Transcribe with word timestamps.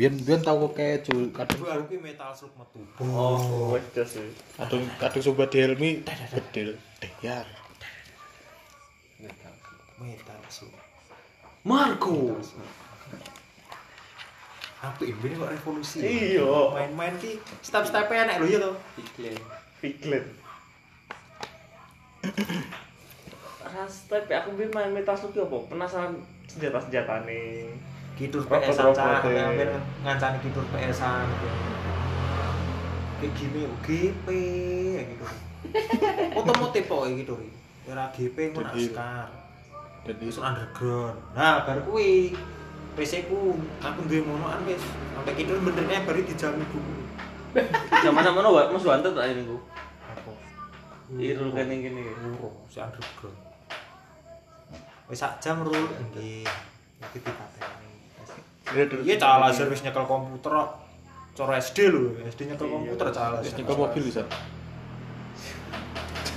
biyen 0.00 0.40
tau 0.40 0.56
kok 0.64 0.80
kayak 0.80 1.04
cul 1.04 1.28
kadung 1.28 1.60
Baru 1.60 1.84
kuwi 1.84 2.00
metal 2.00 2.32
slug 2.32 2.56
metu. 2.56 2.80
Oh, 3.04 3.76
wedas 3.76 4.16
sih. 4.16 4.32
kadung 4.56 4.88
kadung 4.96 5.20
sobat 5.20 5.52
Helmi 5.52 6.00
bedil 6.32 6.80
deyar 7.04 7.44
Metal 10.00 10.40
slug. 10.48 10.72
Marco. 11.68 12.40
Apa 14.80 15.04
ini 15.04 15.36
kok 15.36 15.52
revolusi? 15.52 16.00
Iya. 16.00 16.48
Main-main 16.72 17.12
ki 17.20 17.36
step-stepnya 17.60 18.24
enak 18.24 18.36
lho 18.40 18.46
ya 18.48 18.58
to. 18.64 18.72
Piglet. 19.84 20.24
Ras 23.60 24.08
tapi 24.08 24.32
aku 24.32 24.56
biar 24.56 24.72
main 24.72 24.96
metal 24.96 25.20
slug 25.20 25.36
apa? 25.36 25.68
Penasaran 25.68 26.16
senjata-senjata 26.48 27.28
Robot- 28.44 28.60
PS-an 28.60 28.92
cah, 28.92 29.24
hampir 29.24 29.68
ngancani 30.04 30.38
kidur 30.44 30.64
PS-an. 30.68 31.24
Kayak 33.20 33.32
gini 33.36 33.60
GP 33.80 34.26
ya 34.96 35.02
gitu. 35.08 35.24
Otomotif 36.40 36.84
kok 36.84 37.04
ya 37.08 37.12
gitu. 37.16 37.34
Era 37.88 38.04
GP 38.12 38.36
ngono 38.52 38.68
Jadi- 38.72 38.92
askar. 38.92 39.28
jadi 40.00 40.22
Isu 40.24 40.40
underground. 40.40 41.16
Nah, 41.36 41.64
bar 41.68 41.76
kuwi 41.84 42.32
PC 42.96 43.28
ku 43.28 43.56
aku 43.80 44.00
duwe 44.08 44.24
monoan 44.24 44.64
wis. 44.64 44.80
Sampai 45.12 45.36
kidur 45.36 45.60
benernya 45.60 46.04
baru 46.08 46.24
dijamin 46.24 46.64
buku. 46.72 46.80
Zaman 48.04 48.24
sama 48.24 48.40
no, 48.40 48.56
Mas 48.56 48.84
Wantet 48.84 49.12
tak 49.12 49.28
ini? 49.32 49.44
Irul 51.10 51.50
kan 51.50 51.66
yang 51.66 51.82
gini. 51.82 52.06
Uro, 52.06 52.64
si 52.70 52.78
underground. 52.78 53.36
Wis 55.10 55.18
sak 55.18 55.42
jam 55.42 55.60
rul 55.60 55.74
nggih. 55.74 56.46
Iki 57.02 57.18
dipateni. 57.18 57.79
Iya 58.76 59.16
cah 59.18 59.42
laser 59.42 59.66
wis 59.66 59.82
nyekel 59.82 60.06
komputer 60.06 60.52
kok. 60.54 60.70
Cara 61.34 61.58
SD 61.58 61.90
lho, 61.90 62.14
SD 62.26 62.50
nyekel 62.50 62.66
Iya, 62.66 62.74
komputer 62.74 63.06
cah 63.10 63.26
laser. 63.34 63.54
nyekel 63.58 63.76
mobil 63.76 64.02
bisa 64.06 64.22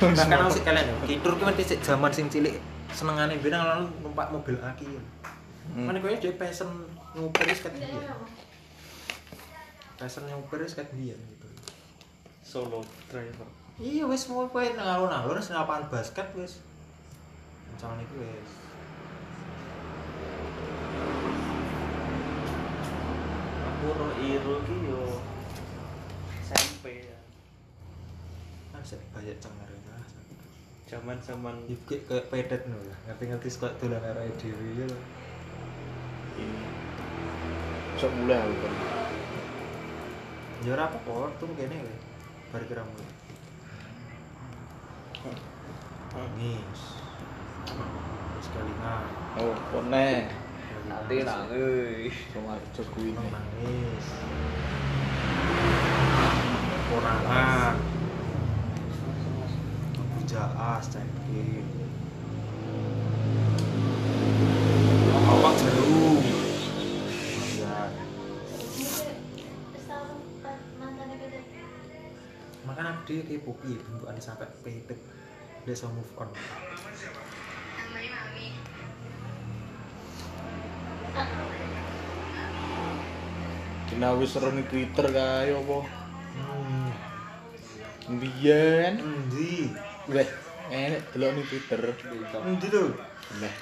Nah, 0.03 0.27
kan 0.27 0.51
sik 0.51 0.67
kalian 0.67 0.83
ya, 0.83 0.95
kidur 1.07 1.39
ki 1.39 1.43
mesti 1.47 1.79
zaman 1.79 2.11
sing 2.11 2.27
cilik 2.27 2.59
senengane 2.91 3.39
ben 3.39 3.55
lalu 3.55 3.87
numpak 4.03 4.27
mobil 4.35 4.59
aki. 4.59 4.99
Mana 5.71 5.95
kowe 6.03 6.11
dhewe 6.11 6.35
pesen 6.35 6.67
nyupir 7.15 7.47
wis 7.47 7.63
ket 7.63 7.71
biyen. 7.71 8.03
Pesen 9.95 10.27
nyupir 10.27 10.59
wis 10.59 10.75
ket 10.75 10.91
biyen 10.91 11.15
gitu. 11.15 11.47
Solo 12.43 12.83
driver. 13.07 13.47
Iya 13.79 14.03
wis 14.11 14.27
mau 14.27 14.43
kowe 14.51 14.65
nang 14.75 14.83
alun-alun 14.83 15.39
lapangan 15.39 15.87
basket 15.87 16.27
wis. 16.35 16.59
Iku 17.79 18.15
wis. 18.19 18.62
Aku 23.83 23.99
roh 23.99 24.15
Irul 24.15 24.63
ki 24.63 24.77
yo 24.87 25.19
SMP 26.39 27.03
ya. 27.03 27.19
Kan 28.71 28.79
sik 28.79 29.03
banyak 29.11 29.35
cengar 29.43 29.67
ya. 29.67 29.99
Zaman-zaman 30.87 31.67
Iku 31.67 31.91
kayak 31.91 32.07
kayak 32.07 32.27
pedet 32.31 32.61
lho. 32.71 32.79
Ngerti-ngerti 32.79 33.51
kok 33.59 33.75
dolan 33.83 33.99
arek 33.99 34.39
dhewe 34.39 34.67
ya. 34.79 34.87
lho. 34.87 34.99
sok 37.99 38.15
mulai 38.23 38.39
aku 38.39 38.55
kan 38.55 38.73
Ya 40.63 40.79
ora 40.79 40.87
apa-apa, 40.87 41.35
tuh 41.43 41.51
kene 41.51 41.75
kowe. 41.75 41.95
Bar 42.55 42.63
kira 42.63 42.87
mulai. 42.87 43.11
Nangis. 46.15 46.81
Sekali 48.39 48.73
nang. 48.79 49.11
oh 49.43 49.51
kone 49.75 50.42
nanti 50.87 51.15
nangis. 51.23 52.15
sama 52.33 52.59
Jokowi 52.75 53.15
ini 53.15 53.27
nangis. 53.31 54.05
Konangan. 56.91 57.75
Bujaas 59.95 60.85
cengki. 60.91 61.63
Awak 65.23 65.53
jeru. 65.55 66.19
Ya, 67.57 67.79
makan 72.63 72.85
aku 72.91 73.01
dia 73.07 73.19
kayak 73.27 73.43
popi 73.43 73.75
bentukannya 73.75 74.23
sampai 74.23 74.47
pedet 74.63 74.99
dia 75.63 75.87
move 75.91 76.11
on 76.19 76.27
kena 83.93 84.17
wis 84.17 84.33
seru 84.33 84.49
ning 84.49 84.65
Twitter 84.73 85.05
kae 85.05 85.53
apa 85.53 85.77
hmm. 85.85 86.89
mbiyen 88.17 88.97
endi 88.97 89.69
weh 90.09 90.29
enek 90.73 91.13
delok 91.13 91.29
ning 91.37 91.45
Twitter 91.45 91.81
endi 92.41 92.67
lho 92.73 92.89
Leh, 93.33 93.55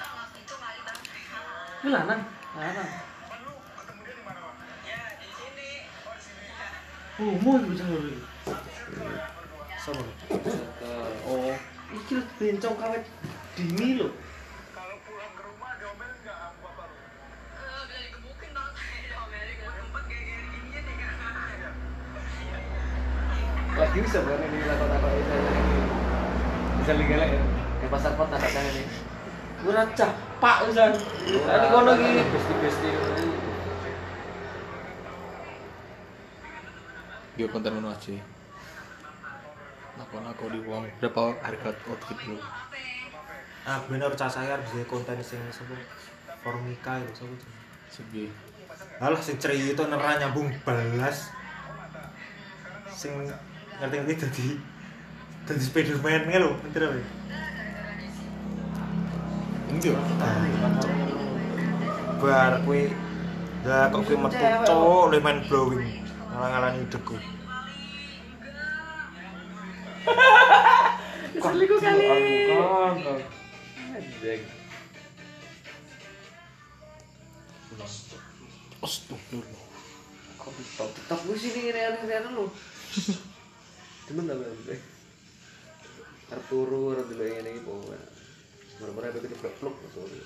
Ini 1.80 1.88
lanang, 1.94 2.20
lanang. 2.58 2.90
Oh, 7.22 7.32
mau 7.40 7.56
ibu 7.56 7.72
jangan 7.72 7.94
lagi. 7.94 8.20
sama 9.80 10.02
Oh, 11.24 11.56
iki 11.94 12.12
lho 12.18 12.22
bencong 12.36 12.76
kawet 12.76 13.04
dini 13.56 13.88
lho. 14.02 14.08
Lagi 23.82 23.98
bisa 23.98 24.22
bukan 24.22 24.46
ini 24.46 24.62
lakukan 24.62 25.10
itu 25.10 25.34
bisa 26.78 26.92
lihat 26.94 27.34
ya? 27.34 27.42
Di 27.82 27.86
pasar 27.90 28.14
kota 28.14 28.38
katanya 28.38 28.70
nih. 28.78 28.86
Gue 29.62 29.74
racah, 29.74 30.10
pak 30.38 30.56
Usan. 30.70 30.94
Tadi 31.26 31.66
kono 31.66 31.90
gini. 31.98 32.22
besti 32.30 32.52
besti 32.62 32.90
dia 37.32 37.46
konten 37.48 37.74
ngono 37.74 37.90
aja. 37.90 38.12
Lakon 39.98 40.24
aku 40.30 40.44
di 40.52 40.60
wong 40.62 40.84
berapa 41.02 41.22
harga 41.42 41.70
outfit 41.90 42.18
lu? 42.28 42.38
Ah 43.66 43.82
bener 43.90 44.14
cah 44.14 44.30
saya 44.30 44.54
harus 44.54 44.68
jadi 44.70 44.86
konten 44.86 45.18
sing 45.24 45.42
sapa? 45.50 45.74
Formika 46.46 47.02
itu 47.02 47.26
jenenge? 47.26 47.50
segi 47.90 48.26
Alah 49.02 49.18
sing 49.18 49.42
cerita 49.42 49.90
nerah 49.90 50.22
nyambung 50.22 50.54
balas. 50.62 51.34
Sing 52.92 53.16
ngerti-ngerti 53.82 54.14
dadi 54.22 54.46
dadi 55.42 55.58
Spiderman 55.58 56.22
nge 56.30 56.38
lho 56.38 56.54
ngerti 56.54 56.78
apa 56.86 56.94
ya? 56.94 57.06
enggak 59.74 59.98
bar 62.22 62.54
kuwi 62.62 62.94
lah 63.66 63.90
kok 63.90 64.06
kuwi 64.06 64.16
metu 64.22 64.38
cok 64.38 65.10
le 65.10 65.18
main 65.18 65.42
blowing. 65.50 65.82
Ngalang-alangi 66.30 66.86
idekku 66.86 67.18
Selingkuh 71.42 71.78
kali. 71.82 72.06
anjing. 73.98 74.42
Astagfirullah. 78.82 79.64
Kok 80.38 80.50
tiktok 80.54 80.88
tiktok 80.94 81.20
gue 81.26 81.36
sini 81.38 81.60
ini 81.74 81.80
aneh 81.82 82.46
temen 84.08 84.26
apa 84.26 84.44
ya 84.44 84.78
harus 86.32 86.44
turu 86.48 86.96
harus 86.96 87.06
dulu 87.12 87.24
ini 87.28 87.60
pokoknya. 87.60 88.00
Bener-bener 88.80 89.12
itu 89.14 89.28
kita 89.28 89.52
pluk 89.60 89.76
sorry 89.92 90.18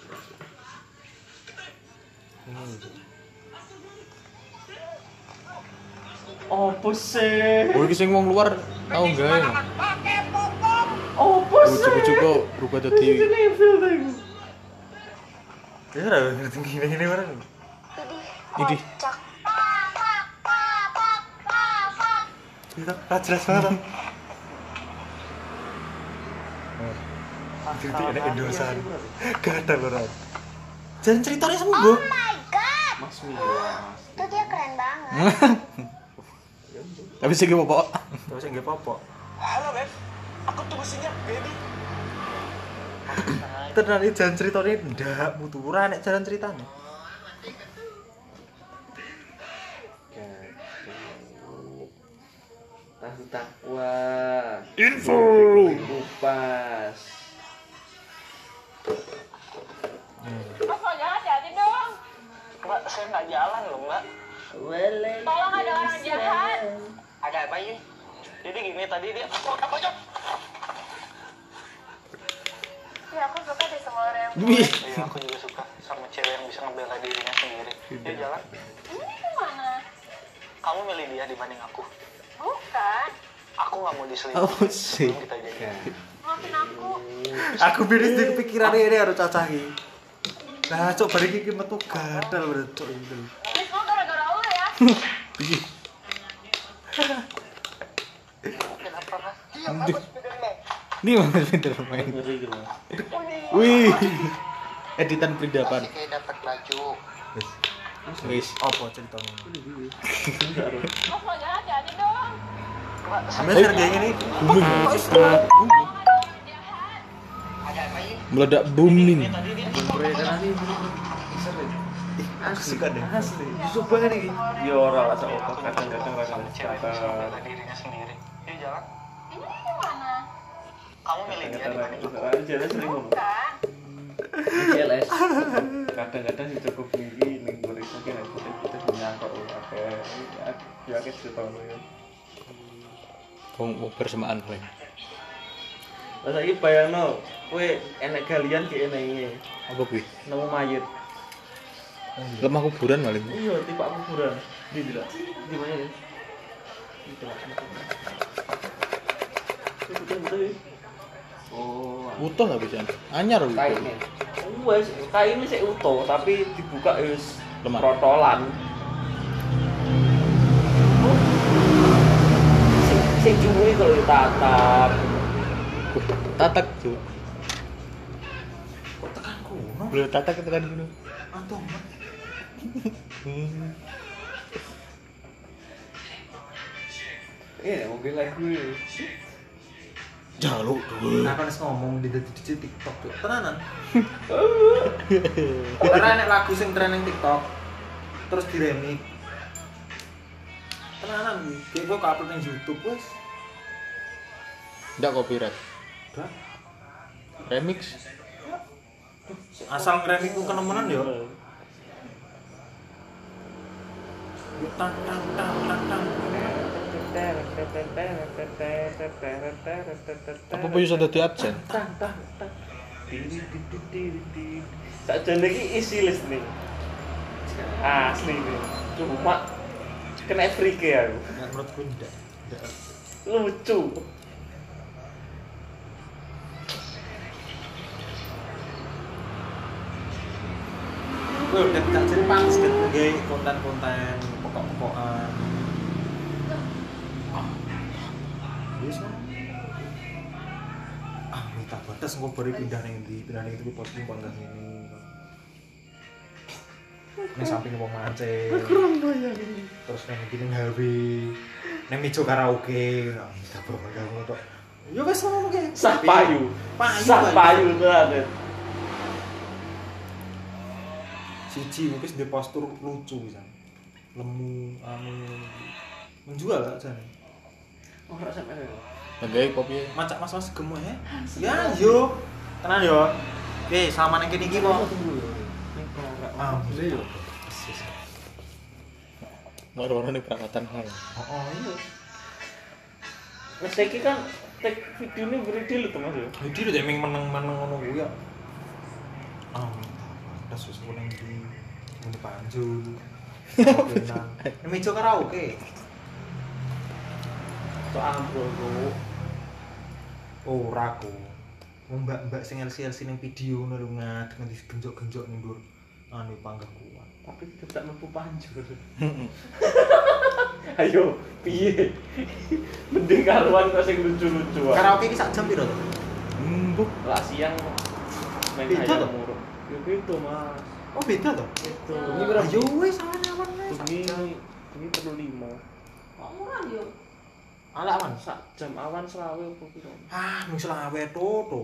Opo 6.46 6.94
sih? 6.94 7.74
oh 7.74 7.82
iki 7.90 7.94
sing 7.98 8.14
wong 8.14 8.30
luar 8.30 8.54
tau 8.86 9.02
enggak 9.02 9.26
ya? 9.26 9.50
Opo 11.18 11.58
sih? 11.66 11.90
kok 12.22 12.38
berubah 12.62 12.78
Ini 12.86 13.18
jadi 13.18 13.38
ya 15.96 16.02
ora 16.12 16.18
ngerti 16.28 16.58
gini-gini 16.60 17.04
bareng. 17.08 17.30
Ini 18.56 18.76
Kita 18.76 19.10
tak 22.84 23.20
jelas 23.24 23.42
banget. 23.48 23.72
Jadi 27.80 28.02
ada 28.04 28.20
endosan. 28.32 28.76
Gak 29.40 29.54
ada 29.64 29.74
lho, 29.80 30.04
Jangan 31.00 31.20
ceritanya 31.24 31.56
sembuh. 31.56 31.96
Mas 32.96 33.16
Milas. 33.24 34.00
Itu 34.16 34.24
dia 34.32 34.44
keren 34.48 34.72
banget. 34.76 35.56
tapi 37.16 37.32
sih 37.32 37.48
gak 37.48 37.64
apa 37.64 37.96
Terus 38.28 38.42
yang 38.44 38.60
gak 38.60 38.66
apa-apa. 38.68 38.94
Halo 39.40 39.68
Beb, 39.72 39.88
aku 40.48 40.60
tunggu 40.68 40.84
sinyal, 40.84 41.12
baby. 41.24 41.52
Tenan 43.76 44.00
iki 44.04 44.12
jalan 44.16 44.34
ceritanya 44.36 44.72
ndak 44.80 45.30
mutu 45.36 45.60
ora 45.60 45.92
nek 45.92 46.00
jalan 46.00 46.24
ceritanya. 46.24 46.64
Tahu 53.06 53.22
takwa 53.30 53.94
Info. 54.74 55.18
kupas 55.78 56.98
Mas 60.66 60.80
mau 60.82 60.94
jalan 60.98 61.22
hati 61.22 61.50
dong. 61.54 61.90
Mbak, 62.66 62.80
saya 62.90 63.04
nggak 63.14 63.26
jalan 63.30 63.62
loh, 63.70 63.80
Mbak. 63.86 64.02
Tolong 65.22 65.52
ada 65.54 65.72
orang 65.86 66.02
jahat. 66.02 66.58
Ada 67.22 67.38
apa 67.46 67.56
ini? 67.62 67.78
Jadi 68.42 68.58
gini 68.58 68.84
tadi 68.90 69.14
dia 69.14 69.26
apa 69.30 69.66
pojok. 69.70 69.94
Ya 73.14 73.22
aku 73.30 73.38
suka 73.46 73.64
deh 73.70 73.80
sama 73.86 74.00
orang 74.02 74.18
yang. 74.18 74.32
Iya, 74.82 74.98
aku 75.06 75.16
juga 75.22 75.36
suka 75.38 75.62
sama 75.78 76.10
cewek 76.10 76.26
yang 76.26 76.44
bisa 76.50 76.60
ngebela 76.66 76.98
dirinya 76.98 77.32
sendiri. 77.38 77.72
Dia 78.02 78.14
jalan. 78.18 78.42
Ini 78.90 79.14
ke 79.14 79.28
mana? 79.38 79.70
Kamu 80.58 80.80
milih 80.90 81.06
dia 81.14 81.24
dibanding 81.30 81.62
aku. 81.62 81.86
Bukan. 82.40 83.08
Aku 83.56 83.74
nggak 83.80 83.92
mau 83.96 84.04
diselingkuh. 84.04 84.44
Apa 84.44 84.66
sih? 84.68 85.10
Kita 85.12 85.36
jadi. 85.40 85.90
Maafin 86.24 86.52
aku. 86.52 87.00
Aku 87.56 87.80
biris 87.88 88.12
di 88.18 88.24
kepikiran 88.34 88.76
ini 88.76 88.96
harus 88.96 89.16
cacahi. 89.16 89.62
Nah, 90.66 90.90
cok 90.98 91.08
bari 91.14 91.30
iki 91.30 91.54
metu 91.54 91.78
gadal 91.86 92.50
bener 92.50 92.66
cok 92.74 92.88
itu. 92.90 93.16
Ini 93.16 93.62
semua 93.70 93.86
gara-gara 93.86 94.24
ya. 94.50 94.66
Kenapa? 98.82 99.30
Iya, 99.54 99.70
Spiderman. 99.94 100.52
Ini 101.06 101.12
pinter 101.46 101.72
main. 101.86 102.06
Ngeri 102.10 102.34
gitu. 102.42 102.58
Wih. 103.54 103.94
Editan 104.98 105.38
perindapan. 105.38 105.86
Masih 105.86 105.94
kayak 105.94 106.10
dapat 106.18 106.36
baju. 106.42 106.98
Wis. 108.26 108.48
Apa 108.58 108.90
ceritanya? 108.90 109.32
Mas 111.06 111.22
mau 111.22 111.36
ada 117.66 117.80
apa 117.86 117.98
ini? 118.02 118.14
Meledak 118.34 118.62
booming. 118.74 119.20
Suka 122.56 122.86
deh. 122.94 123.02
asli 123.10 123.42
Yusuf 123.58 123.90
banget 123.90 124.10
nih 124.14 124.30
Ya 124.62 124.78
orang 124.78 125.10
lah 125.10 125.18
sama 125.18 125.34
kadang-kadang 125.58 126.14
bisa 126.14 126.62
kata 126.62 127.38
dirinya 127.42 127.74
sendiri. 127.74 128.14
Dia 128.46 128.54
jalan. 128.62 128.82
Ini 129.34 129.42
ke 129.42 129.72
mana? 129.82 130.12
Kamu 131.02 131.22
milih 131.26 131.46
dia 131.50 131.66
dibanding 131.66 132.00
aku. 132.02 132.06
kadang-kadang 132.06 132.44
jalan 132.46 132.68
sering 132.70 132.90
ngomong. 132.90 133.12
CLS 134.46 135.06
Kadang-kadang 135.90 136.46
si 136.50 136.56
cukup 136.70 136.86
tinggi 136.94 137.28
iki 138.06 138.10
nek 138.14 138.26
kita 138.30 138.48
kita 138.62 138.76
nyangkok 138.94 139.30
akeh 139.34 139.98
ya 140.86 140.94
akeh 141.02 141.12
cerita 141.18 141.42
ngono 141.42 141.60
ya. 141.66 141.95
Wong 143.56 143.88
bersamaan 143.96 144.44
kowe. 144.44 144.56
Lah 146.28 146.30
saiki 146.36 146.60
bayangno 146.60 147.16
kowe 147.48 147.66
enek 148.04 148.28
galian 148.28 148.68
ki 148.68 148.84
iki 148.84 149.28
Apa 149.72 149.82
kuwi? 149.88 150.02
nemu 150.28 150.46
mayit. 150.52 150.84
Lemah 152.40 152.60
kuburan 152.68 153.04
maling. 153.04 153.24
Iya, 153.28 153.60
tipe 153.64 153.80
kuburan. 153.80 154.36
Di 154.72 154.80
di 154.84 154.92
lah. 154.96 155.06
di 155.46 155.56
mana 155.56 155.74
ya 155.76 155.88
oh 161.54 162.10
Utuh 162.18 162.46
lah 162.48 162.58
bisa. 162.58 162.82
Anyar 163.14 163.44
lho. 163.44 163.54
kainnya 163.54 163.94
Wes, 164.66 164.90
kain 165.14 165.38
ini 165.38 165.46
sik 165.46 165.62
utuh 165.62 166.02
tapi 166.08 166.42
dibuka 166.58 166.98
wis 166.98 167.38
protolan. 167.62 168.50
Sing 173.26 173.42
jumui 173.42 173.74
kalau 173.74 173.90
ditatap. 173.90 174.90
Tatak 176.38 176.66
tuh. 176.78 176.94
Kok 179.02 179.10
tekan 179.18 179.36
kuno? 179.42 179.84
Belum 179.90 180.06
tatak 180.14 180.38
tekan 180.46 180.62
dulu. 180.62 180.86
Antum. 181.34 181.66
Iya 187.66 187.90
mobil 187.90 188.14
lagu 188.14 188.46
ini 188.46 188.62
Jaluk 190.38 190.78
dulu. 190.86 191.26
Aku 191.26 191.42
harus 191.42 191.58
ngomong 191.58 191.98
di 192.06 192.14
di 192.14 192.54
TikTok 192.54 192.94
tuh. 193.02 193.10
Tenanan. 193.26 193.58
Karena 195.82 196.14
enek 196.14 196.30
lagu 196.30 196.54
sing 196.54 196.70
tren 196.70 196.94
TikTok. 197.02 197.42
Terus 198.30 198.46
di 198.54 198.56
remix. 198.62 199.02
Tenanan. 201.02 201.42
Kayak 201.74 201.84
gua 201.90 201.98
upload 202.14 202.30
ning 202.30 202.40
YouTube 202.46 202.78
wes. 202.86 203.15
Enggak 204.96 205.12
copyright. 205.12 205.56
Remix. 207.52 207.80
Asal 209.68 209.94
ngeremix 210.02 210.32
ku 210.32 210.42
kenemenan 210.48 210.86
yo. 210.88 211.02
Tang 214.80 214.94
tang 215.04 215.22
tang 215.36 215.56
tang 215.68 215.82
tang. 215.88 216.04
Apa 220.52 220.66
punya 220.68 220.84
sudah 220.84 221.08
di 221.08 221.20
absen? 221.20 221.56
Sakjane 225.08 225.46
iki 225.48 225.64
isi 225.80 226.04
list 226.04 226.24
nih. 226.28 226.44
Asli 227.80 228.36
nih. 228.36 228.60
Cuma 229.00 229.48
kena 230.28 230.48
freak 230.52 230.80
ya 230.80 231.08
aku. 231.08 231.16
Nah, 231.16 231.46
menurutku. 231.52 231.80
Enggak. 231.84 232.12
Lucu. 233.24 233.80
Gue 241.56 241.72
udah 241.72 241.84
gak 241.88 242.04
jadi 242.12 242.24
pantas 242.28 242.60
kan 242.60 242.68
konten-konten 243.32 244.16
pokok-pokokan. 244.44 245.32
Ah. 247.32 247.48
Kan. 248.84 249.12
Ah, 251.32 251.44
minta 251.56 251.80
batas 251.88 252.20
gue 252.20 252.28
baru 252.28 252.52
pindah 252.60 252.76
nih 252.84 253.00
di 253.08 253.24
pindah 253.24 253.40
nih 253.48 253.56
itu 253.56 253.72
posting 253.72 254.04
bangga 254.04 254.28
ini. 254.36 254.84
Ini 257.24 257.44
samping 257.48 257.72
mau 257.80 257.88
mancing. 257.88 258.52
Terus 258.52 260.02
neng 260.12 260.20
gini. 260.28 260.52
Neng 261.88 261.98
mico 262.04 262.20
karaoke. 262.28 263.16
Nah, 263.16 263.32
minta 263.32 263.64
bangga 263.64 264.02
gue 264.04 264.22
tuh. 264.28 264.36
Ya 264.92 265.00
wes 265.08 265.24
sama 265.24 265.48
kayak. 265.48 265.72
Sah 265.72 266.04
payu. 266.04 266.52
Payu. 266.76 267.00
Sah 267.00 267.32
payu 267.32 267.80
banget. 267.80 268.28
Siji 271.56 271.96
wis 272.04 272.12
di 272.20 272.28
postur 272.28 272.68
lucu 272.84 273.16
bisa. 273.24 273.40
Lemu, 274.12 274.76
anu 274.84 275.12
menjual 276.28 276.60
lah 276.60 276.76
jane. 276.76 277.00
oh 278.12 278.20
rasa 278.20 278.44
mana 278.44 278.60
Enggak 279.24 279.56
kopi. 279.56 279.88
Macak 279.96 280.20
mas-mas 280.20 280.52
gemuk 280.52 280.76
ya. 280.84 280.92
Ya 281.40 281.72
yo. 281.80 282.12
Tenan 282.60 282.84
yo. 282.84 283.08
Oke, 283.64 283.88
sama 283.88 284.20
nang 284.20 284.28
kene 284.28 284.44
iki 284.44 284.60
kok. 284.60 284.84
Ah, 286.36 286.60
yo. 286.76 287.00
War-war 289.72 290.12
ini 290.12 290.20
perangkatan 290.20 290.64
hal. 290.68 290.86
Oh, 291.16 291.44
iya. 291.56 291.74
Nah, 293.56 293.70
saiki 293.72 294.04
kan 294.04 294.20
tag 294.60 294.76
video 295.00 295.24
ini 295.32 295.36
beri 295.40 295.64
dulu 295.64 295.86
tuh 295.88 296.00
mas 296.04 296.16
ya. 296.16 296.28
Jadi 296.52 296.60
udah 296.68 296.80
emang 296.84 296.98
meneng-meneng 297.08 297.56
ngono 297.56 297.74
kuwi 297.80 298.00
ya. 298.00 298.08
Ah, 299.56 299.68
ada 300.56 300.64
susu 300.64 300.88
nang 300.96 301.04
di 301.04 301.20
ngene 301.20 302.18
panjul. 302.24 302.96
Ini 303.60 304.68
meja 304.72 304.88
karaoke. 304.96 305.60
Tuh 307.92 308.00
ambrol 308.00 308.48
bro. 308.56 308.88
Ora 310.48 310.96
ku. 310.96 311.12
Mbak-mbak 311.92 312.40
sing 312.40 312.64
LC-LC 312.64 313.04
ning 313.04 313.20
video 313.20 313.68
ngono 313.68 313.84
lho 313.84 313.88
ngadeg 314.00 314.64
genjok-genjok 314.64 315.28
ning 315.28 315.44
ndur 315.44 315.60
anu 316.08 316.32
panggah 316.40 316.72
kuat. 316.72 317.08
Tapi 317.28 317.52
tidak 317.60 317.92
mampu 317.92 318.08
panjur. 318.16 318.64
Ayo, 320.80 321.20
piye? 321.44 321.92
Mending 322.88 323.28
karuan 323.28 323.76
kok 323.76 323.84
sing 323.84 324.00
lucu-lucu. 324.00 324.72
Karaoke 324.72 325.12
iki 325.12 325.20
sak 325.20 325.36
jam 325.36 325.44
piro 325.44 325.68
to? 325.68 325.76
Embuk. 326.40 326.88
Lah 327.04 327.20
siang 327.20 327.52
main 328.56 328.72
ayam 328.72 329.04
muruk. 329.12 329.35
Ya 329.66 329.78
gitu 329.82 330.14
mas. 330.22 330.62
Oh, 330.96 331.02
beda 331.02 331.34
to? 331.34 331.44
Itu. 331.66 331.92
Ayo 331.92 332.60
wis 332.78 332.96
awan-awan 333.02 333.50
wis. 333.58 333.76
Ini 333.90 334.32
ini 334.78 334.86
perlu 334.94 335.12
lima. 335.18 335.50
Kok 336.16 336.30
murah 336.38 336.62
yo? 336.70 336.84
Ala 337.74 337.98
awan. 337.98 338.14
Sak 338.16 338.38
jam 338.54 338.72
awan 338.78 339.04
selawe 339.04 339.42
apa 339.42 339.64
piro? 339.74 339.92
Ah, 340.08 340.46
mung 340.46 340.56
selawe 340.56 341.02
to 341.12 341.28
to. 341.50 341.62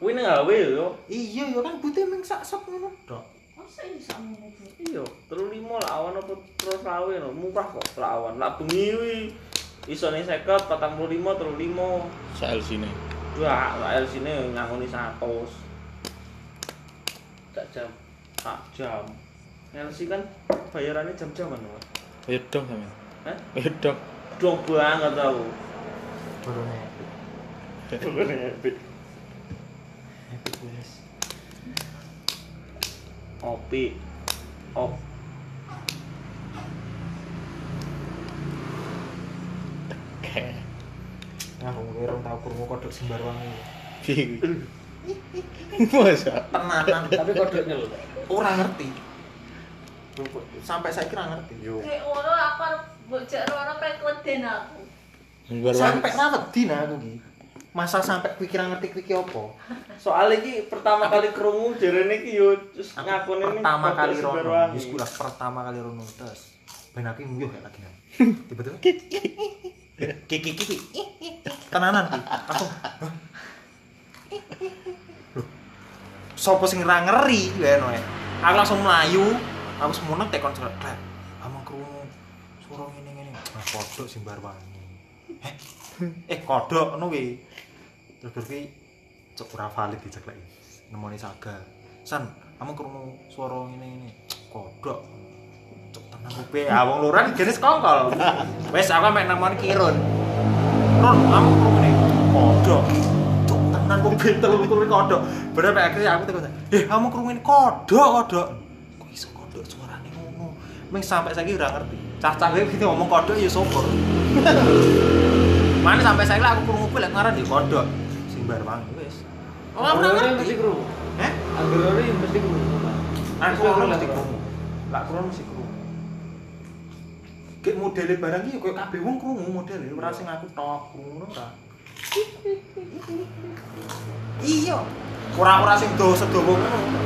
Kuwi 0.00 0.16
nang 0.16 0.26
gawe 0.26 0.56
yo. 0.56 0.90
Iya 1.06 1.54
yo 1.54 1.60
kan 1.60 1.78
putih 1.78 2.08
mung 2.08 2.24
sak 2.24 2.42
sop 2.42 2.64
ngono 2.66 2.90
tok. 3.04 3.22
Masa 3.54 3.86
ini 3.86 4.02
sama 4.02 4.34
itu? 4.42 4.90
Iya, 4.90 5.04
telu 5.30 5.52
lima 5.52 5.78
lah 5.78 6.02
awan 6.02 6.18
apa 6.18 6.34
terus 6.58 6.80
selawe 6.82 7.12
no. 7.20 7.30
Murah 7.30 7.66
kok 7.68 7.84
lah 8.00 8.18
awan. 8.18 8.40
Lah 8.40 8.56
bengi 8.58 8.90
kuwi 8.96 9.16
isone 9.86 10.24
50 10.24 10.42
45 10.48 11.20
35 11.20 12.40
Sael 12.40 12.58
sini. 12.58 12.90
Wah, 13.34 13.74
LC 13.98 14.22
ini 14.22 14.54
ngangoni 14.54 14.86
100 14.86 15.63
tak 17.54 17.66
jam 17.70 17.90
sak 18.42 18.60
jam. 18.76 19.06
LC 19.74 20.06
kan 20.10 20.22
bayarannya 20.74 21.16
jam-jaman, 21.16 21.58
Mas. 21.58 21.86
Ayo 22.28 22.38
dong 22.52 22.66
sampe. 22.68 22.88
Hah? 23.24 23.38
Ayo 23.56 23.70
dong. 23.80 23.98
Dong 24.42 24.58
banget 24.68 25.12
tau. 25.14 25.38
Turunnya 26.44 26.82
Bukannya 27.94 28.36
epic. 28.52 28.76
epic 30.34 30.54
wes. 30.66 30.90
Opi. 33.40 33.84
Op. 34.74 34.92
Oke. 40.20 40.44
Nah, 41.62 41.70
gue 41.70 42.04
rong 42.04 42.22
tau 42.26 42.36
krungu 42.42 42.64
kodok 42.66 42.92
sembar 42.92 43.20
wangi. 43.22 43.52
Masa? 45.90 46.34
Tenanan, 46.48 47.02
tapi 47.10 47.30
kodoknya 47.36 47.74
lho 47.76 47.88
ora 48.30 48.56
ngerti. 48.56 48.88
Sampai 50.64 50.94
saya 50.94 51.10
kira 51.10 51.26
ngerti. 51.28 51.54
Yo. 51.60 51.82
Kayak 51.82 52.06
ngono 52.06 52.30
aku 52.30 52.60
arep 52.64 52.82
bocah 53.10 53.42
rono 53.50 53.72
pengen 53.82 53.96
kleden 54.00 54.42
aku. 54.48 54.80
Sampai 55.76 56.10
ra 56.14 56.26
wedi 56.32 56.60
nah 56.64 56.78
aku 56.88 56.96
ki. 57.02 57.12
Masa 57.74 57.98
sampai 57.98 58.38
pikiran 58.38 58.70
ngerti 58.70 58.94
kuwi 58.94 59.02
ki 59.02 59.14
apa? 59.18 59.44
Soalnya 59.98 60.38
iki 60.40 60.70
pertama 60.70 61.10
kali 61.10 61.34
krungu 61.34 61.74
jarene 61.74 62.22
iki 62.22 62.38
yo 62.38 62.54
terus 62.70 62.94
ini 62.94 63.10
pertama 63.58 63.92
kodok 63.92 63.98
kali 63.98 64.16
rono. 64.22 64.52
Wis 64.72 64.86
kulah 64.86 65.10
pertama 65.10 65.66
kali 65.66 65.78
rono 65.82 66.06
terus. 66.14 66.54
Ben 66.94 67.04
aku 67.10 67.26
nguyuh 67.26 67.50
kayak 67.50 67.66
lagi. 67.66 67.80
Tiba-tiba 68.46 68.78
kiki 68.78 70.38
kiki. 70.54 70.76
Tenanan. 71.68 72.06
Aku. 72.46 72.66
Sopo 76.44 76.68
sing 76.68 76.84
ra 76.84 77.00
ngeri 77.00 77.56
ya 77.56 77.80
no 77.80 77.88
Aku 78.44 78.52
langsung 78.52 78.84
melayu. 78.84 79.32
Aku 79.80 79.96
semono 79.96 80.28
tekon. 80.28 80.52
Klep. 80.52 80.76
Amang 81.40 81.64
krungu 81.64 82.04
suara 82.60 82.84
ngene-ngene. 82.92 83.32
Nah, 83.32 83.64
kodok 83.72 84.04
sing 84.04 84.20
bar 84.20 84.36
wangi. 84.44 84.84
Eh, 85.40 85.54
eh 86.28 86.38
kodok 86.44 87.00
ngono 87.00 87.08
kuwi. 87.08 87.40
Terus 88.20 88.32
berarti 88.36 88.60
cek 89.32 89.48
ora 89.56 89.72
valid 89.72 89.96
diceklek. 90.04 90.36
Nemoni 90.92 91.16
saga. 91.16 91.56
San, 92.04 92.28
kamu 92.60 92.76
krungu 92.76 93.16
suara 93.32 93.64
ngene-ngene. 93.64 94.28
Kodok. 94.52 95.00
Cek 95.96 96.04
tenan 96.12 96.44
kuwi. 96.52 96.68
Ah 96.68 96.84
wong 96.84 97.08
luran 97.08 97.32
jenis 97.32 97.56
kongkol. 97.56 98.12
Wes 98.76 98.92
aku 98.92 99.08
mek 99.08 99.32
nemoni 99.32 99.56
kirun. 99.56 99.96
Ron, 101.00 101.18
kamu 101.24 101.48
krungu. 101.56 101.92
Kodok. 102.36 103.13
Tenan 103.84 103.98
kuwi 104.00 104.16
bentel 104.16 104.50
kuwi 104.64 104.88
kodok. 104.88 105.20
Bener 105.52 105.76
akhirnya 105.76 106.10
aku 106.16 106.22
tekan. 106.24 106.48
Eh, 106.72 106.82
kamu 106.88 107.06
krungu 107.12 107.30
ini 107.36 107.42
kodok, 107.44 108.08
kodok. 108.24 108.46
Kok 108.96 109.08
iso 109.12 109.28
kodok 109.36 109.60
suarane 109.68 110.08
ngono? 110.16 110.56
Meng 110.88 111.04
sampai 111.04 111.36
saiki 111.36 111.52
ora 111.60 111.68
ngerti. 111.68 111.96
Cah-cah 112.24 112.48
kowe 112.48 112.64
gitu 112.64 112.84
ngomong 112.88 113.08
kodok 113.12 113.36
ya 113.36 113.48
syukur. 113.52 113.84
Mana 115.84 116.00
sampai 116.00 116.24
saya 116.24 116.40
aku 116.56 116.64
krungu 116.64 116.88
kuwi 116.88 117.04
lek 117.04 117.12
ngaran 117.12 117.36
ya 117.36 117.44
kodok. 117.44 117.84
Sing 118.32 118.48
bar 118.48 118.64
wangi 118.64 118.88
wis. 118.96 119.20
Oh, 119.76 119.84
ora 119.84 119.92
Anggur 119.92 120.12
ngerti. 120.16 120.38
mesti 120.40 120.54
krungu 120.56 120.84
Heh? 121.18 121.32
anggur 121.58 121.80
ori 121.82 122.04
mesti 122.14 122.38
krungu 122.38 122.78
Aku 123.42 123.60
ora 123.68 123.84
mesti 123.90 124.06
krungu. 124.08 124.36
Lak 124.88 125.02
krungu 125.10 125.28
mesti 125.28 125.44
krungu. 125.44 125.72
Kayak 127.64 127.76
modele 127.80 128.14
barang 128.20 128.42
iki 128.48 128.56
koyo 128.60 128.74
kabeh 128.76 129.00
wong 129.00 129.16
krungu 129.20 129.48
modele, 129.48 129.88
ora 129.92 130.08
sing 130.14 130.24
aku 130.28 130.46
tok 130.56 130.94
krungu 130.94 131.26
ora. 131.28 131.48
Iya. 134.44 134.76
Ora-ora 135.34 135.74
sing 135.74 135.90
do 135.98 136.14
sedowo 136.14 136.54
ngono. 136.54 137.00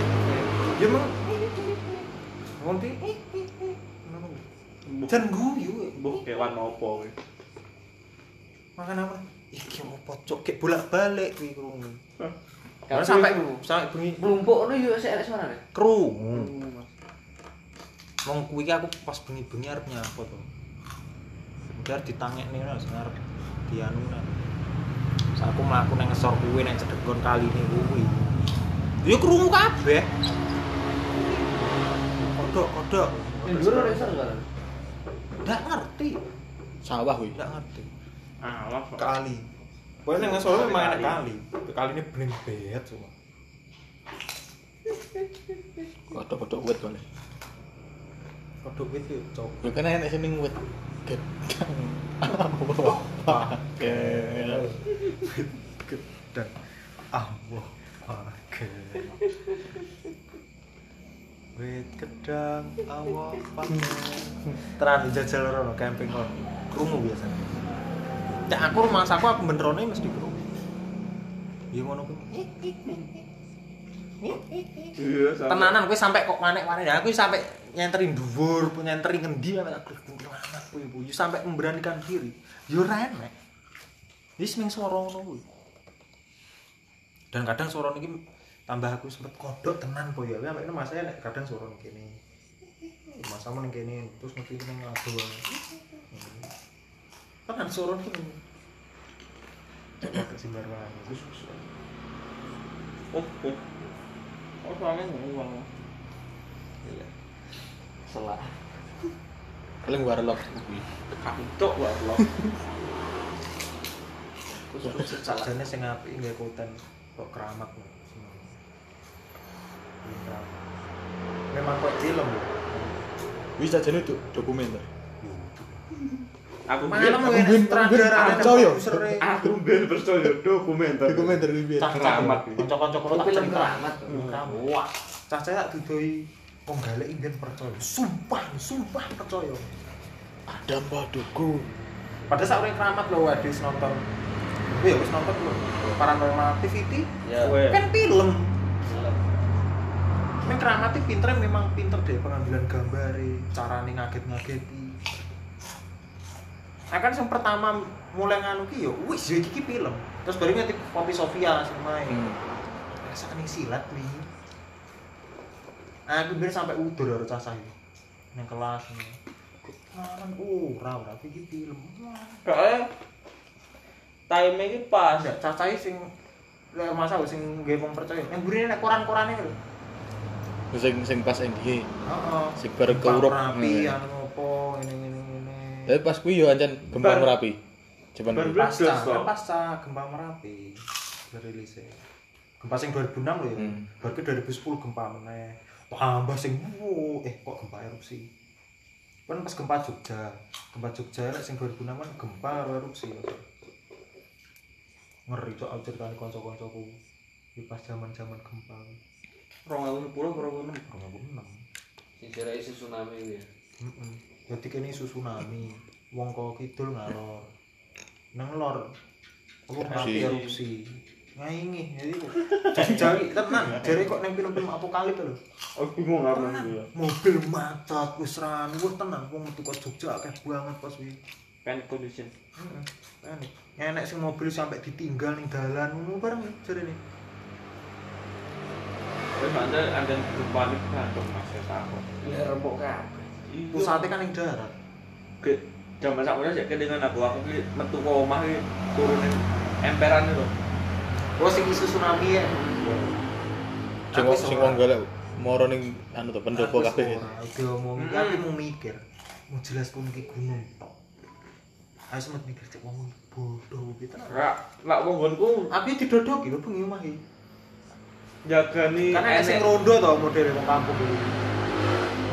Ya 0.78 0.86
meng 0.90 1.04
ngonti. 2.66 2.88
Jan 5.08 5.24
guyu. 5.32 5.88
Mbok 6.02 6.26
kewan 6.26 6.52
opo 6.58 7.02
kuwi? 7.02 7.10
Makan 8.76 9.02
apa? 9.06 9.16
Iki 9.48 9.86
opo 9.86 10.12
cok 10.28 10.44
kayak 10.44 10.58
bolak-balik 10.60 11.32
kuwi 11.38 11.56
krungu. 11.56 11.90
Kabeh 12.88 13.04
sampai 13.04 13.32
krungu. 13.36 13.56
sampai 13.64 13.88
bengi 13.92 14.10
Melumpuk 14.20 14.68
no 14.68 14.72
yo 14.76 14.92
sik 15.00 15.16
enek 15.16 15.24
suarane. 15.24 15.56
krungu. 15.72 16.44
Wong 18.28 18.38
kuwi 18.50 18.68
aku 18.68 18.86
pas 19.08 19.16
bengi-bengi 19.24 19.72
arep 19.72 19.88
nyapa 19.88 20.20
to. 20.20 20.38
Udah 21.80 21.98
ditangekne 22.04 22.60
ngono 22.60 22.76
arep 22.76 23.14
dianu 23.72 24.02
nang. 24.12 24.37
Aku 25.38 25.60
mlaku 25.62 25.94
nang 25.94 26.10
ngesor 26.10 26.34
kuwi 26.42 26.66
nang 26.66 26.74
cedekon 26.74 27.18
kali 27.22 27.46
ini 27.46 27.62
kuwi. 27.70 28.02
Ya 29.06 29.16
krungu 29.22 29.46
kabeh. 29.46 30.02
Kodok, 32.34 32.68
kodok. 32.74 33.08
Anggur 33.46 33.72
ora 33.78 33.90
iso 33.94 34.06
suarane. 34.10 34.42
Ndak 35.46 35.60
ngerti, 35.70 36.08
Sawah 36.82 37.14
kuwi. 37.14 37.30
ndak 37.38 37.48
ngerti. 37.54 37.82
Alah. 38.42 38.82
Kali. 38.98 39.36
Pokoknya 40.02 40.26
nang 40.26 40.30
ngesor 40.34 40.66
memang 40.66 40.84
enak 40.98 41.00
kali. 41.06 41.34
Kali 41.70 41.90
ini 41.94 42.02
bening 42.10 42.32
bet 42.42 42.82
semua. 42.82 43.10
Kodok-kodok 46.10 46.60
wet 46.66 46.78
boleh. 46.82 47.04
Kodok 48.66 48.88
itu 48.96 49.22
cok. 49.38 49.50
Lu 49.62 49.70
kan 49.70 49.86
enak 49.86 50.10
sini 50.10 50.34
wet. 50.42 50.54
Gedang. 51.06 52.07
Oke. 53.28 53.96
Gedang. 55.88 56.50
Allah 57.08 57.66
pakai. 58.04 58.68
Wit 61.58 61.88
gedang 61.98 62.64
Allah 62.86 63.32
pakai. 63.56 63.80
Tenan 64.78 65.10
jajal 65.10 65.42
rono 65.50 65.72
camping 65.74 66.10
rono. 66.12 66.30
Krungu 66.70 67.08
biasanya. 67.08 67.38
Nek 68.48 68.60
aku 68.70 68.76
rumah 68.88 69.04
aku 69.08 69.26
aku 69.26 69.42
benerone 69.48 69.88
mesti 69.88 70.08
krungu. 70.08 70.42
Ya 71.72 71.82
ngono 71.84 72.02
kuwi. 72.06 72.44
Iya, 74.18 75.30
Tenanan 75.38 75.86
kowe 75.86 75.94
sampai 75.94 76.26
kok 76.26 76.42
manek-manek. 76.42 76.90
Ya 76.90 76.98
aku 76.98 77.14
sampai 77.14 77.38
nyenterin 77.70 78.18
dhuwur, 78.18 78.74
nyenterin 78.82 79.22
ngendi 79.22 79.54
sampai 79.54 79.70
tak 79.78 79.94
kuntil 80.02 80.26
anak 80.26 80.62
kowe 80.74 80.82
Bu. 80.90 80.98
Sampai 81.14 81.46
memberanikan 81.46 82.02
diri. 82.02 82.34
Yo 82.66 82.82
ora 82.82 83.06
enek. 83.06 83.30
Wis 84.42 84.58
ming 84.58 84.70
swara 84.70 84.98
ngono 84.98 85.18
kuwi. 85.22 85.40
Dan 87.30 87.46
kadang 87.46 87.70
swara 87.70 87.94
niki 87.94 88.10
tambah 88.66 88.90
aku 88.90 89.06
sempet 89.06 89.38
kodok 89.38 89.78
tenan 89.78 90.10
po 90.10 90.26
ya. 90.26 90.42
Sampai 90.42 90.66
mas 90.66 90.90
saya 90.90 91.06
nek 91.06 91.22
kadang 91.22 91.46
swara 91.46 91.70
kene. 91.78 92.18
Mas 93.22 93.38
sama 93.38 93.62
ning 93.62 93.70
kene 93.70 94.10
terus 94.18 94.34
ngerti 94.34 94.58
ning 94.66 94.82
ado. 94.82 95.14
Tenan 97.46 97.68
swara 97.70 97.94
niki. 98.02 98.22
Kodok 100.02 100.34
simbar 100.34 100.66
wae. 100.66 100.90
Wis 101.06 101.22
wis. 101.22 101.40
Oh, 103.14 103.22
oh. 103.22 103.77
Oh, 104.68 104.76
soalnya. 104.76 105.08
Iya. 106.92 107.06
Selak. 108.12 108.40
Paling 109.88 110.04
warlock 110.04 110.36
kuwi. 110.68 110.80
Kantuk 111.24 111.72
warlock. 111.80 112.20
Sajane 115.24 115.64
sing 115.64 115.80
apik 115.80 116.12
nggae 116.20 116.36
konten 116.36 116.68
kok 117.16 117.32
keramat 117.32 117.72
lho. 117.72 117.88
Memang 121.56 121.76
kok 121.80 121.96
film 122.04 122.28
lho. 122.28 122.40
Wis 123.56 123.72
sajane 123.72 124.04
do 124.04 124.20
dokumenter. 124.36 124.84
Aku 126.68 126.84
Malam 126.84 127.20
sutradara 127.48 128.18
ben 128.28 128.36
percaya. 128.36 128.68
Aku 129.40 129.50
ben 129.64 129.82
percaya 129.88 130.30
dokumenter. 130.44 131.06
Dokumenter 131.16 131.48
kuwi. 131.48 131.76
Keramat. 131.80 132.40
Kanca-kanca 132.44 132.98
kula 133.00 133.14
tak 133.24 133.48
keramat. 133.48 133.94
Keramat. 134.04 134.60
Wah, 134.68 134.88
cah 135.32 135.40
saya 135.40 135.64
tak 135.64 135.80
didoi 135.80 136.28
wong 136.68 136.78
galek 136.84 137.08
ingin 137.08 137.32
percaya. 137.40 137.72
Sumpah, 137.80 138.44
sumpah 138.60 139.04
percaya. 139.16 139.56
Ada 140.44 140.76
baduku. 140.92 141.56
Padahal 142.28 142.44
sak 142.44 142.60
urip 142.60 142.76
keramat 142.76 143.06
lho 143.08 143.24
wis 143.24 143.60
nonton. 143.64 143.92
Wih, 144.84 144.92
wis 145.00 145.08
nonton 145.08 145.34
lho. 145.40 145.52
Paranormal 145.96 146.60
Activity 146.60 147.08
Ya. 147.32 147.48
Weh. 147.48 147.72
kan 147.72 147.88
film. 147.88 148.36
Memang 150.44 150.60
keramat 150.60 150.92
pinter 151.04 151.28
memang 151.36 151.64
pinter 151.76 152.00
deh 152.08 152.16
pengambilan 152.24 152.64
gambar, 152.68 153.16
carane 153.52 153.90
ngaget-ngageti. 153.92 154.77
Nah 156.88 156.98
kan 157.04 157.12
yang 157.12 157.28
pertama 157.28 157.84
mulai 158.16 158.40
nganu 158.40 158.64
ki 158.72 158.88
yo, 158.88 158.92
wis 159.04 159.28
yo 159.28 159.36
iki 159.44 159.60
film. 159.60 159.92
Terus 160.24 160.36
baru 160.40 160.56
ngerti 160.56 160.74
Poppy 160.92 161.12
Sofia 161.12 161.60
sing 161.64 161.76
main. 161.84 162.08
Hmm. 162.08 162.32
Rasane 163.12 163.44
silat 163.44 163.84
nih. 163.92 164.10
Nah, 166.08 166.24
aku 166.24 166.40
biar 166.40 166.48
sampai 166.48 166.72
udur 166.80 167.04
karo 167.04 167.24
cah 167.28 167.36
saya. 167.36 167.68
Nang 168.32 168.48
kelas 168.48 168.84
nih. 168.96 169.36
tenanan 169.98 170.30
ora 170.38 170.92
ora 171.02 171.12
iki 171.20 171.42
film. 171.50 171.78
Soalnya 172.46 172.86
time 174.30 174.56
ini 174.62 174.78
pas. 174.86 175.20
Ada 175.20 175.36
cacai 175.42 175.74
sing 175.74 175.98
lek 176.72 176.94
masa 176.94 177.18
sing 177.26 177.64
nggih 177.64 177.82
wong 177.82 177.92
percaya. 177.92 178.22
Yang 178.30 178.40
burine 178.46 178.66
nek 178.70 178.80
koran-korane 178.80 179.34
lho. 179.36 179.52
Sing 180.78 181.02
sing 181.02 181.18
pas 181.26 181.36
NDH. 181.36 181.82
Heeh. 181.84 182.46
Sing 182.56 182.70
bareng 182.78 183.00
keurup. 183.02 183.32
Rapi 183.32 183.88
Hmm. 183.90 183.94
anu 183.98 184.18
ngene. 184.80 185.17
Tapi 185.88 186.04
pas 186.04 186.20
kuwi 186.20 186.36
yo 186.36 186.52
ancen 186.52 186.76
gempa 186.92 187.08
Bar- 187.08 187.20
Merapi. 187.24 187.56
Cuman 188.12 188.36
Bar- 188.36 188.46
kuwi. 188.46 188.60
pasca, 188.60 188.84
Blas, 188.84 189.00
toh. 189.00 189.12
kan 189.14 189.24
pasca 189.24 189.58
gempa 189.80 190.02
Merapi 190.04 190.56
rilisnya. 191.34 191.88
Gempa 192.60 192.76
sing 192.76 192.92
2006 192.92 193.24
lho 193.40 193.48
ya. 193.48 193.56
Hmm. 193.56 193.88
Baru 193.96 194.12
ke 194.12 194.20
2010 194.20 194.76
gempa 194.78 195.04
meneh. 195.16 195.56
Tambah 195.88 196.36
sing 196.36 196.52
wuh, 196.76 197.24
eh 197.24 197.40
kok 197.40 197.56
gempa 197.58 197.80
erupsi. 197.80 198.28
Kan 199.24 199.40
pas 199.40 199.54
gempa 199.54 199.80
Jogja. 199.80 200.20
Gempa 200.68 200.88
Jogja 200.92 201.32
nek 201.32 201.40
sing 201.40 201.56
2006 201.56 201.80
kan 201.96 202.10
gempa 202.20 202.50
karo 202.60 202.72
erupsi. 202.76 203.08
Ngeri 205.24 205.52
cok 205.54 205.70
aku 205.70 205.82
ceritane 205.82 206.14
kanca-kancaku. 206.14 206.84
Di 207.54 207.64
pas 207.64 207.80
zaman-zaman 207.80 208.36
gempa. 208.38 208.76
2010 209.64 210.12
2006. 210.12 210.68
2006. 210.92 211.48
Sing 212.18 212.28
jare 212.28 212.52
isi 212.52 212.72
tsunami 212.74 213.16
ya. 213.32 213.40
Heeh. 213.78 214.27
Jadi 214.48 214.66
kene 214.72 214.88
isu 214.88 215.04
tsunami. 215.04 215.68
Wong 216.16 216.32
kok 216.32 216.56
kidul 216.56 216.96
ngalor. 216.96 217.44
Nang 218.32 218.56
lor. 218.56 218.88
Apa 219.68 219.84
mati 219.92 220.24
erupsi. 220.24 220.88
Ngaingi, 221.38 221.94
jadi 221.94 222.18
jari 222.98 223.30
tenan. 223.30 223.78
Jare 223.78 224.02
kok 224.02 224.18
nang 224.18 224.34
film-film 224.34 224.74
apokalip 224.74 225.14
lho. 225.22 225.36
Aku 225.78 226.02
bingung 226.02 226.26
karena 226.26 226.50
itu 226.50 226.82
ya. 226.82 226.84
Mobil 226.98 227.36
macet 227.46 228.10
wis 228.18 228.42
ran, 228.42 228.74
wah 228.74 228.92
tenan 228.98 229.22
wong 229.30 229.46
metu 229.46 229.62
kok 229.62 229.78
Jogja 229.78 230.18
akeh 230.18 230.34
banget 230.42 230.74
pas 230.82 230.90
kuwi. 230.90 231.14
Panic 231.62 231.86
condition. 231.86 232.26
Heeh. 232.58 232.82
Panik. 233.22 233.52
Enek 233.78 234.02
sing 234.02 234.18
mobil 234.18 234.50
sampai 234.50 234.82
ditinggal 234.82 235.38
ning 235.38 235.46
dalan 235.46 235.94
ngono 235.94 236.18
bareng 236.18 236.42
jarene. 236.66 236.96
Terus 239.38 239.54
ada 239.54 239.80
ada 239.94 240.14
panik 240.50 240.82
kan 240.90 241.06
dong 241.14 241.28
mas 241.30 241.50
ya 241.54 241.62
takut. 241.70 242.02
Lek 242.26 242.50
rembok 242.50 242.82
kabeh. 242.82 243.17
Pusatnya 243.72 244.06
kan 244.12 244.18
ning 244.22 244.32
darat. 244.32 244.72
ke 245.38 245.54
zaman 246.02 246.26
sakmono 246.26 246.50
sih 246.50 246.66
dengan 246.66 246.98
aku 246.98 247.22
aku 247.22 247.38
ki 247.46 247.62
metu 247.78 247.96
ke 248.02 248.10
omah 248.10 248.42
ki 248.42 248.58
turunin 248.98 249.34
emperan 249.86 250.26
itu. 250.26 250.46
Oh 251.38 251.46
sing 251.46 251.62
isu 251.70 251.86
tsunami 251.86 252.42
ya. 252.42 252.44
Sing 254.10 254.26
Aku 254.26 254.34
sing 254.34 254.58
wong 254.58 254.74
golek 254.74 254.98
moro 255.38 255.70
ning 255.70 255.94
anu 256.18 256.34
to 256.34 256.42
pendopo 256.42 256.82
kabeh. 256.82 257.14
seorang, 257.14 257.46
Diomong, 257.54 257.96
Mm. 258.02 258.10
aku 258.10 258.36
mau 258.42 258.54
mikir. 258.58 258.94
Mau 259.48 259.62
jelas 259.62 259.94
pun 259.94 260.10
ki 260.10 260.26
gunung 260.26 260.58
tok. 260.82 260.90
Aku 262.10 262.18
sempat 262.18 262.42
mikir 262.42 262.66
cek 262.66 262.82
wong 262.82 263.06
bodoh 263.30 263.94
gitu. 264.02 264.18
Rak, 264.18 264.82
lak 264.82 264.98
wong 265.06 265.22
nggonku 265.22 265.70
Aku 265.70 265.86
didodoki 265.94 266.50
lho 266.50 266.58
bengi 266.58 266.82
omah 266.82 266.98
iki. 266.98 267.14
jagani 268.48 269.12
Karena 269.12 269.30
enek 269.38 269.60
rondo 269.60 269.94
to 270.00 270.10
modele 270.18 270.50
wong 270.56 270.66
kampung 270.66 270.98
iki. 270.98 271.16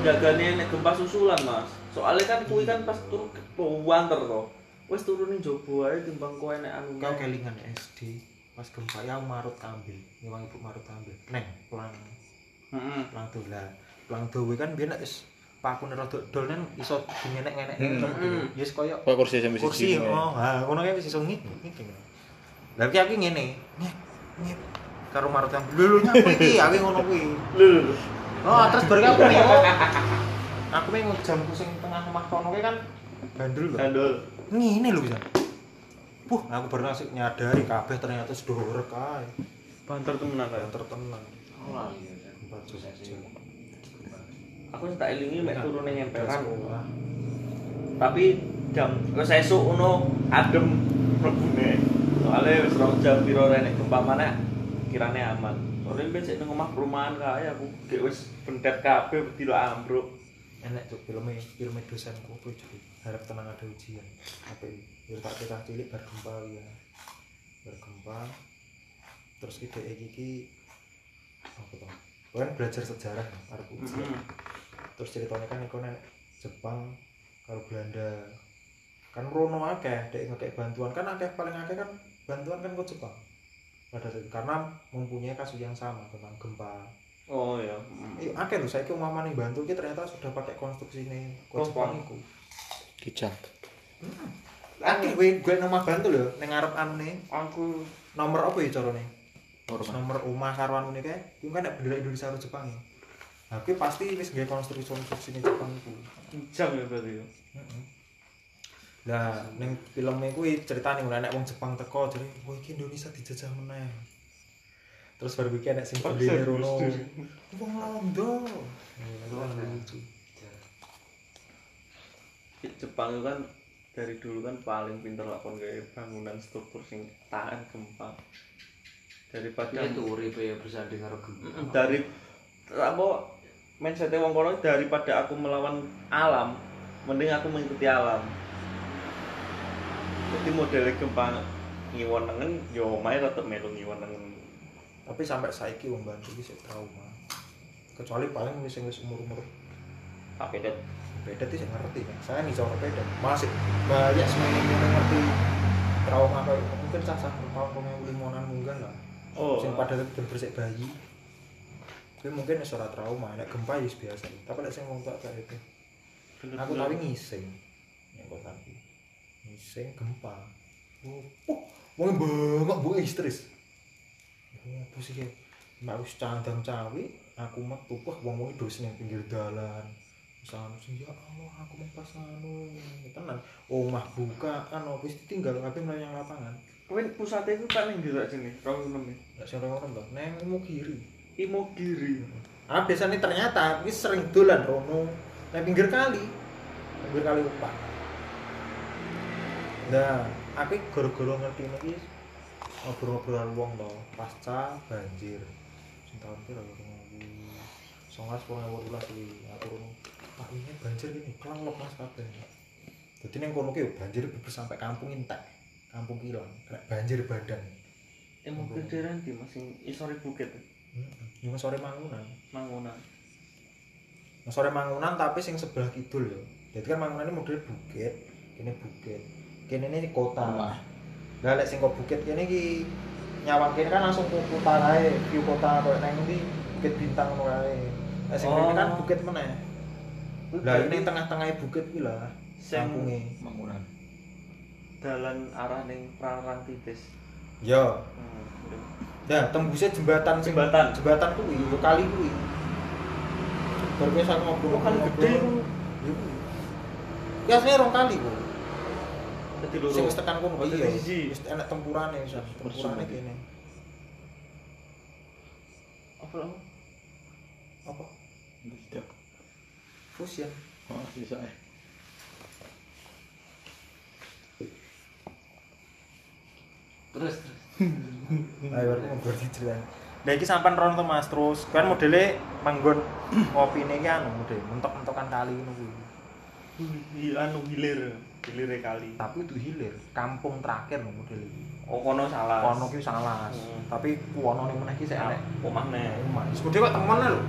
Jagani 0.05 0.43
enek 0.53 0.69
gempa 0.69 0.91
susulan 0.93 1.39
mas. 1.41 1.65
Soalnya 1.89 2.23
kan 2.29 2.39
kuwi 2.45 2.63
kan 2.69 2.85
pas 2.85 2.97
turun 3.09 3.25
ke 3.33 3.41
wanter 3.57 4.19
to. 4.21 4.41
Wes 4.85 5.01
turunin 5.01 5.41
jobo 5.41 5.89
ae 5.89 5.97
timbang 6.05 6.37
kowe 6.37 6.53
enek 6.53 6.69
anu. 6.69 7.01
Kau 7.01 7.17
kelingan 7.17 7.57
SD 7.73 8.21
pas 8.53 8.69
gempa 8.69 9.01
ya 9.03 9.17
marut 9.17 9.57
kambil, 9.57 9.97
nyewang 10.21 10.45
ibu 10.45 10.57
marut 10.61 10.85
kambil. 10.85 11.11
Neng, 11.27 11.43
pelang 11.67 11.91
Heeh. 12.71 13.01
pelang 13.11 13.27
dolan. 13.33 13.67
Pelang 14.05 14.23
dowe 14.29 14.53
kan 14.53 14.69
biyen 14.77 14.93
nek 14.93 15.01
wis 15.01 15.25
pakune 15.65 15.97
rada 15.97 16.21
dol 16.29 16.45
nang 16.45 16.61
iso 16.77 17.01
dingenek-ngenek 17.25 17.77
Hmm. 17.81 18.05
hmm. 18.05 18.43
Yes 18.53 18.69
koyo 18.77 19.01
Kok 19.01 19.17
kursi 19.17 19.41
sampe 19.41 19.57
kursi 19.57 19.97
oh 19.97 20.29
ha 20.37 20.61
ngono 20.61 20.85
kae 20.85 20.93
wis 20.93 21.09
iso 21.09 21.25
ngik 21.25 21.41
ngik 21.41 21.81
Lah 22.77 22.85
iki 22.85 23.01
aku 23.01 23.17
ngene 23.17 23.57
nyek 23.81 23.93
nyek 24.45 24.57
karo 25.09 25.25
marut 25.33 25.49
kambil 25.49 25.73
lho 25.73 25.85
lho 25.89 25.97
nyapa 26.05 26.29
iki 26.37 26.61
aku 26.61 26.75
ngono 26.77 26.99
kuwi 27.09 27.21
lho. 27.57 27.81
Oh 28.45 28.63
terus 28.69 28.85
bareng 28.85 29.05
aku 29.09 29.21
nih 29.25 29.39
aku 30.69 30.87
pengen 30.93 31.17
jamku 31.25 31.53
sing 31.57 31.69
tengah 31.81 32.01
omah 32.05 32.25
kono 32.29 32.49
kan 32.53 32.75
bandul 33.35 33.73
lho 33.73 33.77
Handul. 33.81 34.11
ngene 34.53 34.89
lho 34.93 35.01
bisa 35.01 35.17
Puh, 36.25 36.41
aku 36.49 36.65
baru 36.73 36.89
langsung 36.89 37.13
nyadari 37.13 37.69
kabeh 37.69 38.01
ternyata 38.01 38.33
sudah 38.33 38.57
horek 38.57 38.89
kae. 38.89 39.45
Banter 39.85 40.17
temenan 40.17 40.49
kae. 40.49 40.57
Yang 40.57 40.73
tertenang. 40.81 41.21
Oh 41.61 41.69
lali 41.69 42.01
ya. 42.01 42.33
Empat. 42.33 42.65
Aku 44.73 44.83
tak 44.97 45.09
elingi 45.13 45.45
mek 45.45 45.61
turune 45.61 45.93
nyemperan. 45.93 46.41
Tapi 48.01 48.41
jam 48.73 48.97
wis 49.13 49.37
esuk 49.37 49.69
ngono 49.69 50.17
adem 50.33 50.65
mlebune. 51.21 51.77
Soale 52.25 52.53
wis 52.65 52.73
rong 52.73 52.97
jam 53.05 53.21
piro 53.21 53.45
nek 53.53 53.77
gempa 53.77 54.01
mana 54.01 54.41
kirane 54.89 55.21
aman. 55.21 55.74
Soale 55.85 56.09
ben 56.09 56.25
sik 56.25 56.41
nang 56.41 56.49
omah 56.49 56.73
perumahan 56.73 57.13
kae 57.13 57.45
aku 57.45 57.69
gek 57.85 58.01
wis 58.01 58.33
bentet 58.41 58.81
kabeh 58.81 59.21
dilak 59.37 59.69
ambruk. 59.69 60.17
Enak 60.65 60.89
tuh 60.89 60.97
filmnya, 61.05 61.37
filmnya 61.37 61.85
dosenku 61.85 62.33
apa 62.33 62.49
jadi 62.57 62.77
harap 63.05 63.21
tenang 63.29 63.45
ada 63.45 63.61
ujian. 63.69 64.01
Apa? 64.49 64.65
Ya 65.05 65.21
tak 65.21 65.37
kita 65.37 65.61
cilik 65.61 65.93
bergempa 65.93 66.41
ya. 66.49 66.65
Bergempa. 67.61 68.25
Terus 69.37 69.61
ide 69.61 69.81
iki 70.09 70.49
apa 71.45 71.73
tuh? 71.77 71.93
Kan 72.33 72.49
belajar 72.57 72.81
sejarah 72.81 73.27
harap 73.53 73.67
ujian. 73.69 74.09
Heeh. 74.09 74.21
Terus 74.97 75.13
ceritanya 75.13 75.45
kan 75.45 75.61
iku 75.69 75.85
nek 75.85 76.01
Jepang 76.41 76.97
karo 77.45 77.61
Belanda. 77.69 78.25
Kan 79.13 79.29
rono 79.29 79.69
akeh 79.69 80.09
dek 80.09 80.33
ngekek 80.33 80.57
bantuan 80.57 80.89
kan 80.97 81.13
akeh 81.13 81.29
paling 81.37 81.53
akeh 81.53 81.77
kan 81.77 81.93
bantuan 82.25 82.65
kan 82.65 82.73
ke 82.73 82.83
Jepang. 82.89 83.13
Pada 83.95 84.11
saat 84.11 84.19
itu 84.19 84.27
karena 84.27 84.67
mempunyai 84.91 85.39
kasus 85.39 85.63
yang 85.63 85.71
sama 85.71 86.03
tentang 86.11 86.35
gempa. 86.35 86.83
Oh 87.31 87.55
ya. 87.55 87.79
Mm. 87.79 88.19
Iya, 88.19 88.31
akeh 88.35 88.59
lho 88.59 88.67
saiki 88.67 88.91
omah 88.91 89.23
ning 89.23 89.31
bantu 89.31 89.63
ki 89.63 89.71
ternyata 89.71 90.03
sudah 90.03 90.35
pakai 90.35 90.59
konstruksi 90.59 91.07
ini 91.07 91.31
Oh, 91.55 91.63
Jepang 91.63 91.95
iku. 92.03 92.19
Kijang. 92.99 93.31
Akeh 94.83 95.15
kowe 95.15 95.23
gue 95.39 95.55
nomah 95.63 95.87
bantu 95.87 96.11
lho 96.11 96.27
ning 96.43 96.51
ngarep 96.51 96.75
anune 96.75 97.23
Aku 97.31 97.87
nomor 98.19 98.51
apa 98.51 98.59
ya 98.59 98.67
carane? 98.75 99.07
Nomor 99.71 99.79
Nomor 99.95 100.17
omah 100.27 100.51
karo 100.51 100.75
anune 100.75 100.99
kae 100.99 101.15
iku 101.39 101.55
kan 101.55 101.63
nek 101.63 101.79
bendera 101.79 102.03
Indonesia 102.03 102.27
karo 102.27 102.37
Jepang 102.37 102.67
ya. 102.67 102.79
Nah, 103.45 103.63
kuwi 103.63 103.79
pasti 103.79 104.11
wis 104.19 104.35
nggih 104.35 104.51
konstruksi 104.51 104.83
konstruksi 104.83 105.31
ini 105.31 105.39
Jepang 105.39 105.71
iku. 105.71 105.95
jam 106.51 106.75
ya 106.75 106.83
berarti. 106.83 107.15
ya. 107.15 107.25
Heeh. 107.55 107.94
Lah 109.05 109.45
ning 109.61 109.77
filmnya 109.93 110.33
kuwi 110.33 110.65
ceritane 110.65 111.05
ngono 111.05 111.21
nek 111.21 111.33
wong 111.33 111.45
Jepang 111.45 111.77
teko 111.77 112.09
jadi 112.09 112.25
wah 112.49 112.57
iki 112.57 112.73
Indonesia 112.73 113.13
dijajah 113.13 113.53
meneh. 113.53 113.85
Terus 115.21 115.37
baru 115.37 115.53
iki 115.53 115.69
nek 115.77 115.85
sing 115.85 116.01
bendera 116.01 116.41
rono. 116.41 116.81
Wong 117.61 117.73
Londo. 117.77 118.49
Itu 118.97 119.35
kan. 119.37 119.49
Jepang 122.65 123.09
itu 123.13 123.21
kan 123.21 123.39
dari 123.93 124.17
dulu 124.17 124.41
kan 124.41 124.57
paling 124.65 124.97
pinter 125.05 125.23
lakon 125.23 125.61
kayak 125.61 125.85
bangunan 125.93 126.35
struktur 126.41 126.81
sing 126.89 127.05
tahan 127.29 127.61
gempa 127.69 128.11
daripada 129.29 129.85
tuh 129.93 130.17
uripe 130.17 130.41
ya 130.41 130.57
bersanding 130.57 130.97
karo 130.97 131.21
gempa. 131.21 131.61
Dari 131.69 132.01
apa 132.73 133.05
mindsetnya 133.77 134.17
wong 134.17 134.33
kono 134.33 134.57
daripada 134.57 135.21
aku 135.21 135.37
melawan 135.37 135.85
alam 136.09 136.57
mending 137.05 137.29
aku 137.29 137.53
mengikuti 137.53 137.85
alam 137.85 138.25
jadi 140.35 140.51
modelnya 140.51 140.91
gempa 140.99 141.39
ngiwon 141.95 142.27
nengen 142.27 142.51
yo 142.75 142.99
main 142.99 143.23
tetep 143.23 143.47
melu 143.47 143.71
ngiwon 143.71 144.03
nengen 144.03 144.35
Tapi 145.05 145.21
sampai 145.21 145.53
saiki 145.53 145.87
wong 145.87 146.01
Bantu 146.01 146.33
iki 146.33 146.51
sik 146.51 146.59
trauma. 146.65 147.07
Kecuali 147.95 148.25
paling 148.33 148.59
wis 148.65 148.81
wis 148.83 149.05
umur-umur 149.05 149.39
tapi 150.35 150.59
det 150.59 150.75
beda 151.23 151.47
sih 151.47 151.63
ngerti 151.63 152.03
kan. 152.03 152.17
Saya 152.19 152.43
soal 152.51 152.75
beda. 152.75 152.99
Masih 153.23 153.47
banyak 153.87 154.27
semuanya 154.27 154.59
yang 154.67 154.91
ngerti 154.91 155.19
trauma 156.03 156.39
kayak 156.43 156.61
mungkin 156.83 157.01
cah-cah 157.01 157.31
tahun 157.31 157.69
tahun 157.71 158.03
limonan 158.11 158.43
mungkin 158.51 158.75
lah. 158.83 158.95
oh 159.39 159.55
Sing 159.63 159.71
pada 159.79 159.95
ben 159.95 160.25
bersik 160.27 160.51
bayi. 160.51 160.91
Tapi 162.19 162.33
mungkin 162.33 162.59
ora 162.59 162.87
trauma, 162.91 163.29
nek 163.39 163.47
gempa 163.47 163.79
ya 163.79 163.87
biasa. 163.87 164.27
Tapi 164.43 164.57
nek 164.59 164.73
sing 164.75 164.83
wong 164.91 164.99
tua 164.99 165.15
kayak 165.23 165.47
itu. 165.47 165.57
Aku 166.59 166.75
tapi 166.75 166.99
ngising. 166.99 167.45
Yang 168.19 168.27
kok 168.35 168.41
tapi. 168.43 168.74
Ngising 169.75 169.91
gempa. 169.99 170.31
Oh, 171.03 171.19
oh, 171.51 171.59
wong 171.99 172.15
bengok 172.15 172.79
bu 172.79 172.95
histeris. 172.95 173.51
Oh, 174.55 174.71
apa 174.71 174.97
sih 175.03 175.19
ya? 175.19 175.27
Mak 175.83 175.99
wis 175.99 176.15
candang 176.15 176.63
cawe, 176.63 177.03
aku 177.35 177.59
metu 177.59 177.99
wah 178.07 178.15
wong 178.23 178.39
wong 178.39 178.51
dosen 178.55 178.87
yang 178.87 178.95
pinggir 178.95 179.19
dalan. 179.27 179.83
Sana 180.47 180.71
sing 180.79 180.95
ya 180.95 181.11
Allah, 181.11 181.51
aku 181.59 181.75
mau 181.75 181.91
pas 181.91 182.07
anu. 182.15 182.71
Tenan. 183.11 183.35
Omah 183.67 184.15
bukaan, 184.15 184.79
wis 185.03 185.19
ditinggal 185.27 185.59
kabeh 185.59 185.83
melayang 185.83 186.15
lapangan. 186.15 186.55
kowe 186.87 187.01
pusatnya 187.19 187.59
itu 187.59 187.67
kan 187.67 187.91
yang 187.91 187.99
gerak 187.99 188.29
sini 188.31 188.55
rong 188.63 188.93
enam 188.93 189.11
Enggak 189.11 189.43
sing 189.43 189.59
orang 189.59 189.91
to. 189.91 190.03
Neng 190.15 190.39
mau 190.47 190.63
kiri. 190.63 191.03
imogiri 191.35 192.23
Ah 192.71 192.87
biasanya 192.87 193.19
ternyata 193.19 193.83
wis 193.83 193.99
sering 193.99 194.23
dolan 194.31 194.63
rono 194.63 195.03
nang 195.51 195.67
pinggir 195.67 195.91
kali. 195.91 196.23
hampir 197.03 197.27
kali 197.27 197.43
empat 197.43 197.84
nah 199.93 200.25
aku 200.57 200.81
gara-gara 200.89 201.33
ngerti 201.45 201.63
ini 201.69 201.93
ngobrol-ngobrolan 202.85 203.49
wong 203.53 203.71
to 203.77 203.91
pasca 204.17 204.81
banjir 204.89 205.41
sing 206.09 206.17
tahun 206.17 206.39
piro 206.49 206.61
ya 206.61 206.73
ngono 206.73 206.97
songas 208.09 208.41
pun 208.49 208.61
ewu 208.65 208.81
tulas 208.89 209.05
iki 209.13 209.45
aku 209.45 209.77
rono 209.77 209.89
ah 210.41 210.47
ini 210.49 210.73
banjir 210.81 211.13
ini 211.13 211.31
kelelep 211.37 211.75
mas 211.77 211.93
kabeh 211.97 212.25
jadi 213.21 213.35
neng 213.45 213.51
kono 213.53 213.69
ki 213.73 213.93
banjir 213.97 214.25
beber 214.25 214.49
sampai 214.49 214.77
kampung 214.81 215.13
intek 215.13 215.41
kampung 215.93 216.17
kilang 216.17 216.49
kena 216.65 216.81
banjir 216.89 217.21
badan 217.29 217.61
Emang 218.45 218.69
kejaran 218.69 219.17
di 219.25 219.33
masing 219.33 219.73
isore 219.89 220.13
bukit 220.21 220.45
heeh 220.45 221.49
hmm. 221.49 221.57
sore 221.57 221.81
mangunan 221.81 222.21
mangunan. 222.53 222.93
Sore 224.53 224.69
mangunan 224.69 225.17
tapi 225.17 225.41
sing 225.41 225.57
sebelah 225.57 225.89
kidul 225.89 226.29
ya. 226.29 226.37
Jadi 226.77 226.93
kan 226.93 227.01
mangunan 227.01 227.25
ini 227.25 227.33
model 227.33 227.57
bukit, 227.65 228.13
kene 228.53 228.77
bukit. 228.77 229.17
Kene 229.65 229.89
ini 229.89 230.09
kota. 230.13 230.45
Lah 231.43 231.51
lek 231.57 231.67
sing 231.67 231.81
kok 231.81 231.93
bukit 231.97 232.21
kene 232.25 232.45
iki 232.45 232.85
nyawang 233.45 233.73
kene 233.77 233.89
kan 233.89 234.09
langsung 234.09 234.25
ke 234.29 234.37
utara 234.53 234.97
ae, 234.97 235.13
view 235.29 235.41
kota 235.45 235.81
koyo 235.85 235.97
nang 236.01 236.13
ndi 236.25 236.41
Bukit 236.77 236.93
Bintang 237.01 237.33
ngono 237.33 237.49
ae. 237.65 237.77
Lah 238.29 238.37
sing 238.37 238.49
kene 238.49 238.73
kan 238.73 238.87
Oh. 238.93 238.95
bukit 239.01 239.19
meneh. 239.25 239.49
Lah 240.61 240.75
ini 240.85 241.01
tengah-tengah 241.01 241.57
bukit 241.61 241.85
iki 241.89 242.01
lah. 242.05 242.29
Kampunge. 242.65 243.37
bangunan 243.45 243.81
dalan 245.05 245.53
arah 245.53 245.85
ning 245.85 246.09
Prarang 246.17 246.65
Titis. 246.65 247.13
Ya. 247.61 248.01
Hmm. 248.17 248.41
Nah, 249.29 249.53
tembusnya 249.53 249.93
jembatan 249.93 250.41
Jembatan. 250.41 250.93
jembatan 250.97 251.29
kuwi, 251.37 251.57
yo 251.57 251.77
kali 251.77 252.09
kuwi. 252.09 252.29
Baru 254.01 254.11
wis 254.17 254.29
aku 254.29 254.41
ngobrol. 254.41 254.81
Kali 254.81 254.97
gede 255.13 255.29
kuwi. 255.45 255.61
Ya 257.45 257.61
asline 257.61 257.77
rong 257.77 257.93
kali 257.93 258.17
kok. 258.17 258.44
Dadi 259.63 259.77
loro. 259.79 259.93
Sing 259.93 260.05
tekan 260.11 260.41
kono 260.43 260.55
iya. 260.65 260.75
dadi 260.75 260.99
siji. 260.99 261.17
Wis 261.31 261.39
enak 261.47 261.67
tempurane 261.71 262.17
wis. 262.25 262.35
Tempurane 262.35 263.03
kene. 263.07 263.33
Apa 266.19 266.35
lho? 266.41 266.49
Apa? 267.85 268.05
tidak 268.65 269.05
Fusion. 270.15 270.49
oh 270.89 271.01
bisa 271.13 271.37
eh 271.41 271.53
Terus 277.15 277.35
terus. 277.39 277.59
Ayo 278.75 278.99
ngobrol 278.99 279.35
di 279.39 279.47
cerita. 279.47 279.79
Nah 280.27 280.31
iki 280.35 280.43
sampean 280.43 280.75
rono 280.75 280.99
to 280.99 281.05
Mas 281.07 281.31
terus 281.31 281.63
kan 281.71 281.87
modele 281.87 282.35
manggon 282.59 282.99
ngopine 283.55 284.03
iki 284.03 284.09
anu 284.09 284.35
model 284.35 284.59
mentok-mentokan 284.67 285.27
kali 285.31 285.55
ngono 285.55 285.71
kuwi. 285.79 285.93
Hi- 287.15 287.37
anu 287.39 287.63
hilir, 287.71 288.19
hilire 288.49 288.77
kali. 288.79 289.09
Tapi 289.15 289.37
itu 289.43 289.55
hilir, 289.57 289.93
kampung 290.11 290.61
terakhir 290.61 291.01
lho 291.01 291.11
model 291.11 291.41
iki. 291.41 291.63
Oh 291.85 292.01
kono 292.01 292.25
salah. 292.25 292.61
Kono 292.65 292.85
ki 292.89 292.97
salah. 292.97 293.49
Hmm. 293.49 293.81
Tapi 293.89 294.17
kuwono 294.33 294.65
ning 294.65 294.77
meneh 294.81 294.95
ki 294.97 295.05
sik 295.05 295.17
enek. 295.17 295.39
Omah 295.61 295.85
neh. 295.93 296.17
Omah. 296.25 296.43
Gede 296.49 296.77
kok 296.81 296.93
temen 296.93 297.17
lho. 297.21 297.41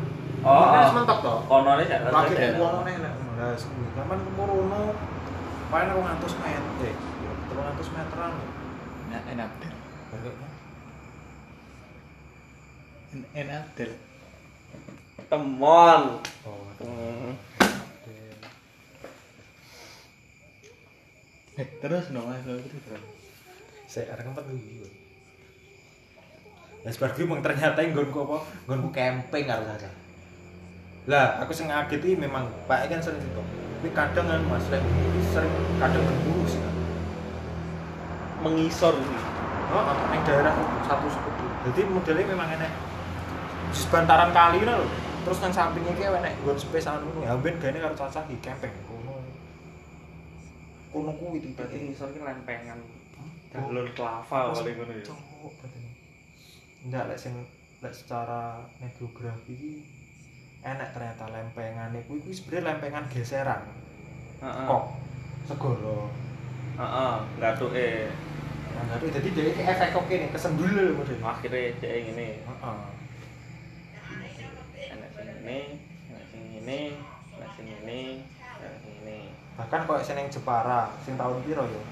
Oh, 0.44 0.64
wis 0.76 0.92
mentok 0.92 1.18
to. 1.24 1.34
Kono 1.48 1.70
ne 1.76 1.84
sak 1.84 2.00
Lagi 2.12 2.34
kuwono 2.56 2.78
nek 2.84 2.94
enek. 3.00 3.12
Lah 3.36 3.52
suwi. 3.56 3.84
Sampeyan 3.96 4.20
kemrono 4.24 4.80
paling 5.66 5.88
200 5.92 6.42
meter. 6.44 6.62
Eh, 6.84 6.94
300 7.50 7.94
meteran. 7.96 8.32
enak 9.06 9.22
enak 9.32 9.50
En- 13.14 13.30
enak 13.32 13.64
del 13.78 13.92
Temon. 15.30 16.02
Oh, 16.44 16.68
Hmm. 16.76 17.32
Eh 21.56 21.68
terus 21.80 22.12
dong 22.12 22.28
mas 22.28 22.44
terus 22.44 22.60
saya 23.88 24.12
arek 24.12 24.28
empat 24.28 24.44
dulu 24.44 24.84
Lah 26.86 26.94
sebar 26.94 27.18
mung 27.26 27.42
ternyata 27.42 27.82
nggonku 27.82 28.14
apa? 28.30 28.38
Nggonku 28.70 28.94
camping 28.94 29.50
harus 29.50 29.66
aja. 29.66 29.90
Lah, 31.10 31.42
aku 31.42 31.50
sing 31.50 31.66
ngaget 31.66 32.14
memang 32.14 32.46
Pak 32.70 32.86
kan 32.86 33.02
sering 33.02 33.18
cerita. 33.18 33.42
Tapi 33.42 33.90
kadang 33.90 34.30
kan 34.30 34.38
Mas 34.46 34.62
sering, 34.70 34.86
sering 35.34 35.50
kadang 35.82 36.06
berburu 36.06 36.46
sih. 36.46 36.62
Kan. 36.62 36.74
Mengisor 38.38 38.94
sih. 39.02 39.20
Oh, 39.74 39.82
ning 40.14 40.22
daerah 40.22 40.54
satu 40.86 41.10
sekutu. 41.10 41.46
Jadi 41.66 41.90
modelnya 41.90 42.22
memang 42.30 42.54
enek 42.54 42.70
di 43.74 43.76
sebantaran 43.82 44.30
kali 44.30 44.62
lho. 44.62 44.86
Terus 45.26 45.42
nang 45.42 45.50
sampingnya 45.50 45.90
ki 45.98 46.06
enek 46.06 46.38
nggon 46.46 46.54
space 46.54 46.86
anu. 46.86 47.10
Ya 47.18 47.34
ben 47.34 47.58
karo 47.58 47.98
cacah 47.98 48.22
iki 48.30 48.38
camping 48.38 48.70
kono. 50.96 51.12
Kuwi 51.20 51.38
Berarti 51.52 51.76
titik. 51.76 51.92
ngisor 51.92 52.08
ki 52.16 52.20
lempengan. 52.24 52.80
Dalur 53.52 53.86
kelava 53.92 54.52
paling 54.56 54.74
ngono 54.80 54.92
ya. 54.96 55.04
Cowok 55.04 55.52
berarti. 55.60 55.78
Ndak 56.88 57.04
lek 57.12 57.18
sing 57.20 57.32
lek 57.84 57.92
secara 57.92 58.64
geografi 58.96 59.52
iki 59.52 59.72
enak 60.64 60.96
ternyata 60.96 61.28
lempengane 61.30 62.00
kuwi 62.08 62.24
kuwi 62.24 62.34
sebenarnya 62.34 62.66
lempengan 62.72 63.04
geseran. 63.12 63.62
Heeh. 64.40 64.66
Kok 64.66 64.84
segoro. 65.46 66.08
Heeh, 66.76 67.14
gathuke. 67.40 67.90
Nah, 68.76 68.84
tapi 68.92 69.08
jadi 69.08 69.28
dia 69.32 69.44
ini 69.56 69.62
efek 69.64 69.96
kok 69.96 70.04
ini 70.12 70.28
kesendul 70.28 70.68
lho 70.68 71.00
model. 71.00 71.16
Akhire 71.24 71.72
dhek 71.80 72.12
ngene. 72.12 72.44
Heeh. 72.44 72.78
Enak 74.92 75.10
sing 75.16 75.24
ngene, 75.24 75.58
enak 76.12 76.24
sing 76.28 76.42
ngene, 76.52 76.80
enak 77.40 77.50
sing 77.56 77.64
ngene. 77.64 78.00
Bahkan 79.56 79.88
kok 79.88 80.04
sing 80.04 80.16
ning 80.20 80.28
Jepara, 80.28 80.92
sing 81.00 81.16
tahun 81.16 81.40
piro 81.44 81.64
ya? 81.64 81.82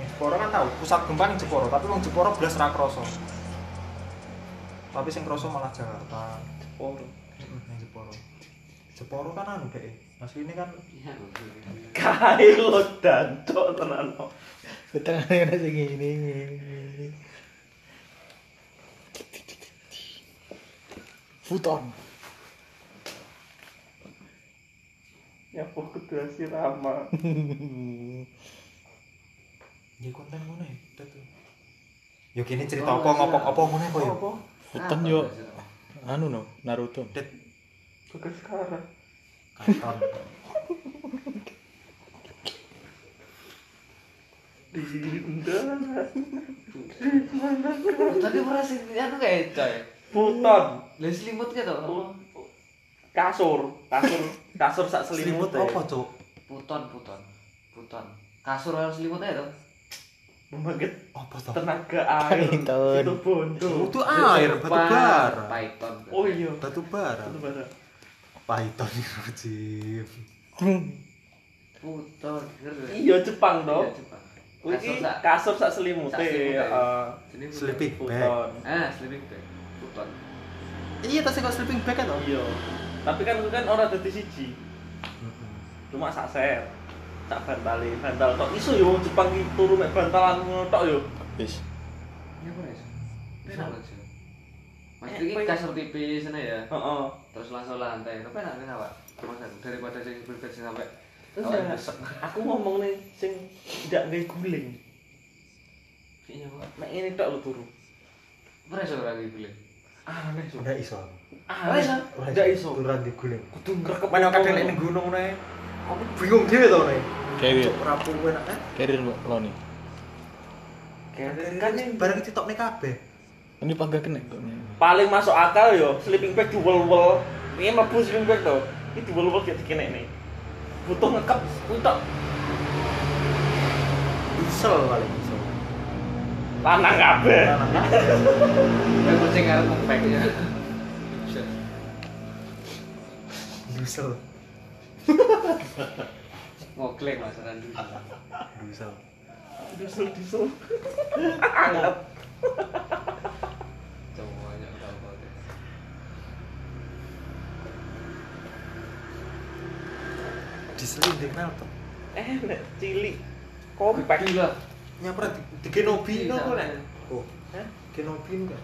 Jepara 0.00 0.34
kan 0.38 0.50
tahu 0.54 0.66
pusat 0.78 1.00
gempa 1.10 1.24
ning 1.26 1.38
Jepara, 1.38 1.66
tapi 1.66 1.84
wong 1.90 2.00
Jepara 2.00 2.30
blas 2.32 2.54
ra. 2.54 2.70
Tapi 4.90 5.08
sing 5.10 5.22
krasa 5.22 5.46
malah 5.50 5.70
Jakarta. 5.70 6.38
Jepor. 6.62 6.98
Heeh, 6.98 7.60
ning 7.66 7.78
Jepara. 7.82 8.10
Jepara 8.94 9.30
kan 9.34 9.46
anu 9.58 9.66
dek. 9.74 9.86
Asli 10.20 10.44
ini 10.44 10.52
kan 10.52 10.68
Iya. 10.92 11.16
Kae 11.96 12.60
lo 12.60 12.84
dancok 13.00 13.72
tenan. 13.72 14.12
no. 14.12 14.28
Ketengahnya 14.92 15.44
ada 15.48 15.56
sing 15.56 15.72
ini. 15.72 16.12
Futon. 21.40 22.09
Ya 25.60 25.68
pokok 25.76 26.08
kudu 26.08 26.16
asirama. 26.24 27.04
ya 30.00 30.08
konten 30.16 30.40
ngono 30.40 30.64
ya. 30.64 30.72
udah 30.72 31.04
tuh. 31.04 31.20
Yo 32.32 32.48
kini 32.48 32.64
cerita 32.64 32.96
apa 32.96 33.04
ngopok 33.04 33.44
apa 33.44 33.60
ngono 33.60 33.84
apa 33.84 34.00
ya? 34.00 34.16
Futon 34.72 35.04
yo. 35.04 35.28
Anu 36.08 36.32
no, 36.32 36.48
Naruto. 36.64 37.04
Det 37.12 37.28
Kok 38.08 38.24
sekarang. 38.40 38.88
katon. 39.60 40.00
Di 44.72 44.80
undangan. 45.20 46.08
Tapi 48.16 48.38
merasa 48.40 48.80
anu 48.80 49.16
kayak 49.20 49.52
coy. 49.52 49.72
Futon. 50.08 50.64
Lah 50.88 51.12
selimut 51.12 51.52
gitu. 51.52 51.76
Kasur, 53.12 53.76
kasur, 53.92 54.22
kasur 54.54 54.86
sak 54.86 55.02
selimut 55.02 55.48
Selimut 55.48 55.70
apa, 55.70 55.80
Cuk? 55.86 56.08
Puton, 56.46 56.82
puton. 56.88 57.20
Puton. 57.70 58.04
Kasur 58.40 58.74
harus 58.74 58.96
selimut 58.96 59.20
aja 59.20 59.38
tuh. 59.38 59.50
Membangkit 60.50 60.90
Apa 61.14 61.38
to? 61.38 61.50
tenaga 61.54 62.02
air. 62.02 62.42
Python. 62.42 62.98
Itu 63.06 63.14
bondo. 63.22 63.70
Itu 63.86 64.00
air, 64.02 64.50
batu 64.58 64.74
bara. 64.74 65.42
Python. 65.46 65.94
Oh 66.10 66.26
iya. 66.26 66.50
Batu 66.58 66.82
bara. 66.90 67.22
Batu 67.22 67.38
bara. 67.38 67.64
Python 68.42 68.90
rajim. 68.90 70.06
Puton. 71.78 72.42
ngerti? 72.60 72.92
Iya 72.98 73.16
Jepang 73.22 73.62
Iya, 73.62 73.68
dong. 73.70 73.86
Jepang. 73.94 74.22
Kuwi 74.60 74.76
Kasur 74.76 74.96
sak. 75.00 75.14
kasur 75.22 75.54
sak 75.56 75.70
selimut 75.70 76.10
ya. 76.12 76.18
puton. 76.18 77.48
Sleeping 77.54 77.92
bag. 78.04 78.50
Ah, 78.66 78.88
sleeping 78.90 79.22
bag. 79.30 79.44
Puton. 79.80 80.08
Iya, 81.06 81.20
tas 81.22 81.38
kok 81.38 81.54
sleeping 81.54 81.80
bag 81.86 81.96
to? 82.02 82.16
Iya. 82.26 82.42
Tapi 83.00 83.22
kan 83.24 83.36
kan 83.48 83.64
ora 83.64 83.88
dadi 83.88 84.10
siji. 84.12 84.52
Cuma 85.88 86.12
sak 86.12 86.28
set. 86.28 86.64
Sak 87.30 87.46
bantali, 87.46 87.94
bantal 88.02 88.36
tok. 88.36 88.52
Iso 88.52 88.76
yo 88.76 88.98
Jepang 89.00 89.30
iki 89.32 89.46
turu 89.56 89.78
mek 89.78 89.94
bantalan 89.96 90.44
ngono 90.44 90.68
tok 90.68 90.82
yo. 90.84 90.98
Wis. 91.40 91.64
Ini 92.44 92.50
apa 92.52 92.60
ya? 92.66 92.74
Bisa. 93.46 93.64
Mas 95.00 95.16
ya? 95.16 95.42
kasur 95.48 95.72
tipis 95.72 96.28
sana 96.28 96.36
ya. 96.36 96.60
Heeh. 96.68 97.02
Terus 97.32 97.48
langsung 97.54 97.80
lantai. 97.80 98.20
Tapi 98.20 98.36
enak 98.36 98.54
kenapa? 98.60 98.88
Mas 99.24 99.40
daripada 99.64 99.98
sing 100.04 100.16
berbeda 100.28 100.48
sing 100.52 100.64
sampai 100.64 100.88
Terus 101.30 101.46
ya, 101.46 101.62
aku 102.26 102.42
ngomong 102.42 102.82
nih 102.82 102.98
sing 103.14 103.30
tidak 103.86 104.10
nggak 104.10 104.26
guling. 104.26 104.74
Iya, 106.26 106.46
Pak. 106.50 106.68
Mek 106.78 106.90
ini 106.90 107.14
tok 107.14 107.30
lho 107.30 107.38
turu. 107.38 107.64
Ora 108.70 108.82
iso 108.82 108.98
ora 108.98 109.14
dipilih. 109.14 109.54
Aneh 110.10 110.46
so. 110.50 110.58
Udah 110.58 110.74
iso. 111.30 111.94
Aneh. 112.26 112.54
iso? 112.54 112.68
Iso. 112.74 112.98
Diguling. 113.06 113.42
Kudu 113.54 113.70
ngrekep. 113.82 114.08
Mana 114.10 114.28
kadang 114.34 114.52
nek 114.54 114.64
ning 114.66 114.78
gunung 114.78 115.06
ngono 115.10 115.18
ae. 115.18 115.32
aku 115.90 116.02
bingung 116.22 116.44
dhewe 116.46 116.66
to 116.70 116.80
nih 116.86 117.00
Carrier. 117.40 117.66
cok 117.66 117.82
rapuh 117.82 118.14
enak 118.30 118.42
kan 118.46 118.58
Carrier 118.78 119.00
mbak 119.02 119.18
lo 119.26 119.36
nih. 119.42 119.54
kan 121.58 121.70
ini 121.74 121.98
barang 121.98 122.20
ditokne 122.22 122.54
kabeh 122.54 122.94
Ini 123.60 123.72
pagak 123.76 124.06
kena 124.08 124.22
kok. 124.24 124.40
paling 124.80 125.08
masuk 125.12 125.34
akal 125.36 125.76
yo 125.76 125.98
sleeping 126.00 126.32
bag 126.32 126.48
duwel-wel 126.48 127.20
ini 127.60 127.74
mlebu 127.74 128.00
sleeping 128.00 128.24
bag 128.24 128.40
to 128.40 128.56
ini 128.96 129.00
duwel-wel 129.04 129.42
dikene 129.44 129.84
nih 129.92 130.06
butuh 130.88 131.12
ngekep 131.12 131.40
tok 131.84 131.98
diesel 134.40 134.76
paling 134.88 135.10
diesel 135.10 135.38
lanang 136.64 136.96
kabeh 136.96 137.44
Yang 139.00 139.16
kucing 139.26 139.44
arep 139.48 139.64
ngepek 139.64 140.00
ya. 140.06 140.20
Diesel. 143.90 144.14
Ngoklek 146.78 147.18
Mas 147.18 147.34
Randy. 147.42 147.74
diesel. 148.62 148.94
Diesel 149.82 150.06
diesel. 150.14 150.46
Anget 151.42 151.98
Cowoknya 154.14 154.68
udah 154.70 154.90
diesel 160.78 161.02
ini 161.10 161.26
kenal 161.34 161.50
tuh 161.58 161.66
enak 162.14 162.62
cilik. 162.78 163.18
Kompak 163.74 164.22
Gila. 164.22 164.54
nyapra 165.02 165.34
di, 165.34 165.40
di 165.66 165.68
Genobi 165.74 166.30
Iya, 166.30 166.30
no 166.30 166.36
sama. 166.38 166.54
nek 166.62 166.68
oh 167.10 167.24
Hah? 167.58 167.66
Genobi 167.90 168.46
kan 168.46 168.54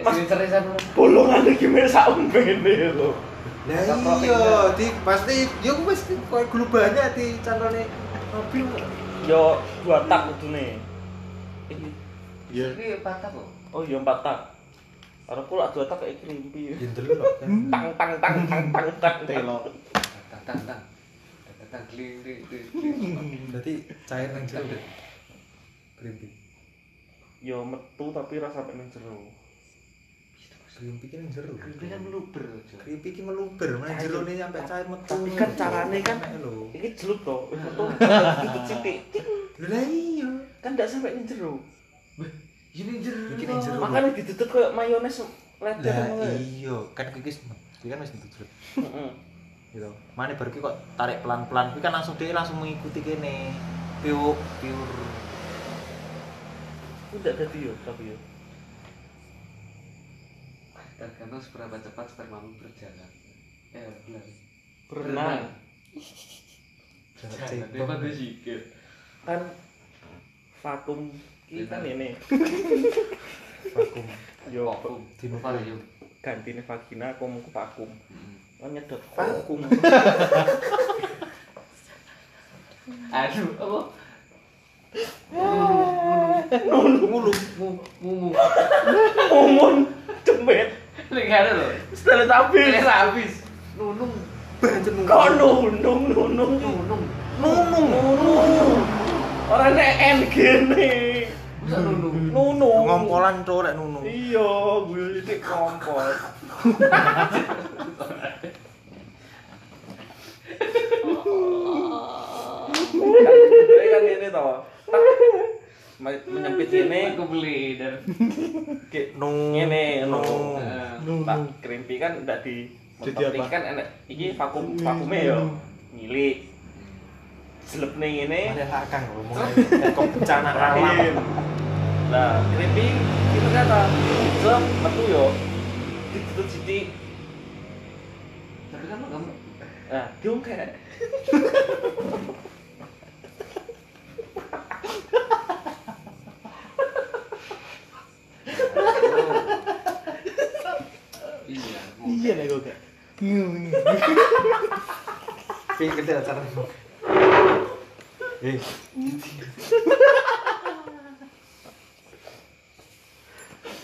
Mas- 0.00 0.24
lu. 0.64 0.72
bolongan 0.96 1.44
iki 1.52 1.68
mek 1.68 1.92
sak 1.92 2.08
umbene 2.16 2.96
lho 2.96 3.33
profit 3.64 4.28
iya 4.28 4.36
ya. 4.36 4.58
di 4.76 4.86
pasti 5.08 5.34
aku 5.64 5.82
pasti 5.88 6.12
koyo 6.28 6.44
gulu 6.52 6.64
banyak 6.68 7.16
di 7.16 7.26
channelnya 7.40 7.88
mobil 8.30 8.68
yo 9.24 9.56
dua 9.80 10.04
tak 10.04 10.28
kudune 10.32 10.76
iki 11.72 11.88
Iya. 12.54 12.70
Ini 12.78 13.02
patah 13.02 13.34
kok. 13.34 13.50
oh 13.74 13.82
yo 13.82 13.98
empat 13.98 14.22
tak 14.22 14.38
Karo 15.26 15.42
pula 15.50 15.74
dua 15.74 15.90
tak 15.90 16.06
kayak 16.06 16.22
krimpi 16.22 16.70
jendel 16.78 17.18
loh 17.18 17.26
kan 17.42 17.50
tang 17.66 17.86
tang 17.98 18.12
tang 18.22 18.36
tang 18.46 18.64
tang 18.70 18.88
tang 19.02 19.16
Telo. 19.26 19.56
Tang 20.30 20.42
tang 20.46 20.60
tang. 20.62 20.80
Tang 21.66 21.84
kling. 21.90 22.22
berarti 23.50 23.72
cair 24.06 24.30
yang 24.30 24.46
jero 24.46 24.78
Grimpi 25.98 26.30
yo 27.42 27.66
metu 27.66 28.14
tapi 28.14 28.38
rasa 28.38 28.62
pengen 28.70 28.86
jero 28.94 29.33
Grimpi 30.74 31.06
kan 31.06 31.22
yang 31.22 31.30
jero 31.30 31.54
Ini 31.54 31.86
kan 31.86 32.00
meluber. 32.02 32.42
Grimpi 32.82 33.08
ki 33.14 33.22
meluber 33.22 33.70
mana 33.78 33.94
jero 33.94 34.26
nih 34.26 34.42
sampai 34.42 34.62
cair 34.66 34.86
metu. 34.90 35.06
tapi 35.06 35.30
kan 35.38 35.50
carane 35.54 35.98
kan 36.02 36.18
Enak 36.18 36.42
lho. 36.42 36.66
iki 36.74 36.88
jelut 36.98 37.22
to 37.22 37.36
wis 37.54 37.60
metu 37.62 37.82
Ting. 38.82 38.98
Lho, 39.54 39.66
lah 39.70 39.82
iya. 39.86 40.28
Kan 40.58 40.74
ndak 40.74 40.90
sampai 40.90 41.14
ning 41.14 41.22
jero. 41.30 41.62
Ini 42.74 42.92
jero. 42.98 43.38
Iki 43.38 43.44
ning 43.46 43.58
jero. 43.62 43.78
makanya 43.78 44.10
ditutup 44.18 44.48
kayak 44.50 44.74
mayones 44.74 45.22
letter 45.62 45.94
lah 45.94 46.06
ngono. 46.10 46.26
iya 46.34 46.76
kan 46.92 47.06
kikis 47.14 47.38
iki 47.78 47.86
kan 47.86 48.02
wis 48.02 48.10
ditutup 48.10 48.48
Heeh. 48.82 49.10
gitu. 49.70 49.90
Mana 50.18 50.34
baru 50.34 50.50
kok 50.50 50.74
tarik 50.98 51.22
pelan 51.22 51.46
pelan 51.46 51.70
tapi 51.70 51.80
kan 51.86 51.94
langsung 51.94 52.18
dia 52.18 52.34
langsung 52.34 52.58
mengikuti 52.58 52.98
kene. 52.98 53.54
Pure 54.02 54.34
pure 54.58 55.06
Udah 57.14 57.30
dadi 57.30 57.58
yo 57.62 57.72
tapi 57.86 58.10
yo. 58.10 58.18
Tergantung 60.94 61.42
seberapa 61.42 61.74
cepat 61.76 62.06
spermamu 62.06 62.54
berjalan. 62.56 63.10
Eh, 63.74 63.90
benar. 64.06 64.24
Berenang. 64.86 65.42
dia 67.14 67.46
cebong 67.48 67.88
pada 67.88 68.10
sikit. 68.10 68.60
Kan 69.24 69.40
vakum 70.60 71.08
ki 71.48 71.64
kan 71.66 71.82
ini. 71.82 72.14
vakum 73.72 74.04
Yo 74.52 74.68
Vakum. 74.68 75.02
Dino 75.16 75.38
Valium. 75.40 75.80
gantine 76.20 76.60
vagina 76.62 77.12
aku 77.12 77.24
mau 77.26 77.40
vakum. 77.50 77.90
Mm. 78.08 78.36
Kan 78.60 78.70
nyedot 78.70 79.02
vakum. 79.12 79.60
Aduh, 83.10 83.50
apa? 83.56 83.80
Nulung 86.52 87.32
Mu- 87.56 87.82
Mumu. 87.98 88.28
mumun 89.32 89.74
cemit. 90.22 90.70
Nggak 91.12 91.40
ada 91.44 91.52
loh. 91.52 91.68
Setelah 91.92 92.48
habis. 92.48 92.64
Ini 92.64 92.80
habis. 92.80 93.44
Nunung. 93.76 94.16
Kok 95.04 95.36
nunung 95.36 96.08
nunung 96.08 96.56
Nunung. 96.56 97.04
nunung 97.40 97.88
nunung. 97.92 98.80
Orang 99.50 99.74
nek 99.76 99.90
en 100.00 100.18
gene. 100.32 100.92
Masa 101.60 101.78
nunung? 101.84 102.16
Nunung. 102.32 102.88
ngompolan 102.88 103.44
tuh 103.44 103.60
lek 103.60 103.76
nunu 103.76 104.00
Iya, 104.04 104.48
gue 104.88 105.20
titik. 105.20 105.44
Kan 105.44 105.76
kan 113.92 114.02
ini 114.08 114.28
toh. 114.32 114.64
Menyempit 116.02 116.68
ini 116.74 117.14
Aku 117.14 117.24
beli 117.30 117.78
dan 117.78 118.02
kayak 118.90 119.14
nu 119.14 119.54
ngene 119.54 120.02
nu 120.04 120.18
ngono. 120.18 121.22
Tak 121.22 121.38
krimpi 121.62 122.02
kan 122.02 122.26
ndak 122.26 122.42
di 122.42 122.66
Jadi 122.98 123.38
apa? 123.38 123.46
kan 123.46 123.62
enak 123.62 123.86
iki 124.06 124.34
vakum 124.34 124.74
vakume 124.74 125.18
yo 125.22 125.38
ngilik. 125.94 126.50
Selep 127.62 127.94
ning 127.94 128.26
ngene 128.26 128.58
ada 128.58 128.64
hakang 128.66 129.06
ngomong 129.06 129.38
kok 129.94 130.06
bencana 130.18 130.50
alam. 130.74 131.14
Nah, 132.04 132.36
krimpi 132.52 132.94
itu 133.34 133.48
kata, 133.50 133.80
selep 134.38 134.64
metu 134.82 135.02
yo. 135.06 135.26
Ditutup 136.10 136.46
sithik. 136.46 136.86
tapi 138.70 138.84
kan 138.86 138.98
kamu 138.98 139.30
Nah, 139.84 140.10
diungkek. 140.18 140.74
iya 152.04 152.32
Iya 152.32 152.32
nek 152.36 152.46
kok 152.50 152.60
gak. 152.64 152.78
pikir 155.74 156.02
dia 156.06 156.22
acara 156.22 156.42
eh 158.44 158.58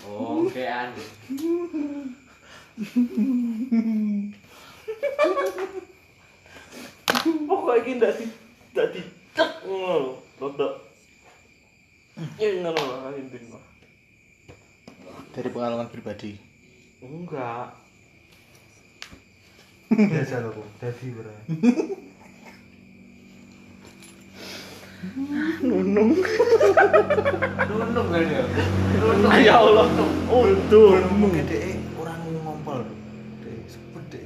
oke 0.07 0.63
ande 0.63 1.03
Pokoknya 7.51 7.91
ndak 7.99 8.13
di 8.17 8.25
ndak 8.73 8.87
di 8.95 9.01
cek 9.35 9.51
ngono 9.67 9.95
lho. 10.01 10.13
Rodok. 10.41 10.73
Ya 12.41 12.49
ngono 12.57 12.81
lah 12.81 13.13
intinya. 13.13 13.59
Dari 15.35 15.49
pengalaman 15.51 15.91
pribadi. 15.91 16.39
Enggak. 17.03 17.75
Biasa 19.91 20.35
loh 20.41 20.51
Bu. 20.55 20.63
dadi 20.79 21.07
berarti 21.11 21.53
nunung 25.61 26.13
kan 28.11 28.21
ya 28.23 28.43
nunung 29.01 29.31
Ya 29.41 29.55
Allah. 29.57 29.85
Untung. 30.29 31.01
mungkin 31.17 31.43
deh 31.49 31.75
orang 31.97 32.19
ngompol 32.39 32.79
deh 33.41 33.57
sebut 33.65 34.03
deh 34.09 34.25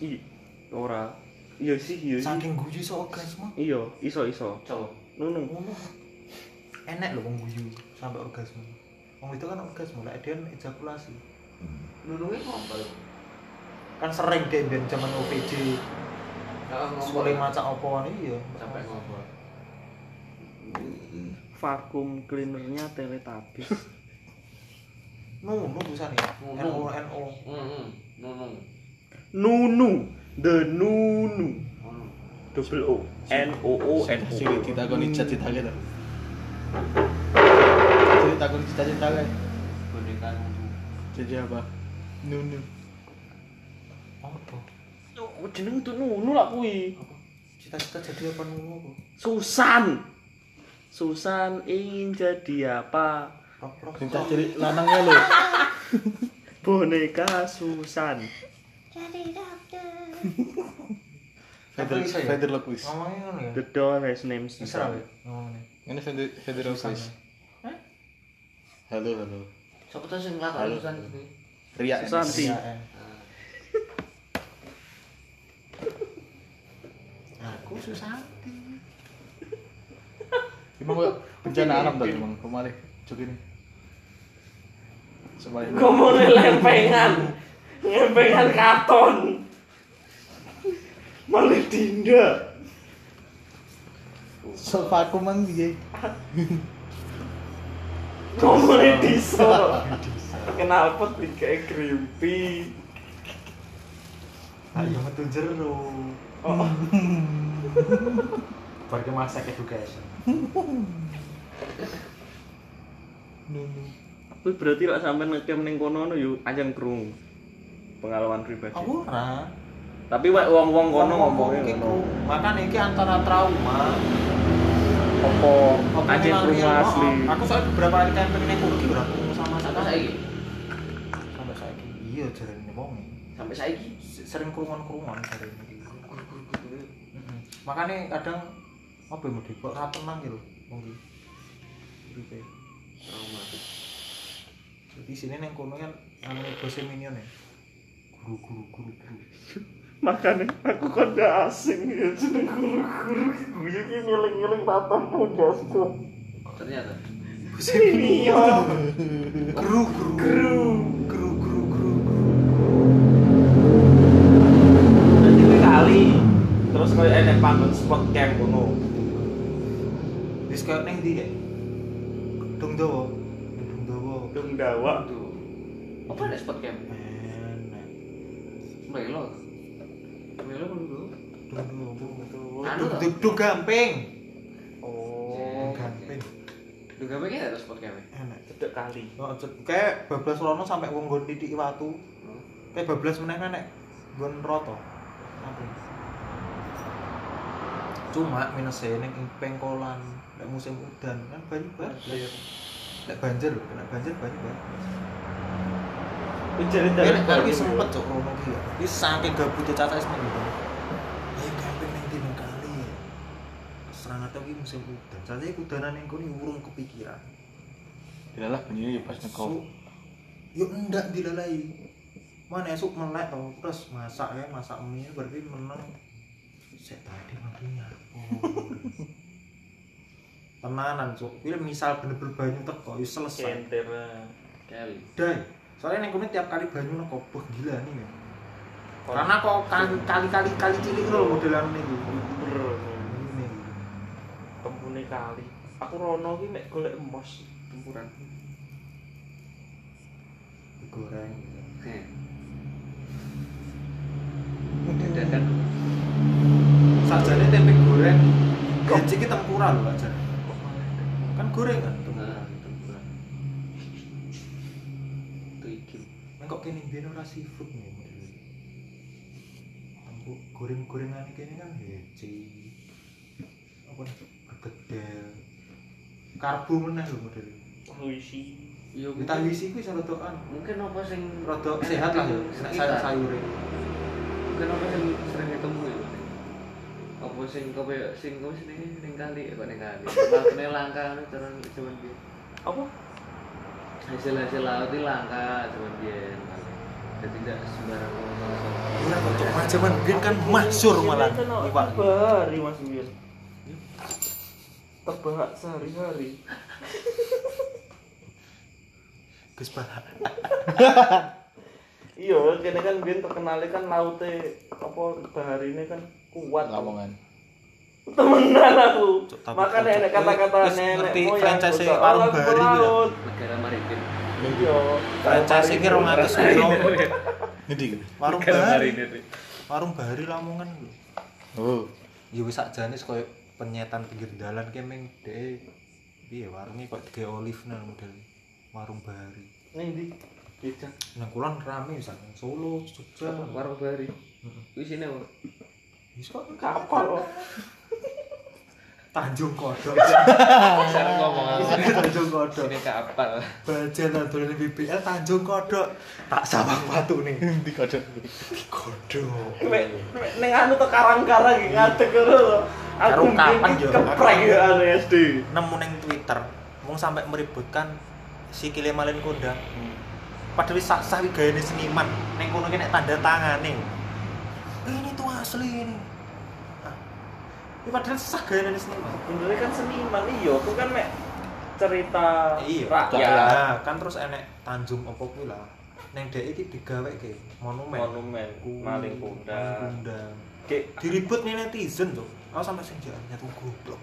I 0.00 0.22
ora. 0.70 1.10
Iya 1.58 1.74
sih, 1.74 1.98
iya 1.98 2.22
sih. 2.22 2.26
saking 2.26 2.54
guyu 2.54 2.78
so 2.78 3.02
orgasme 3.02 3.50
Iya, 3.58 3.82
iso 3.98 4.22
iso. 4.30 4.62
cowok 4.62 4.94
Nunung. 5.18 5.50
enak 6.86 7.18
loh 7.18 7.26
wong 7.26 7.34
guyu 7.42 7.66
sampai 7.98 8.22
orgasme 8.22 8.62
Wong 9.18 9.34
itu 9.34 9.42
kan 9.44 9.58
orgasme 9.58 10.06
lah 10.06 10.14
dia 10.22 10.38
ejakulasi 10.54 11.10
nunungnya 12.06 12.38
ngompol 12.46 12.80
kan 13.98 14.10
sering 14.14 14.46
deh 14.46 14.62
ben 14.70 14.82
zaman 14.86 15.10
OPJ 15.10 15.52
sekolah 17.02 17.34
macam 17.34 17.64
apa 17.74 17.88
iya 18.22 18.38
sampai 18.58 18.82
ngompol 18.86 19.22
Vakum 21.58 22.22
cleanernya 22.30 22.86
Teletubbies. 22.94 23.66
nu 25.42 25.66
nu 25.66 25.78
tulisan 25.82 26.14
ya 26.14 26.30
Nu, 26.38 26.54
N 26.54 26.62
nu. 26.62 26.70
O 26.70 26.84
N 26.86 27.06
O 27.10 27.22
nunung 27.42 27.86
nunung 28.22 28.54
Nunu. 29.34 29.90
The 30.38 30.54
Nunu. 30.70 31.48
Double 32.54 32.82
O. 32.86 32.94
N 33.26 33.50
O 33.66 33.72
O 33.74 33.94
N 34.06 34.20
O. 34.22 34.30
Sing 34.30 34.46
ditakoni 34.62 35.10
cita-cita 35.10 35.50
gitu. 35.50 35.72
Jadi 38.08 38.36
takon 38.38 38.62
cita-cita 38.62 39.06
kan. 39.18 39.26
boneka 39.90 40.28
nunung 40.38 40.70
Jadi 41.18 41.34
apa? 41.42 41.60
Nunu. 42.22 42.77
Apa 44.22 44.56
Apa 45.18 45.46
jeneng 45.54 45.82
tuh 45.82 45.94
Nunu 45.98 46.34
lah 46.34 46.50
kuwi. 46.50 46.94
Cita-cita 47.58 47.98
jadi 48.02 48.30
apa 48.34 48.42
ngono 48.46 48.78
apa? 48.78 48.90
Susan. 49.18 49.84
Susan 50.88 51.62
ingin 51.66 52.14
jadi 52.14 52.82
apa? 52.82 53.34
Minta 53.98 54.22
jadi 54.30 54.54
lanangnya 54.54 54.98
lo. 55.06 55.14
Boneka 56.64 57.46
Susan. 57.50 58.22
Feather 61.78 61.98
bisa 62.02 62.18
ya? 62.18 62.26
Feather 62.34 62.50
Lopez. 62.50 62.82
Ngomongnya 62.90 63.18
ngono 63.22 63.38
ya. 63.38 63.50
The 63.54 63.64
doll 63.70 64.02
has 64.02 64.26
name 64.26 64.50
Susan. 64.50 64.98
ya 64.98 65.02
ngomongnya. 65.22 65.62
Ini 65.86 66.00
Feather 66.02 66.26
Feather 66.42 66.64
Lopez. 66.74 67.00
Halo 68.88 69.10
halo. 69.20 69.40
Siapa 69.92 70.04
tuh 70.08 70.18
sing 70.18 70.34
ngelakon 70.42 70.58
Halo. 70.58 70.74
Susan? 70.82 70.94
Ria. 71.78 71.96
Susanti. 72.02 72.46
Aku 77.68 77.76
Susanti. 77.84 78.80
Emang 80.80 80.96
kok 80.96 81.20
bencana 81.44 81.84
alam 81.84 82.00
tadi 82.00 82.16
emang 82.16 82.32
kemarin 82.40 82.72
cuk 83.04 83.20
ini. 83.20 83.36
Supaya 85.36 85.68
Ngomongnya 85.76 86.32
lempengan. 86.32 87.12
Lempengan 87.84 88.48
katon. 88.56 89.44
Malah 91.28 91.60
dinda. 91.68 92.48
so 94.56 94.88
vakum 94.88 95.28
mang 95.28 95.44
piye? 95.44 95.76
Ngomongnya 98.40 98.96
diso. 99.04 99.44
Kenapa 100.56 101.04
kayak 101.36 101.68
creepy? 101.68 102.72
Ayo 104.72 104.98
metu 105.04 105.22
jero. 105.28 105.76
Oh, 106.40 106.64
Pergi 108.88 109.10
masak 109.10 109.44
education. 109.44 110.02
Tapi 114.28 114.48
berarti 114.54 114.84
lah 114.86 114.98
sampai 114.98 115.26
ngecam 115.26 115.60
ning 115.60 115.76
kono 115.76 116.04
no 116.04 116.14
yuk 116.14 116.40
anjen 116.42 116.70
krung 116.70 117.10
pengalaman 117.98 118.42
pribadi. 118.42 118.72
Aku 118.72 119.02
ora. 119.02 119.50
Tapi 120.08 120.26
wek 120.26 120.46
wong-wong 120.46 120.88
kono 120.88 121.14
ngomongnya 121.18 121.60
ngono. 121.74 122.00
ku- 122.00 122.06
Makanya 122.24 122.60
iki 122.62 122.78
antara 122.78 123.20
trauma 123.20 123.92
Apa 125.18 125.52
krung 126.14 126.46
real, 126.48 126.70
asli. 126.78 127.08
oh, 127.26 127.32
Aku 127.34 127.42
soalnya 127.44 127.66
beberapa 127.68 127.96
kali 127.98 128.10
camping 128.14 128.44
ning 128.46 128.58
Kurgi 128.58 128.86
ora 128.88 129.04
sama 129.34 129.56
sekali. 129.58 129.84
saiki. 129.84 130.12
Sampai 131.34 131.54
saiki. 131.56 131.86
Iya 132.08 132.26
jarene 132.30 132.70
wong. 132.72 132.92
Sampai 133.34 133.54
saiki. 133.54 133.88
Sering 134.00 134.48
krungon-krungon 134.48 135.18
jarene. 135.20 135.67
Makanya 137.68 138.08
kadang 138.16 138.40
apa 139.12 139.24
ya 139.28 139.32
mudi 139.36 139.52
kok 139.60 139.76
ra 139.76 139.92
tenang 139.92 140.24
gitu 140.24 140.40
iki. 140.72 140.92
Uripe. 142.16 142.40
Trauma. 143.04 143.40
Jadi 144.96 145.12
sini 145.12 145.36
neng 145.36 145.52
kono 145.52 145.76
kan 145.76 145.92
anu 146.24 146.40
bose 146.64 146.80
minion 146.88 147.12
ya. 147.12 147.24
Guru 148.24 148.40
guru 148.40 148.62
guru 148.72 148.90
guru. 148.96 149.20
Makanya 150.04 150.48
aku 150.64 150.86
kan 150.96 151.12
gak 151.12 151.52
asing 151.52 151.92
ya 151.92 152.08
jeneng 152.16 152.48
guru-guru. 152.48 153.36
Gue 153.36 153.68
iki 153.68 153.96
ngiling-ngiling 154.00 154.62
tatap 154.64 155.02
muda 155.12 155.48
tuh. 155.68 155.90
Ternyata. 156.56 156.96
Bose 157.52 157.72
minion. 157.76 158.64
Guru 159.52 159.80
guru 159.92 160.64
guru 161.04 161.30
guru 161.36 161.60
guru 161.68 161.92
guru. 162.00 162.16
Kali. 165.60 166.17
Terus 166.88 167.04
kayak 167.04 167.20
enek 167.20 167.36
panggon 167.44 167.68
spot 167.68 168.00
camp 168.16 168.32
ngono. 168.40 168.72
Wis 170.48 170.64
koyo 170.64 170.88
ning 170.88 171.04
ndi 171.04 171.20
kayak. 171.20 171.32
Dong 172.56 172.80
dawa. 172.80 173.12
Dong 173.60 173.82
dawa. 173.84 174.14
Dong 174.32 174.50
dawa. 174.56 174.92
Tuh. 175.04 175.28
Apa 176.08 176.20
ada 176.24 176.36
spot 176.40 176.64
camp? 176.64 176.80
Enak. 176.88 177.84
Melo. 178.88 179.36
Melo 180.40 180.64
kan 180.64 180.78
dulu. 180.80 181.06
Dong 181.52 181.68
dawa. 182.32 182.60
Anu 182.64 182.80
Dong 182.80 182.88
toh? 182.88 182.98
dong- 183.04 183.18
dong 183.20 183.36
gamping. 183.36 183.92
Oh. 184.80 185.76
Gamping. 185.76 186.20
Lu 186.96 187.04
gak 187.04 187.20
pengen 187.20 187.52
ada 187.52 187.58
spot 187.60 187.78
camp? 187.84 188.00
Enak. 188.00 188.38
Cedek 188.48 188.72
kali. 188.72 189.12
Oh, 189.20 189.36
cet- 189.36 189.60
kayak 189.62 190.08
bablas 190.08 190.40
rono 190.40 190.64
sampai 190.64 190.88
wong 190.88 191.04
nggon 191.04 191.28
titik 191.28 191.52
watu. 191.52 191.92
Kayak 192.72 192.88
bablas 192.88 193.20
meneh 193.20 193.36
nek 193.36 193.64
nggon 194.16 194.40
roto. 194.40 194.72
Apa? 195.44 195.87
Cuma 198.14 198.48
minusnya 198.56 198.98
ning 198.98 199.12
ing 199.12 199.26
pengkolan 199.36 200.00
nek 200.40 200.46
musim 200.48 200.74
udan 200.80 201.18
kan 201.28 201.40
banyu 201.50 201.68
banjir. 201.76 202.30
Nek 203.08 203.16
banjir 203.20 203.50
lho, 203.52 203.62
nek 203.76 203.86
banjir 203.92 204.12
banyu 204.16 204.38
banjir. 204.40 204.80
Jadi 206.58 206.88
Ya 206.96 207.10
nek 207.14 207.24
kali 207.28 207.50
sempet 207.54 207.88
cok 207.92 208.04
rono 208.08 208.32
ki. 208.42 208.52
Wis 208.82 208.90
saking 208.90 209.32
gabute 209.36 209.72
caca 209.76 209.94
wis 209.94 210.08
minggu. 210.08 210.42
Ayo 211.38 211.50
camping 211.54 211.90
ning 211.94 212.04
dino 212.10 212.30
kali. 212.34 212.74
Serang 213.94 214.26
atau 214.26 214.42
ki 214.42 214.52
musim 214.58 214.80
udan. 214.82 215.20
Caca 215.22 215.44
iki 215.44 215.60
udanan 215.62 215.94
ning 215.94 216.10
kono 216.10 216.26
urung 216.40 216.58
kepikiran. 216.64 217.20
Dilalah 218.34 218.60
bunyinya 218.66 218.98
ya 218.98 219.02
pas 219.06 219.18
nekop. 219.20 219.62
yuk 220.56 220.70
enggak 220.72 221.12
dilalai 221.12 221.70
mana 222.48 222.72
esok 222.72 222.96
melek 222.96 223.28
toh 223.28 223.52
terus 223.60 223.92
masak 223.92 224.32
ya 224.34 224.44
masak 224.48 224.80
mie 224.80 225.06
berarti 225.12 225.44
menang 225.44 225.78
saya 226.78 226.98
tadi 227.04 227.34
makannya 227.42 227.86
tenanan 230.62 231.10
cuk 231.14 231.32
film 231.42 231.60
misal 231.62 232.02
bener-bener 232.02 232.34
banyu 232.34 232.60
teko 232.66 232.98
ya 232.98 233.06
selesai 233.06 233.66
Kenter. 233.66 233.86
Kali. 234.68 234.96
dai 235.14 235.38
soalnya 235.78 236.06
neng 236.06 236.12
kuning 236.14 236.30
tiap 236.34 236.50
kali 236.50 236.66
banyu 236.70 236.98
neko 236.98 237.22
wah 237.22 237.44
gila 237.54 237.76
nih 237.82 237.94
ya 238.02 238.08
karena 239.08 239.34
kok 239.40 239.58
kali 239.72 239.96
kali 240.04 240.26
kali 240.28 240.50
kali 240.60 240.76
cilik 240.84 241.06
loh 241.08 241.32
modelan 241.32 241.72
ini 241.72 241.80
Bener. 241.80 242.76
ini 243.32 243.46
Tempune 244.60 245.02
kali. 245.08 245.44
Aku 245.80 245.94
rono 245.96 246.36
ki 246.36 246.46
mek 246.52 246.68
golek 246.68 246.92
emos 246.92 247.46
tempuran. 247.72 248.04
digoreng 250.82 251.32
Heh. 251.86 252.02
Dadan. 255.16 255.67
Goreng 257.98 258.20
gaji 258.86 259.14
ki 259.18 259.26
tempura 259.26 259.74
loh 259.74 259.90
aja 259.90 260.10
kan 261.34 261.46
goreng 261.50 261.82
kan 261.82 261.94
Nah, 262.18 262.46
tempuran. 262.62 263.04
Tuh 265.62 265.70
iki. 265.70 265.98
Neng 266.38 266.46
kok 266.46 266.66
kene 266.66 266.82
biyen 266.90 267.10
ora 267.10 267.22
seafood 267.22 267.70
nih 267.70 267.94
model. 267.94 268.26
Ambu 270.02 270.32
goreng-gorengan 270.50 271.30
kene 271.38 271.54
kan 271.62 271.70
heci. 271.78 272.30
Apa 273.86 274.02
nih? 274.02 274.14
Bergedel. 274.50 275.30
Karbo 276.42 276.74
meneh 276.90 277.06
lho 277.06 277.18
model. 277.22 277.46
Wisi. 278.02 278.58
Yo 278.98 279.14
Kita 279.14 279.38
wisi 279.46 279.70
kuwi 279.70 279.82
iso 279.82 279.94
rodokan. 279.94 280.34
mungkin 280.50 280.74
apa 280.82 281.00
sing 281.06 281.22
Rodok 281.46 281.86
sehat 281.86 282.18
lah 282.18 282.26
ya. 282.26 282.38
Nek 282.66 282.72
sayur-sayure. 282.74 283.38
Mungkin 284.42 284.66
apa 284.74 284.84
sing 284.90 285.02
sering 285.30 285.48
ketemu 285.54 285.77
Apa 287.38 287.46
sing 287.46 287.70
kowe 287.70 287.94
sing 288.18 288.42
kowe 288.42 288.50
sing 288.50 288.66
ning 288.98 289.14
kali 289.14 289.54
kok 289.54 289.62
ning 289.70 289.78
kali. 289.78 290.02
Lakune 290.10 290.66
langka 290.74 291.22
cara 291.30 291.46
cuman 291.70 291.94
dia. 292.02 292.14
Apa? 292.66 292.82
Hasil-hasil 294.10 294.66
laut 294.66 294.90
itu 294.90 295.06
langka 295.06 295.70
cuman 295.70 295.92
dia. 296.02 296.34
Jadi 297.22 297.38
tidak 297.46 297.62
sembarang 297.62 298.10
orang 298.10 298.38
Ora 299.06 299.18
kok 299.70 299.94
biyen 300.02 300.18
kan 300.18 300.34
masyhur 300.50 300.98
malah 301.06 301.30
iwak. 301.38 301.94
Sehari 301.94 302.58
Mas 302.58 302.78
Wian. 302.82 303.06
Tebak 305.06 305.50
sehari-hari. 305.54 306.42
Gus 309.54 309.70
Bah. 309.78 309.86
Iya, 312.18 312.38
kene 312.66 312.82
kan 312.82 312.98
biyen 312.98 313.22
terkenal 313.22 313.62
kan 313.70 313.84
laute 313.86 314.58
apa 314.74 315.02
baharine 315.30 315.86
kan 315.86 316.02
kuat. 316.34 316.66
Lamongan. 316.66 317.27
Temenan 318.16 318.74
aku. 318.76 319.08
Cuk, 319.28 319.38
tapi 319.42 319.56
Makanya 319.58 319.90
cuk, 319.90 319.98
enek 319.98 320.10
kata-kata 320.14 320.56
wis 320.64 320.76
nenek 320.76 321.12
moyang. 321.12 321.40
franchise 321.42 321.80
warung 321.88 322.28
bahari 322.30 322.60
gitu. 322.60 322.62
pelaut. 322.78 323.12
negara 323.26 323.56
maritim. 323.60 324.00
Iya. 324.38 324.76
Franchise 325.24 325.68
iki 325.74 325.88
200 325.90 326.40
euro. 326.46 326.66
Ngendi? 327.68 327.86
Warung 328.16 328.40
bahari. 328.40 328.88
Warung 329.68 329.92
bahari 329.92 330.22
Lamongan 330.24 330.68
lho. 330.78 330.90
Oh. 331.58 331.82
Ya 332.30 332.42
wis 332.44 332.56
sakjane 332.56 332.94
koyo 332.96 333.24
penyetan 333.58 334.06
pinggir 334.06 334.30
dalan 334.38 334.68
ki 334.70 334.80
meng 334.84 335.10
dhek 335.26 335.64
piye 336.28 336.46
warunge 336.46 336.86
kok 336.86 337.00
dige 337.08 337.24
olive 337.26 337.64
nang 337.66 337.82
model 337.88 338.12
warung 338.70 339.00
bahari. 339.02 339.42
Ning 339.74 339.88
ndi? 339.96 340.06
Becak. 340.58 340.90
Nang 341.18 341.30
kulon 341.30 341.58
rame 341.62 341.98
misalnya 341.98 342.34
Solo, 342.34 342.82
Jogja. 342.82 343.30
Warung 343.54 343.78
Bari. 343.78 344.10
Kuwi 344.74 344.82
sini 344.82 345.06
kok 346.26 346.44
Kapal. 346.58 347.06
Tanjung 349.08 349.56
Kodok. 349.58 349.96
Saya 350.92 351.16
ngomong? 351.18 351.64
Tanjung 351.64 352.28
Kodok. 352.30 352.70
Sini 352.70 352.78
kapal. 352.84 353.40
Bajan 353.66 354.14
dolan 354.14 354.52
BBL 354.54 355.00
Tanjung 355.02 355.42
Kodok. 355.42 355.90
Tak 356.30 356.44
sawah 356.46 356.78
batu 356.86 357.24
nih. 357.26 357.34
Di 357.66 357.72
kodok. 357.74 357.98
Kodok. 358.70 359.58
Nek 359.64 359.84
nek 360.14 360.32
ning 360.38 360.50
anu 360.54 360.78
to 360.78 360.86
karang-karang 360.86 361.56
iki 361.58 361.74
ngadeg 361.74 362.14
lho. 362.14 362.62
Karo 362.98 363.26
Aku 363.26 363.34
kapan 363.34 363.70
yo? 363.80 363.88
Keprek 363.90 364.38
ya 364.46 364.56
anu 364.70 364.82
SD. 364.86 365.14
Nemu 365.50 365.74
neng 365.78 365.92
Twitter, 366.02 366.38
mau 366.86 366.98
sampai 366.98 367.26
meributkan 367.26 367.94
si 368.54 368.70
Kile 368.70 368.94
Malin 368.94 369.18
Kondang. 369.24 369.58
Padahal 370.54 370.78
iki 370.82 371.30
gayane 371.34 371.62
seniman. 371.62 372.06
Neng 372.38 372.54
kono 372.54 372.70
ki 372.70 372.78
nek 372.78 372.90
tanda 372.94 373.18
tangane. 373.18 373.97
Ini 374.88 375.10
tuh 375.12 375.28
asli 375.28 375.68
ini. 375.84 375.96
Ah. 376.82 376.96
Ini 377.84 377.90
padahal 377.92 378.16
sah 378.16 378.42
gayane 378.48 378.80
seniman. 378.80 379.12
Bener 379.28 379.52
kan 379.60 379.70
seniman 379.76 380.24
iya, 380.40 380.52
aku 380.56 380.70
kan 380.72 380.88
mek 380.90 381.08
cerita 381.78 382.58
Iya, 382.66 382.86
rakyat. 382.90 383.30
Nah, 383.30 383.74
kan 383.86 383.94
terus 384.02 384.16
enek 384.18 384.42
Tanjung 384.66 385.06
opo 385.06 385.30
kuwi 385.30 385.46
lah. 385.46 385.62
Neng 386.16 386.32
dhek 386.32 386.56
iki 386.56 386.62
digaweke 386.72 387.36
monumen. 387.60 388.00
Monumen 388.00 388.48
Kuwi, 388.64 388.80
maling 388.82 389.14
kundang. 389.20 389.76
Kundang. 389.78 390.32
Kayak 390.64 390.96
Diribut 391.00 391.40
nih 391.44 391.54
netizen 391.54 392.16
tuh. 392.16 392.26
Aku 392.52 392.64
sampai 392.64 392.82
sing 392.82 392.96
jalannya 393.04 393.36
tuh 393.36 393.48
goblok. 393.54 394.00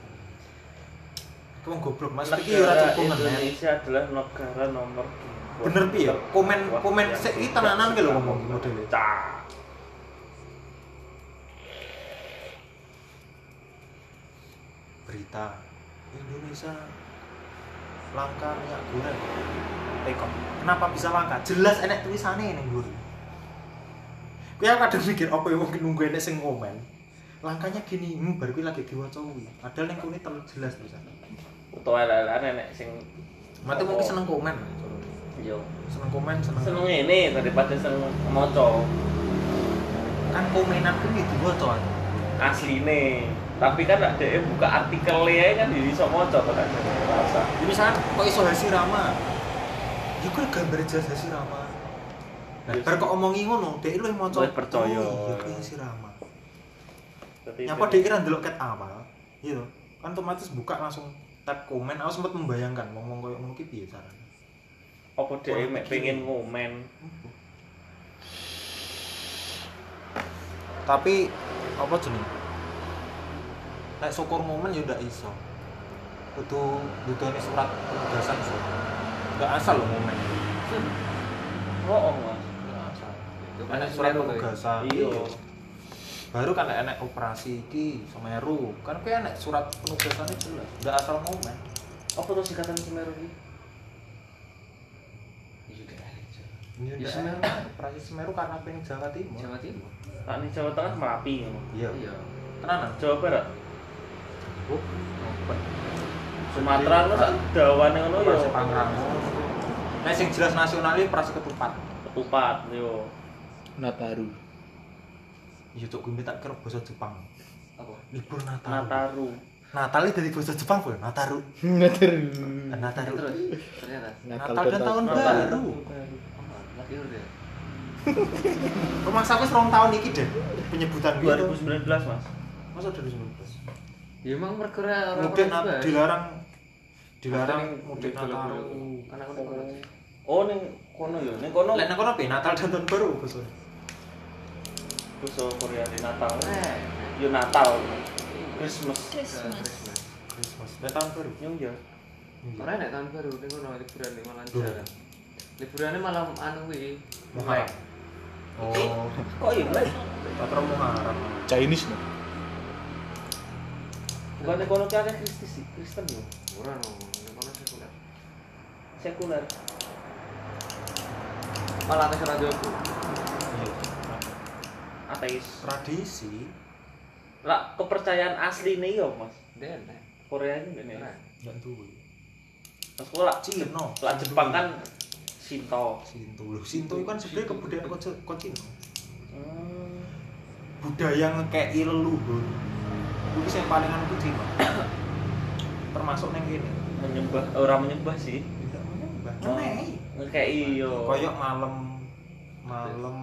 Aku 1.61 1.67
wong 1.73 1.81
goblok 1.81 2.11
Mas 2.13 2.29
iki 2.29 2.61
ora 2.61 2.93
cukup 2.93 3.09
men. 3.09 3.17
Indonesia 3.17 3.69
adalah 3.81 4.03
negara 4.13 4.65
nomor 4.69 5.05
dua. 5.05 5.33
Bener 5.65 5.83
piye? 5.89 6.13
Komen 6.29 6.59
komen 6.79 7.07
sik 7.17 7.35
tenanan 7.51 7.97
ki 7.97 8.01
lho 8.05 8.11
ngomong 8.15 8.37
modele. 8.53 8.85
Cah. 8.87 9.34
Berita 15.05 15.61
Indonesia 16.15 16.73
langka 18.15 18.49
minyak 18.57 18.81
goreng. 18.89 19.19
Tekon. 20.05 20.29
Kenapa 20.63 20.85
bisa 20.89 21.07
langka? 21.11 21.37
Jelas 21.45 21.77
enek 21.83 22.01
tulisannya 22.05 22.57
nggur. 22.57 22.87
Kuwi 24.55 24.71
aku 24.71 24.79
kadang 24.87 25.03
mikir 25.03 25.27
apa 25.27 25.45
ya 25.51 25.57
mungkin 25.59 25.81
nunggu 25.83 26.01
enek 26.09 26.21
sing 26.23 26.39
komen. 26.39 26.75
Langkanya 27.43 27.83
gini, 27.85 28.17
hmm, 28.17 28.39
baru 28.41 28.55
kuwi 28.55 28.65
lagi 28.65 28.81
diwaca 28.87 29.19
kuwi. 29.21 29.45
Padahal 29.59 29.85
ning 29.91 29.97
kene 29.99 30.17
terlalu 30.23 30.43
jelas 30.47 30.73
tulisannya. 30.79 31.11
Utawa 31.75 32.07
elek-elek 32.07 32.51
nek 32.55 32.67
sing 32.73 32.89
Mati 33.65 33.81
mungkin 33.81 34.05
seneng 34.05 34.25
komen. 34.29 34.55
yo 35.43 35.59
Seneng 35.91 36.09
komen, 36.09 36.37
seneng. 36.41 36.63
seneng 36.63 36.85
ini 36.87 37.29
daripada 37.35 37.75
seneng 37.75 38.01
maca 38.31 38.81
Kan 40.31 40.45
komenan 40.55 40.95
kuwi 41.03 41.21
diwaca. 41.21 41.75
asline. 42.39 43.44
Tapi 43.55 43.81
kan 43.87 43.99
ada 44.03 44.25
yang 44.25 44.43
buka 44.51 44.67
artikelnya 44.67 45.47
kan 45.55 45.67
di 45.71 45.79
iso 45.87 46.03
maca 46.11 46.43
to 46.43 46.51
kan 46.51 46.67
rasa. 47.07 47.41
Ya 47.63 47.65
misalkan 47.65 47.95
kok 47.95 48.25
iso 48.27 48.41
Hasirama. 48.43 49.15
Ya 50.19 50.27
kuwi 50.35 50.45
gambar 50.51 50.79
jelas 50.83 51.07
Hasirama. 51.07 51.61
Nah, 52.65 52.73
Yes. 52.73 52.81
bar 52.81 52.97
kok 52.97 53.13
omongi 53.13 53.45
ngono, 53.45 53.77
dhek 53.79 54.01
lu 54.01 54.09
yang. 54.11 54.41
Luwih 54.43 54.51
percaya. 54.51 54.99
Oh, 54.99 55.31
iya 55.31 55.35
kuwi 55.39 55.53
Hasirama. 55.55 56.09
Dadi 57.47 57.61
Nyapa 57.63 57.85
dhek 57.87 58.01
kira 58.03 58.15
ndelok 58.19 58.41
ket 58.43 58.55
awal. 58.59 59.07
Iya. 59.39 59.63
Kan 60.03 60.11
otomatis 60.11 60.51
buka 60.51 60.75
langsung 60.75 61.15
tab 61.47 61.63
komen. 61.71 61.95
Aku 61.95 62.11
sempat 62.11 62.35
membayangkan 62.35 62.91
ngomong 62.91 63.23
koyo 63.23 63.39
ngono 63.39 63.55
ki 63.55 63.71
piye 63.71 63.87
carane. 63.87 64.25
apa 65.15 65.31
dia 65.47 65.63
mek 65.71 65.87
pengen 65.87 66.27
ngomen 66.27 66.83
Tapi 70.83 71.31
apa 71.79 71.95
jeneng? 71.97 72.44
Nek 74.05 74.13
syukur 74.13 74.37
momen 74.37 74.69
ya 74.69 74.85
ndak 74.85 75.01
iso. 75.01 75.33
Kudu 76.31 76.77
butuhne 77.03 77.41
surat 77.41 77.65
penugasan 77.65 78.37
sih. 78.37 78.53
Enggak 79.33 79.49
asal 79.57 79.75
lo 79.75 79.85
momen. 79.87 80.13
oh 81.89 82.13
mas 82.15 82.37
Nggak 82.37 82.83
asal. 82.87 83.11
Itu 83.49 83.63
kan 83.65 83.81
surat 83.83 84.11
Semeru, 84.11 84.21
penugasan. 84.23 84.81
iya 84.87 85.09
baru 86.29 86.51
kan 86.51 86.67
enek 86.67 86.99
operasi 86.99 87.63
iki 87.63 88.03
Semeru 88.05 88.75
kan 88.83 88.99
kuwi 88.99 89.15
enek 89.15 89.33
surat 89.33 89.71
penugasannya 89.79 90.35
jelas 90.35 90.67
nggak 90.83 90.95
asal 90.97 91.15
momen 91.23 91.55
apa 92.11 92.27
tuh 92.27 92.43
singkatan 92.43 92.75
Semeru 92.75 93.15
ini 93.15 93.31
Iya, 96.75 96.93
Ya, 96.99 97.07
Semeru. 97.07 97.39
operasi 97.39 97.99
Semeru 98.03 98.35
karena 98.35 98.59
pengen 98.59 98.83
Jawa 98.83 99.07
Timur 99.09 99.39
Jawa 99.39 99.57
Timur. 99.57 99.87
tak 100.21 100.35
nih 100.37 100.49
Jawa 100.51 100.69
Tengah 100.75 100.93
Merapi 100.93 101.33
ngono 101.41 101.59
iya 101.71 101.89
Iya. 101.95 102.13
tenanan 102.59 102.91
Jawa 102.99 103.15
Barat 103.17 103.45
oh 103.47 103.64
Sumatera 106.55 106.97
lu 107.11 107.15
sak 107.19 107.31
dawane 107.51 107.97
ngono 107.99 108.17
ya? 108.17 108.23
Operasi 108.23 108.49
Pangrango 108.49 109.05
nah 110.05 110.13
sing 110.13 110.29
jelas 110.29 110.53
nasionalnya 110.53 111.09
operasi 111.09 111.33
ketupat. 111.33 111.73
Ketupat 112.05 112.69
yo. 112.69 113.09
Nataru. 113.81 114.29
iya 115.75 115.89
cok 115.89 116.07
gue 116.07 116.23
tak 116.23 116.39
kira 116.45 116.53
bahasa 116.61 116.79
Jepang. 116.85 117.17
Apa? 117.75 117.91
libur 118.13 118.39
Natal 118.45 118.85
Nataru. 118.85 119.33
Natalnya 119.73 120.13
dari 120.13 120.29
bahasa 120.29 120.53
Jepang 120.53 120.79
boy 120.85 120.93
Nataru. 121.01 121.41
Nataru. 121.65 122.21
Nataru. 122.69 123.13
Terus 123.17 123.35
ternyata. 123.81 124.09
Natal 124.29 124.53
dan 124.69 124.81
tahun 124.85 125.03
Natal. 125.09 125.35
baru. 125.41 125.63
Rumah 129.09 129.23
sampai 129.25 129.49
serong 129.49 129.73
tahun 129.73 129.89
iki 129.97 130.13
deh 130.13 130.27
penyebutan 130.69 131.17
gitu. 131.17 131.33
2019 131.65 131.89
mas. 131.89 132.23
Masa 132.77 132.93
2019 132.93 133.35
Ya 134.25 134.33
emang 134.41 134.57
perkara 134.57 135.13
orang 135.13 135.29
mudik 135.29 135.45
dilarang 135.85 136.23
dilarang 137.21 137.61
mudik. 137.85 138.09
Kan 138.17 138.25
ning 138.25 139.29
kono. 139.37 139.53
oh 140.25 140.41
ning 140.49 140.59
kono 140.97 141.17
yo 141.21 141.33
ning 141.37 141.53
kono 141.53 141.77
Lek 141.77 141.85
nang 141.85 141.97
kono 142.01 142.11
piye? 142.17 142.25
Natal 142.25 142.57
dan 142.57 142.73
tahun 142.73 142.89
baru 142.89 143.21
bos. 143.21 143.37
basa 145.21 145.43
Korea 145.61 145.85
di 145.93 145.97
Natal 146.01 146.33
Eh, 146.41 146.73
yo 147.21 147.29
Natal 147.29 147.77
Christmas 148.57 148.97
Christmas. 149.13 149.61
Christmas. 150.33 150.71
Tahun 150.89 151.09
baru. 151.13 151.29
New 151.45 151.53
Year 151.61 151.77
Ora 152.57 152.81
nek 152.81 152.89
tahun 152.89 153.07
baru 153.13 153.29
ning 153.29 153.49
kono 153.53 153.77
liburan 153.77 154.09
ning 154.17 154.25
malah 154.25 154.43
Duh. 154.49 154.61
jalan. 154.65 154.87
Liburannya 155.61 155.99
malam 156.01 156.27
anu 156.35 156.59
kuwi. 156.65 156.97
Muharram. 157.37 157.69
Oh, 158.57 159.05
kok 159.13 159.51
iya 159.53 159.69
Black? 159.69 159.87
Patra 160.41 160.59
Muharram. 160.65 161.17
Chinese. 161.45 161.85
Bukan 164.45 164.85
ki 164.85 164.95
akeh 165.01 165.13
Kristen 165.25 165.47
sih 165.49 165.65
Kristen 165.73 166.05
no, 166.05 166.21
ning 166.61 167.33
kono 167.33 167.49
sekuler. 167.49 167.91
sekuler 169.01 169.43
Malah 171.85 172.09
tes 172.09 172.21
jogo. 172.21 172.69
Iya. 172.69 173.69
ateis 175.09 175.45
Tradisi 175.65 176.45
lah 177.45 177.73
kepercayaan 177.77 178.37
asli 178.41 178.77
nih 178.77 179.01
yo 179.01 179.17
mas 179.17 179.33
Den. 179.57 179.81
Korea 180.29 180.61
ini 180.61 180.97
Ora. 180.97 181.13
enggak 181.41 181.55
duwe. 181.61 181.89
mas 182.97 183.09
lah 183.17 183.37
Cina. 183.41 183.65
lah 184.01 184.13
Jepang 184.17 184.49
kan 184.53 184.77
Shinto 185.41 186.01
Sinto. 186.01 186.41
Loh, 186.41 186.65
Sinto 186.65 186.97
itu 186.97 187.05
kan 187.05 187.17
sebenarnya 187.21 187.49
kebudayaan 187.53 187.85
kok 187.85 187.99
kok 188.25 188.37
Cina. 188.41 188.65
hmm. 189.33 190.01
Budaya 190.85 191.27
ngekei 191.37 191.85
leluhur. 191.85 192.74
Itu 193.35 193.49
yang 193.51 193.67
paling 193.67 193.91
anu 193.91 194.15
Cina. 194.19 194.45
Termasuk 195.91 196.29
neng 196.31 196.45
kene. 196.47 196.71
menyembah 196.95 197.43
orang 197.59 197.85
menyembah 197.85 198.15
sih 198.15 198.39
Tidak 198.41 198.83
menyembah. 198.87 199.33
Oh. 199.43 199.59
Ngenei. 199.59 199.99
ngekei 200.15 200.79
yo 200.79 201.03
Koyok 201.03 201.35
malam 201.35 201.99
malam 202.63 203.17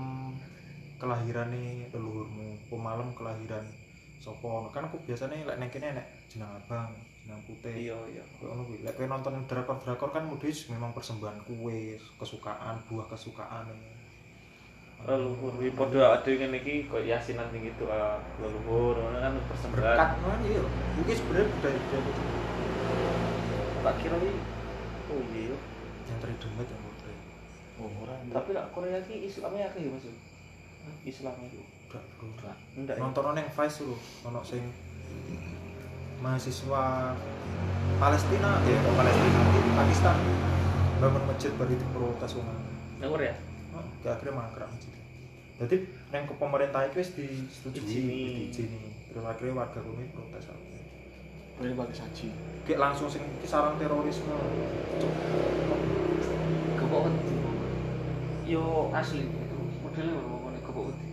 kelahirane 1.00 1.90
leluhurmu, 1.90 2.62
pemalem 2.70 3.10
kelahiran 3.18 3.66
sapa 4.22 4.70
kan 4.70 4.86
aku 4.86 5.02
biasanya 5.02 5.42
lek 5.42 5.58
neng 5.58 5.70
kene 5.74 5.98
nek 5.98 6.06
jeneng 6.30 6.46
abang, 6.46 6.94
jeneng 7.26 7.42
putih. 7.42 7.74
iya 7.74 7.98
iya 8.06 8.22
Kayak 8.38 8.54
ngono 8.54 8.62
kuwi. 8.70 8.78
Lek 8.86 8.94
kowe 8.94 9.06
nonton 9.10 9.34
drakor-drakor 9.50 10.14
kan 10.14 10.30
mudhe 10.30 10.54
memang 10.70 10.94
persembahan 10.94 11.42
kue, 11.42 11.98
kesukaan, 12.22 12.86
buah 12.86 13.10
kesukaan. 13.10 13.66
Leluhur 15.02 15.52
iki 15.58 15.74
padha 15.74 16.14
ada 16.14 16.30
ngene 16.30 16.62
iki 16.62 16.86
kok 16.86 17.02
yasinan 17.02 17.50
ning 17.50 17.66
gitu 17.66 17.90
ah, 17.90 18.22
leluhur 18.38 18.94
ngono 18.94 19.18
kan 19.18 19.34
berkat 19.34 19.46
persembahan 19.50 19.98
kan 19.98 20.38
iya. 20.46 20.62
Iki 21.02 21.12
sebenarnya 21.18 21.50
budaya 21.50 21.78
budaya 21.82 22.02
itu 22.06 22.22
tak 23.82 23.94
kira 23.98 24.16
iki 24.22 24.32
oh 25.10 25.20
iya 25.34 25.42
yo. 25.50 25.56
yang 26.06 26.18
terhidup 26.22 26.52
yang. 26.54 26.82
Oh, 27.82 27.90
orang. 28.06 28.20
tapi 28.30 28.50
lah 28.54 28.70
Korea 28.70 29.02
iki 29.02 29.26
Islamnya 29.26 29.66
akeh 29.74 29.82
ya 29.82 29.90
Mas 29.90 30.06
Islamnya 31.02 31.50
itu 31.50 31.58
Udah, 31.90 32.02
bro. 32.16 32.52
enggak 32.78 32.94
ya? 32.94 33.00
Nonton 33.02 33.34
neng 33.34 33.48
Vice 33.50 33.78
lho, 33.82 33.96
ono 34.22 34.40
sing 34.46 34.62
mahasiswa 36.22 36.84
Palestina, 37.98 38.50
ya 38.62 38.78
Palestina, 38.94 39.40
Pakistan 39.82 40.16
bangun 41.02 41.22
masjid 41.26 41.50
baru 41.58 41.74
itu 41.74 41.86
protes 41.90 42.38
wong. 42.38 42.46
Nang 43.02 43.10
Korea 43.10 43.34
akhirnya 44.10 44.34
mangkrak 44.34 44.66
masjid. 44.66 45.02
Jadi 45.62 45.76
neng 46.10 46.24
ke 46.26 46.34
pemerintah 46.34 46.82
itu 46.90 46.98
disetujui, 46.98 47.86
Izini. 47.86 48.18
wis 48.50 48.56
diizini. 48.58 48.82
Terus 49.12 49.24
akhirnya 49.28 49.62
warga 49.62 49.78
kuwi 49.78 50.10
protes 50.10 50.50
apa. 50.50 50.64
Boleh 51.60 51.74
pakai 51.78 51.96
saji. 52.02 52.26
Kayak 52.66 52.80
langsung 52.90 53.06
sing 53.06 53.22
kisaran 53.38 53.78
terorisme. 53.78 54.34
Gepok 56.74 57.00
wedi. 57.06 57.36
Yo 58.48 58.90
Asli 58.90 59.22
itu 59.22 59.58
modelnya 59.84 60.18
ngono 60.18 60.36
ngene 60.50 60.58
gepok 60.66 60.84
wedi. 60.90 61.06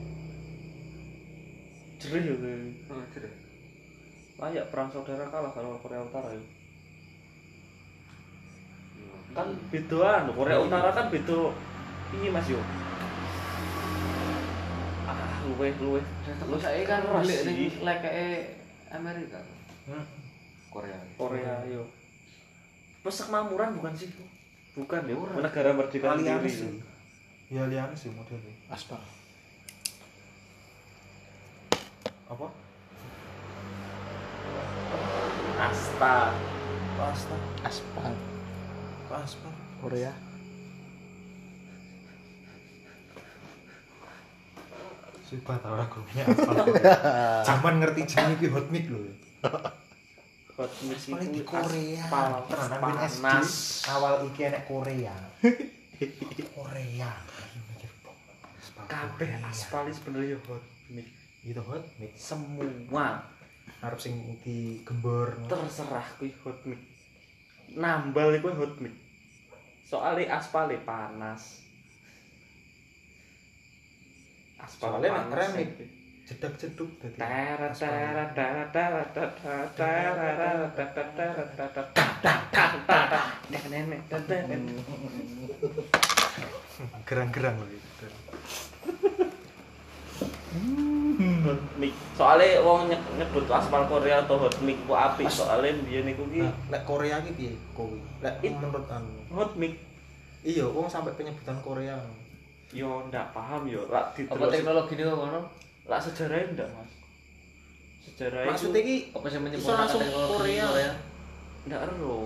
jerih 2.00 2.24
yo 2.32 2.36
kayak. 2.40 2.60
Heeh, 2.90 3.06
jere. 3.14 3.30
Layak 4.40 4.66
perang 4.72 4.88
saudara 4.88 5.28
kalah 5.28 5.52
kalau 5.52 5.76
Korea 5.84 6.00
Utara 6.00 6.32
ya. 6.32 6.42
Kan 9.36 9.48
bedaan, 9.70 10.32
Korea 10.32 10.58
Utara 10.64 10.90
kan 10.96 11.12
beda 11.12 11.54
ini 12.18 12.28
Mas 12.34 12.48
yo. 12.50 12.58
Ah, 15.06 15.42
luweh 15.46 15.74
luweh. 15.78 16.04
Lu 16.50 16.58
saiki 16.58 16.86
kan 16.90 17.06
beli 17.06 17.36
ning 17.46 17.58
sih. 17.70 17.82
lekeke 17.86 18.30
Amerika. 18.90 19.40
Hmm. 19.86 20.06
Korea. 20.74 20.98
Korea 21.18 21.56
yo. 21.70 21.86
Persemakmuran 23.06 23.78
bukan 23.78 23.94
sih? 23.96 24.10
Bukan 24.78 25.02
ya, 25.10 25.16
Ora. 25.18 25.34
negara 25.44 25.72
merdeka 25.74 26.14
sendiri. 26.18 26.50
sih. 26.50 26.72
Ya 27.50 27.66
alianis 27.66 28.06
sih 28.06 28.14
modelnya. 28.14 28.54
Aspal. 28.70 29.02
Apa? 32.30 32.48
Asta. 35.58 36.18
Pasta. 36.94 37.36
Aspal. 37.66 38.14
Pasta. 39.10 39.50
Korea. 39.82 40.29
Coba 45.30 45.62
tahu 45.62 45.76
lagunya 45.78 46.24
apa. 46.26 46.52
Cuman 47.48 47.74
ngerti 47.78 48.02
jeneng 48.10 48.34
iki 48.42 48.50
hot 48.50 48.66
mic 48.74 48.90
loh 48.90 49.06
Hot 50.58 50.74
mic 50.90 50.98
itu 51.06 51.26
di 51.30 51.42
Korea. 51.46 52.06
Tenan 52.50 52.82
panas. 52.82 53.50
Awal 53.86 54.26
iki 54.26 54.42
enek 54.50 54.66
Korea. 54.66 55.14
Korea. 56.58 57.12
Kabeh 58.90 59.30
aspalis 59.46 60.02
bener 60.02 60.26
yo 60.26 60.38
hot 60.50 60.66
mic. 60.90 61.06
Itu 61.46 61.62
hot 61.62 61.86
mic 62.02 62.18
semua. 62.18 63.22
Harus 63.86 64.02
sing 64.02 64.18
di 64.42 64.82
gembor. 64.82 65.38
Terserah 65.46 66.10
kuwi 66.18 66.34
hot 66.42 66.58
mic. 66.66 66.82
Nambal 67.78 68.34
iku 68.34 68.50
hot 68.50 68.82
mic. 68.82 68.98
soalnya 69.90 70.38
aspale 70.38 70.78
panas. 70.86 71.69
Aspal 74.60 74.88
Soalnya 74.92 75.10
nek 75.10 75.24
panas. 75.26 75.38
remik. 75.50 75.70
Jedak 76.24 76.54
jeduk 76.56 76.90
dadi. 77.00 77.18
Teret 77.18 77.72
aspal. 77.74 77.90
teret 77.90 78.30
teret 78.32 78.70
teret 78.70 79.10
teret 79.10 79.70
teret 79.74 80.70
teret 80.70 80.70
teret 80.70 81.50
teret 81.50 81.88
teret 82.86 83.24
nenek 83.50 83.64
nenek 83.66 84.00
Gerang-gerang 87.04 87.56
lho 87.58 87.68
itu. 87.68 88.08
hot 91.40 91.62
mix 91.76 91.94
soalnya 92.16 92.60
wong 92.60 92.88
nyek- 92.88 93.12
nyebut 93.16 93.46
aspal 93.50 93.84
Korea 93.86 94.24
atau 94.24 94.40
hot 94.40 94.56
mix 94.60 94.80
ku 94.82 94.94
apik 94.94 95.28
soalnya 95.30 95.76
biyen 95.84 96.06
niku 96.06 96.24
ki 96.28 96.42
Nah, 96.42 96.54
lek 96.70 96.84
Korea 96.84 97.20
iki 97.20 97.32
piye 97.34 97.52
kowe? 97.72 97.92
Lek 98.20 98.40
menurut 98.42 98.88
anu. 98.88 99.12
hot 99.30 99.54
mix 99.56 99.76
Iya, 100.40 100.64
wong 100.66 100.88
sampai 100.88 101.12
penyebutan 101.14 101.60
Korea. 101.60 102.00
Yo 102.72 102.90
ndak 103.08 103.32
paham 103.32 103.66
yo 103.66 103.82
lak 103.88 104.12
Apa 104.12 104.18
diterus 104.20 104.52
teknologi 104.52 104.94
ini 104.94 105.04
ngono? 105.04 105.42
lak 105.86 106.00
sejarahnya 106.00 106.54
ndak 106.56 106.70
mas 106.70 106.92
sejarah 108.02 108.46
Maksudnya 108.46 108.72
itu 108.76 108.80
iki 108.80 108.96
Apa 109.12 109.26
sih 109.26 109.34
Iso 109.34 109.42
menyebutkan 109.42 109.76
langsung 109.76 110.00
teknologi 110.00 110.34
Korea. 110.36 110.66
Korea? 110.68 110.92
ndak 111.62 111.80
ero 111.84 112.18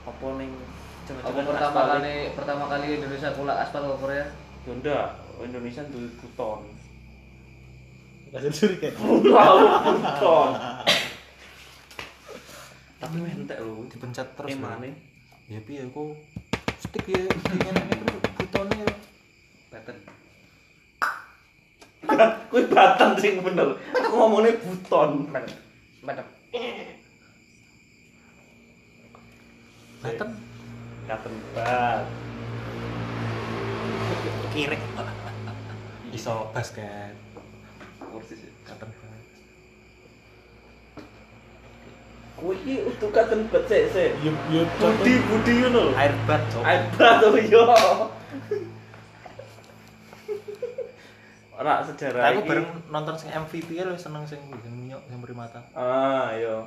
apa 0.00 0.26
ning 0.36 0.50
Apa 0.50 1.04
jangan-jangan 1.06 1.44
pertama 1.44 1.66
aspal 1.74 1.86
kali 1.92 2.14
pertama 2.32 2.64
kali 2.66 2.86
Indonesia 2.96 3.28
kulak 3.32 3.56
aspal 3.60 3.82
ke 3.84 3.96
Korea? 3.98 4.24
yo 4.60 4.72
ndak 4.76 5.06
Indonesia 5.40 5.82
duwe 5.84 6.08
buton 6.16 6.60
Kasih 8.30 8.52
suri 8.54 8.78
kayak. 8.78 8.94
Pulau 8.94 9.54
buton 9.90 10.50
tapi 13.00 13.16
mentek 13.16 13.58
lho 13.58 13.88
dipencet 13.88 14.28
terus 14.36 14.52
emane 14.52 14.92
Ya 15.48 15.58
piye 15.58 15.82
kok 15.82 16.14
stick 16.78 17.10
ya 17.10 17.24
ngene 17.26 17.82
terus 17.90 18.22
butone 18.36 18.76
Patent. 19.70 20.00
kuwi 22.50 22.66
batang 22.66 23.14
sing 23.22 23.38
bener 23.38 23.78
aku 23.94 24.14
ngomongnya 24.18 24.58
buton 24.58 25.30
Patent. 25.30 26.28
Baten 30.02 30.30
katen 31.06 31.34
bat 31.54 32.02
kirek. 34.50 34.82
Iso 36.10 36.50
basket. 36.50 37.14
Kursi. 38.02 38.34
Katen 38.66 38.90
kuwi 42.40 42.56
iki 42.56 42.74
utuh 42.88 43.12
katen 43.12 43.44
bat 43.52 43.68
sik 43.68 43.92
sik 43.92 44.16
Yup 44.24 44.36
yup. 44.48 44.68
budi 44.80 45.20
budi 45.28 45.52
ngono 45.60 45.92
Air 45.92 46.16
bat 46.24 46.40
air 46.64 46.88
bat 46.96 47.20
oh 47.20 47.36
yo 47.36 47.62
ora 51.60 51.84
sejarah 51.84 52.32
Aku 52.32 52.48
bareng 52.48 52.68
nonton 52.88 53.12
sing 53.20 53.28
MVP 53.28 53.76
ya 53.76 53.84
lu 53.84 53.92
seneng 53.92 54.24
sing 54.24 54.40
sing 54.64 54.74
nyok 54.88 55.02
sing 55.12 55.20
primata. 55.20 55.60
Ah, 55.76 56.32
yo. 56.32 56.64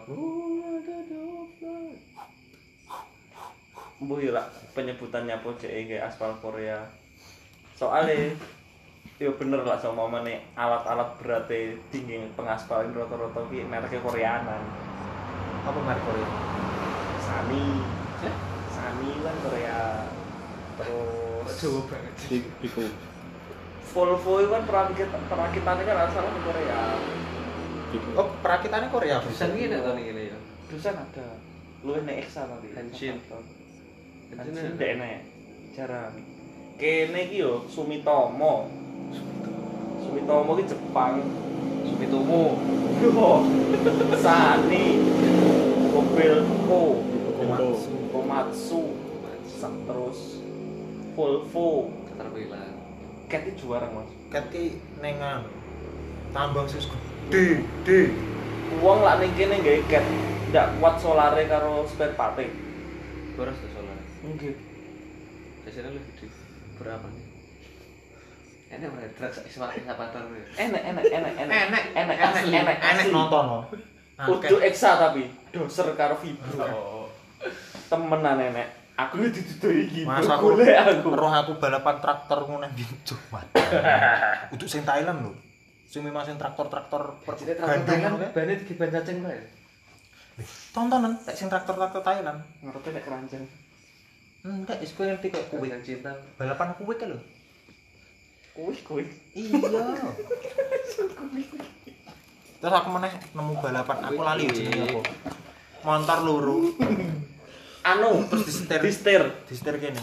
Mbuh 3.98 4.20
yo 4.22 4.38
lah 4.38 4.46
penyebutannya 4.78 5.42
pojeke 5.42 5.90
kayak 5.90 6.14
aspal 6.14 6.38
Korea. 6.38 6.78
Soalnya 7.74 8.38
yo 9.18 9.34
bener 9.34 9.66
lah 9.66 9.82
sama 9.82 10.06
mana 10.06 10.38
alat-alat 10.54 11.18
beratnya 11.18 11.74
tinggi 11.90 12.30
pengaspalin 12.38 12.94
rata-rata 12.94 13.42
ki 13.50 13.66
mereknya 13.66 14.06
Koreanan. 14.06 14.62
Apa 15.66 15.80
merek 15.82 16.06
Korea? 16.06 16.30
Sani. 17.18 17.66
Sani 18.70 19.10
kan 19.26 19.36
Korea. 19.42 19.82
Terus 20.78 21.50
Jawa 21.58 21.82
banget. 21.90 22.14
Piku. 22.62 22.86
Volvo 23.92 24.34
itu 24.40 24.50
kan 24.50 24.64
perakit 24.64 25.10
perakitannya 25.12 25.84
kan 25.84 25.98
asalnya 26.08 26.32
di 26.32 26.42
Korea. 26.48 26.82
Oh, 28.18 28.28
perakitannya 28.42 28.88
Korea. 28.90 29.22
Bisa 29.22 29.52
gini 29.54 29.70
tahun 29.70 30.00
ini 30.02 30.24
ya. 30.34 30.38
Dusan 30.72 30.98
ada. 30.98 31.28
Lu 31.86 31.94
enek 32.00 32.26
Exa 32.26 32.48
nanti. 32.48 32.74
Henshin. 32.74 33.22
Henshin 34.34 34.80
ndek 34.80 34.90
enek. 34.98 35.20
Jarang. 35.78 36.16
Kene 36.82 37.30
iki 37.30 37.46
yo 37.46 37.70
Sumitomo. 37.70 38.72
Sumitomo 40.02 40.52
ki 40.58 40.64
Jepang. 40.66 41.22
Sumitomo. 41.86 42.58
Yo. 42.98 43.46
Sani. 44.18 44.86
Kobelco. 45.94 46.82
Komatsu. 47.38 47.94
Komatsu. 48.10 48.82
Terus 49.62 50.20
Volvo. 51.14 51.94
Caterpillar. 52.10 52.73
Cat 53.32 53.42
iki 53.48 53.60
juara 53.60 53.88
Mas. 53.92 54.10
Kati 54.30 54.78
nengan. 55.00 55.46
Tambang 56.34 56.66
sus 56.66 56.90
gede, 56.90 57.62
gede. 57.62 58.00
Uang 58.82 59.06
lah 59.06 59.22
ning 59.22 59.32
kene 59.38 59.62
nggawe 59.62 59.82
cat. 59.92 60.06
Ndak 60.50 60.68
kuat 60.82 60.96
solare 60.98 61.44
karo 61.46 61.86
spare 61.86 62.14
part. 62.18 62.40
Boros 63.38 63.58
tuh 63.58 63.70
soalnya. 63.74 63.96
Nggih. 64.26 64.56
Biasanya 65.66 65.90
lebih 65.94 66.14
gede. 66.18 66.28
Berapa 66.82 67.06
nih? 67.08 67.26
Enak 68.74 68.90
semakin 69.46 69.86
sapatan 69.86 70.26
ya. 70.34 70.46
Enak 70.66 70.82
enak 70.82 71.04
enak 71.06 71.34
enak. 71.38 71.84
Enak 71.94 72.18
asli, 72.18 72.50
enak 72.50 72.78
enek 72.82 73.06
asli. 73.06 73.14
nonton 73.14 73.46
lo. 73.46 73.60
Kudu 74.14 74.58
eksa 74.66 74.98
tapi 74.98 75.30
doser 75.54 75.94
karo 75.94 76.18
vibro. 76.18 76.66
Oh. 76.66 77.06
Temenan 77.90 78.42
nenek. 78.42 78.83
Aku 78.94 79.18
ini 79.18 79.34
didudui 79.34 79.90
gitu. 79.90 80.06
Masa 80.06 80.38
aku 80.38 80.54
roh 81.10 81.32
aku 81.34 81.58
balapan 81.58 81.98
traktor 81.98 82.46
ngono 82.46 82.70
bincu 82.78 83.18
mat. 83.34 83.50
Untuk 84.54 84.70
sing 84.70 84.86
Thailand 84.86 85.26
lho. 85.26 85.34
Sing 85.90 86.06
memang 86.06 86.22
sing 86.26 86.38
traktor-traktor 86.38 87.22
kan 87.26 87.82
ngono 87.86 88.18
kae. 88.22 88.30
bannya 88.34 88.62
di 88.62 88.74
ban 88.78 88.90
cacing 88.94 89.26
lah 89.26 89.34
ya. 89.34 89.44
Tontonan 90.74 91.18
tek 91.26 91.34
sing 91.34 91.50
traktor-traktor 91.50 92.06
Thailand. 92.06 92.46
Ngerti 92.62 92.90
nek 92.94 93.04
keranjang. 93.06 93.46
Enggak, 94.44 94.78
is 94.84 94.94
kowe 94.94 95.08
ngerti 95.08 95.32
kayak 95.34 95.50
kuwi. 95.50 95.74
Yang 95.74 95.84
cinta. 95.90 96.14
Balapan 96.38 96.78
kuwi 96.78 96.94
kan 97.00 97.18
lho. 97.18 97.20
Kuwi 98.54 98.78
kuwi. 98.86 99.04
Iya. 99.34 99.90
Terus 102.64 102.80
aku 102.80 102.96
meneh 102.96 103.12
nemu 103.36 103.60
balapan, 103.60 103.98
aku 104.08 104.24
lali 104.24 104.48
jenenge 104.48 104.88
apa. 104.88 105.04
Motor 105.84 106.20
loro, 106.24 106.72
Anu 107.84 108.24
terus 108.32 108.48
disetir, 108.48 108.80
distir. 108.80 109.24
disetir 109.44 109.76
kene. 109.76 110.00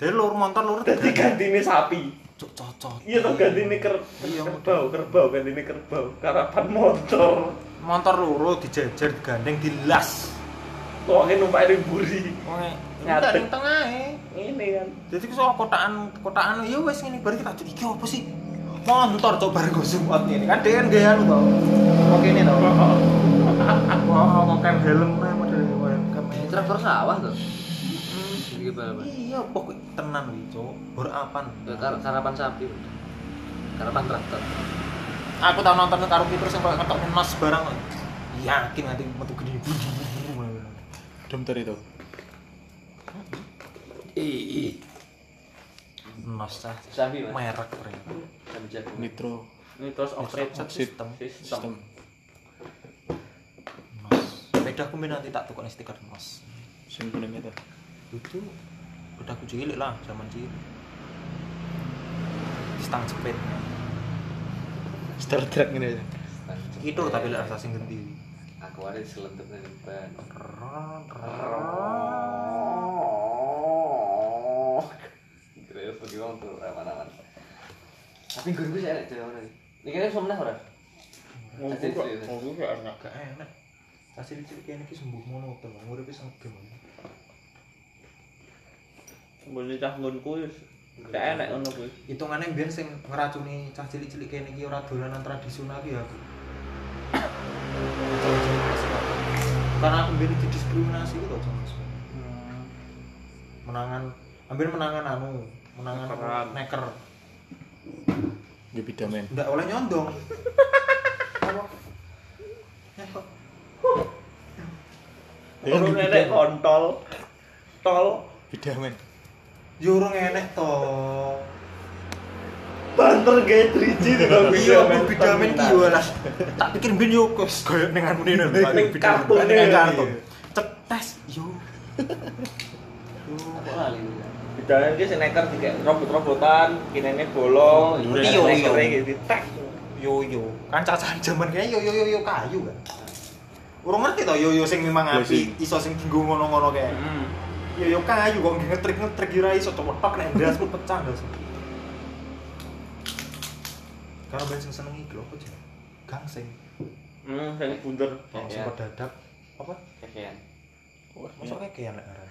Dari 0.00 0.10
loro 0.10 0.34
motor 0.34 0.64
loro 0.66 0.82
Dadi 0.82 1.14
gantine 1.14 1.62
sapi. 1.62 2.30
cuk 2.40 2.56
cocok 2.56 3.04
Iya 3.04 3.20
toh 3.20 3.36
ganti 3.36 3.68
ini 3.68 3.76
ker 3.76 4.00
Iya, 4.24 4.48
kerbau, 4.48 4.88
kerbau 4.88 5.28
ganti 5.28 5.52
ini 5.52 5.60
kerbau. 5.60 6.16
Karapan 6.24 6.66
motor. 6.72 7.52
motor 7.84 8.14
loro 8.16 8.56
dijejer 8.58 9.12
digandeng 9.12 9.60
dilas 9.60 10.32
Kok 11.04 11.28
numpak 11.32 11.68
ning 11.68 11.80
buri. 11.88 12.32
Wong 12.44 12.60
Ngadeg. 13.00 13.08
ngadeg 13.08 13.44
tengah 13.48 13.82
Ini 14.36 14.66
kan. 14.76 14.88
Jadi 15.08 15.24
soal 15.32 15.52
kotaan 15.56 15.92
kotaan 16.20 16.68
ya 16.68 16.78
wes 16.84 17.00
ngene 17.00 17.24
bareng 17.24 17.40
kita 17.40 17.52
iki 17.64 17.82
apa 17.84 18.06
sih? 18.08 18.22
Motor 18.84 19.36
coba 19.40 19.68
zoom 19.84 20.08
out 20.08 20.24
ini 20.28 20.48
kan 20.48 20.60
dia 20.64 20.80
kan 20.80 20.86
gaya 20.92 21.10
lu 21.16 21.24
tau. 21.28 21.44
Oke 22.16 22.28
ini 22.32 22.40
tau. 22.44 22.56
Kok 24.08 24.58
kan 24.60 24.76
helm. 24.84 25.12
Traktor 26.60 26.78
sawah 26.78 27.16
tuh. 27.16 27.32
Iki 28.60 28.68
apa? 28.76 29.00
Iya, 29.08 29.40
pokok 29.48 29.72
tenan 29.96 30.28
iki, 30.28 30.52
Cuk. 30.52 30.76
Bor 30.92 31.08
apan. 31.08 31.48
Ya, 31.64 31.72
kar- 31.80 31.96
karapan 31.96 32.36
sapi. 32.36 32.68
Karapan 33.80 34.04
traktor. 34.04 34.40
Aku 35.40 35.64
tau 35.64 35.72
nonton 35.72 36.04
karo 36.04 36.28
Peter 36.28 36.44
sing 36.52 36.60
koyo 36.60 36.76
ngetok 36.76 37.00
nos 37.00 37.32
barang. 37.40 37.62
kok. 37.64 37.76
Yakin 38.44 38.84
nanti 38.84 39.02
metu 39.08 39.32
gede. 39.40 39.56
Domter 41.32 41.56
itu. 41.56 41.72
Nos 46.20 46.54
cah. 46.60 46.76
Sapi, 46.92 47.24
Mas. 47.24 47.32
Merek 47.56 47.68
jago. 48.68 48.90
Nitro 49.00 49.34
Ini 49.80 49.96
terus 49.96 50.12
oxide 50.12 50.52
Sistem. 50.52 50.68
sistem. 50.68 51.08
sistem. 51.16 51.72
Nos. 54.04 54.52
Sepedaku 54.52 55.00
mbien 55.00 55.16
nanti 55.16 55.32
tak 55.32 55.48
tukokne 55.48 55.72
stiker 55.72 55.96
nos. 56.12 56.44
Sing 56.90 57.06
kuning 57.14 57.30
itu. 57.38 57.46
itu 58.10 58.42
udah 59.22 59.30
aku 59.30 59.46
cilik 59.46 59.78
lah 59.78 59.94
zaman 60.02 60.26
cilik 60.26 60.50
stang 62.82 63.06
cepet 63.06 63.36
Star 65.22 65.38
Trek 65.46 65.70
ini 65.70 65.94
aja. 65.94 66.02
itu 66.82 67.02
tapi 67.06 67.30
lah 67.30 67.46
rasa 67.46 67.54
sing 67.54 67.78
genti 67.78 68.18
Aku 68.58 68.90
ada 68.90 68.98
selentup 69.06 69.46
ning 69.54 69.62
ban. 69.86 70.10
Terus 75.70 75.94
pergi 75.94 76.16
wong 76.18 76.34
tuh 76.42 76.58
aman-aman. 76.58 77.08
Tapi 78.26 78.50
guru 78.50 78.68
gue 78.74 78.82
saya 78.82 79.00
ada 79.00 79.16
orang. 79.22 79.46
Ini 79.86 79.88
kayaknya 79.94 80.10
somnah 80.10 80.36
ora? 80.36 80.58
Ngomong 81.56 81.78
ngomong 82.26 82.52
kok 82.58 82.68
enak. 82.82 82.96
gak 82.98 83.14
enak 83.14 83.50
kasih 84.20 84.42
cilik 84.44 84.64
kayak 84.68 84.84
ini 84.84 84.92
sembuh 84.92 85.22
monoton 85.32 85.72
nguripi 85.86 86.12
sengkem 86.12 86.52
Boleh 89.48 89.76
cah 89.76 89.96
nggonku 89.96 90.30
wis. 90.38 90.56
Gak 91.00 91.40
enak 91.40 91.48
ngono 91.48 91.68
kuwi. 91.72 91.88
hitungannya 92.06 92.52
biar 92.52 92.68
sing 92.68 92.84
ngeracuni 93.08 93.72
cah 93.72 93.88
cilik-cilik 93.88 94.28
kayak 94.28 94.52
ini 94.52 94.68
ora 94.68 94.84
dolanan 94.84 95.24
tradisional 95.24 95.80
ya 95.80 95.96
aku 95.96 96.16
karena 99.80 99.96
aku 100.04 100.12
biar 100.20 100.30
didiskriminasi 100.36 101.16
gitu 101.16 101.32
aja 101.32 101.50
mas 101.50 101.72
menangan 103.64 104.02
hampir 104.44 104.68
menangan 104.68 105.04
anu 105.08 105.48
menangan 105.80 106.06
neker 106.52 106.82
Di 108.70 108.80
bidamen. 108.84 109.24
nggak 109.32 109.48
oleh 109.48 109.64
nyondong 109.64 110.08
Ya, 115.60 115.76
Urung 115.76 115.92
enek 115.92 116.08
bidamen. 116.08 116.28
kontol. 116.28 116.84
Tol. 117.80 118.06
Bidamen. 118.48 118.92
Yo 119.80 119.96
urung 119.96 120.12
enek 120.12 120.52
to. 120.52 120.70
Banter 122.90 123.36
gawe 123.40 123.64
3G 123.72 124.04
di 124.04 124.24
bang 124.26 124.46
iya 124.52 124.78
aku 124.82 125.08
bidamen 125.08 125.50
ki 125.54 125.66
yo 125.66 125.88
lah. 125.88 126.04
Tak 126.58 126.68
pikir 126.76 126.90
ben 126.94 127.08
yo 127.08 127.32
kos. 127.32 127.64
Koyo 127.64 127.88
ning 127.88 128.04
anu 128.04 128.22
ini 128.22 128.44
Ning 128.44 128.92
kartun 128.94 129.40
ning 129.40 129.56
ini. 129.56 129.72
kartun. 129.72 130.08
cetes 130.52 131.06
yo 131.26 131.46
yo. 133.24 133.38
Aku 133.56 133.72
lali. 133.72 134.02
Bidane 134.58 134.86
iki 134.94 135.04
sing 135.06 135.16
neker 135.16 135.48
dikek 135.48 135.80
robot-robotan, 135.80 136.76
kinene 136.90 137.24
bolong, 137.30 138.02
Oh, 138.02 138.18
iya. 138.18 138.20
iya, 138.26 138.40
iya. 138.42 138.68
nekere 138.68 138.84
gitu. 138.92 139.12
Tek. 139.24 139.42
yo 139.96 140.20
yo. 140.20 140.44
Kan 140.68 140.82
cacahan 140.82 141.16
zaman 141.20 141.48
kayak 141.48 141.70
yo 141.70 141.78
yo 141.78 141.92
yo 141.94 142.04
yo 142.10 142.20
kayu 142.20 142.60
kan 142.62 142.76
urung 143.80 144.04
ngerti 144.04 144.28
to 144.28 144.36
yo 144.36 144.52
yo 144.52 144.64
sing 144.64 144.84
memang 144.84 145.08
Iya 145.08 145.24
api 145.24 145.56
iso 145.56 145.80
sing 145.80 145.96
dienggo 145.96 146.20
ngono-ngono 146.20 146.68
kayak. 146.68 146.92
Hmm. 146.92 147.24
Yo 147.80 147.86
yo 147.88 148.00
kayu 148.02 148.38
kok 148.38 148.54
ngetrik 148.62 148.96
ngetrik 148.98 149.30
kira 149.30 149.50
iso 149.52 149.72
cepet 149.72 150.12
nek 150.14 150.28
ndas 150.34 150.56
pun 150.56 150.68
pecah 150.68 150.98
ndas 151.00 151.20
karena 154.28 154.44
ben 154.46 154.60
sing 154.60 154.70
seneng 154.70 154.94
iki 154.94 155.16
apa 155.16 155.34
jenenge 155.36 155.66
gangsing 156.06 156.48
Hmm, 157.20 157.52
sing 157.54 157.70
bunder. 157.80 158.10
oh, 158.32 158.42
sing 158.48 158.58
Iya. 158.58 158.64
pedadak 158.66 159.12
apa 159.56 159.74
Kekean. 160.00 160.36
masuk 161.36 161.60
kayak 161.62 161.92
lek 161.94 162.06
aran 162.06 162.28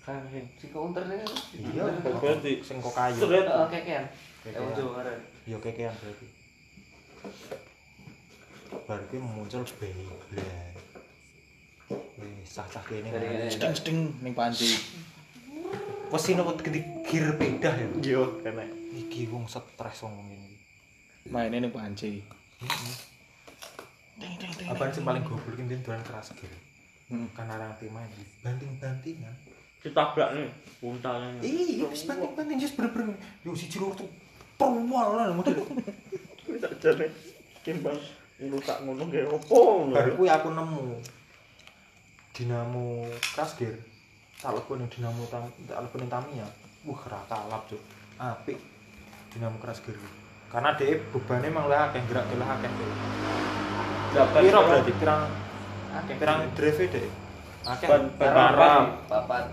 Kan 0.00 0.22
sing 0.28 0.44
Si 0.56 0.66
counter 0.68 1.02
nih. 1.04 1.22
iya 1.54 1.84
berarti 2.00 2.58
sing 2.60 2.78
kok 2.78 2.90
kayu. 2.92 3.18
Heeh, 3.20 3.66
kekean. 3.68 4.04
Kekean. 4.42 5.18
Yo 5.44 5.58
kekean 5.58 5.90
berarti 5.92 6.26
baru 8.82 9.04
ki 9.06 9.18
muncul 9.20 9.62
Beyblade 9.76 10.71
cah-cah 12.46 12.82
kene 12.84 13.08
ini. 13.08 13.48
Sedeng 13.50 14.12
ning 14.20 14.32
panci. 14.36 14.72
Wes 16.12 16.22
sino 16.22 16.44
kok 16.44 16.60
gede 16.60 17.04
gir 17.08 17.24
pedah 17.40 17.74
ya. 17.74 17.86
Yo, 18.04 18.42
kene. 18.44 18.68
Iki 18.92 19.32
wong 19.32 19.48
stres 19.48 20.04
wong 20.04 20.12
ngene 20.20 20.36
iki. 20.36 20.56
Mainnya 21.32 21.64
ning 21.64 21.72
panci. 21.72 22.20
Apaan 24.68 24.94
sih 24.94 25.02
paling 25.02 25.24
goblok 25.26 25.56
ki 25.58 25.64
dolan 25.82 26.02
keras 26.06 26.30
gir. 26.36 26.52
Hmm. 27.10 27.26
Kan 27.34 27.50
arang 27.50 27.74
tim 27.80 27.90
main 27.90 28.08
banting-bantingan. 28.44 29.34
Ditabrak 29.82 30.38
nih, 30.38 30.46
buntalnya. 30.78 31.42
Iya, 31.42 31.90
wis 31.90 32.06
banting-banting 32.06 32.56
wis 32.62 32.76
bener-bener. 32.78 33.18
Yo 33.42 33.50
siji 33.56 33.82
loro 33.82 33.98
tuh 33.98 34.10
perwal 34.54 35.18
lah 35.18 35.34
model. 35.34 35.66
Wis 36.46 36.62
ajane 36.62 37.10
kimbang 37.66 37.98
ngrusak 38.38 38.78
ngono 38.86 39.06
gawe 39.10 39.26
opo 39.38 39.58
ngono. 39.90 39.94
Baru 39.94 40.10
kuwi 40.18 40.28
aku 40.30 40.48
nemu 40.54 40.82
dinamo 42.32 43.04
kasgir. 43.36 43.76
Tak 44.40 44.56
lebu 44.56 44.74
ning 44.80 44.88
dinamo 44.90 45.22
tam, 45.28 45.46
tak 45.68 45.78
lebu 45.84 45.96
ning 46.00 46.10
Tamiya. 46.10 46.48
Wah, 46.88 47.02
ra 47.06 47.20
kalap, 47.30 47.62
Cuk. 47.70 47.78
Apik. 48.18 48.58
Dinamo 49.30 49.60
kasgir. 49.62 49.94
Karena 50.50 50.76
dia 50.76 51.00
bebannya 51.12 51.48
emang 51.48 51.64
lah 51.70 51.88
akeh 51.88 52.02
gerak 52.08 52.28
lah 52.36 52.60
akeh. 52.60 52.68
Piro 54.12 54.60
berarti 54.68 54.92
pirang 55.00 55.24
Akeh. 55.96 56.14
pirang 56.20 56.38
drive 56.52 56.84
deh. 56.92 57.08
Akeh. 57.64 57.88
ban 57.88 58.02
ban 58.20 58.32
marah. 58.36 58.84
Papat. 59.08 59.44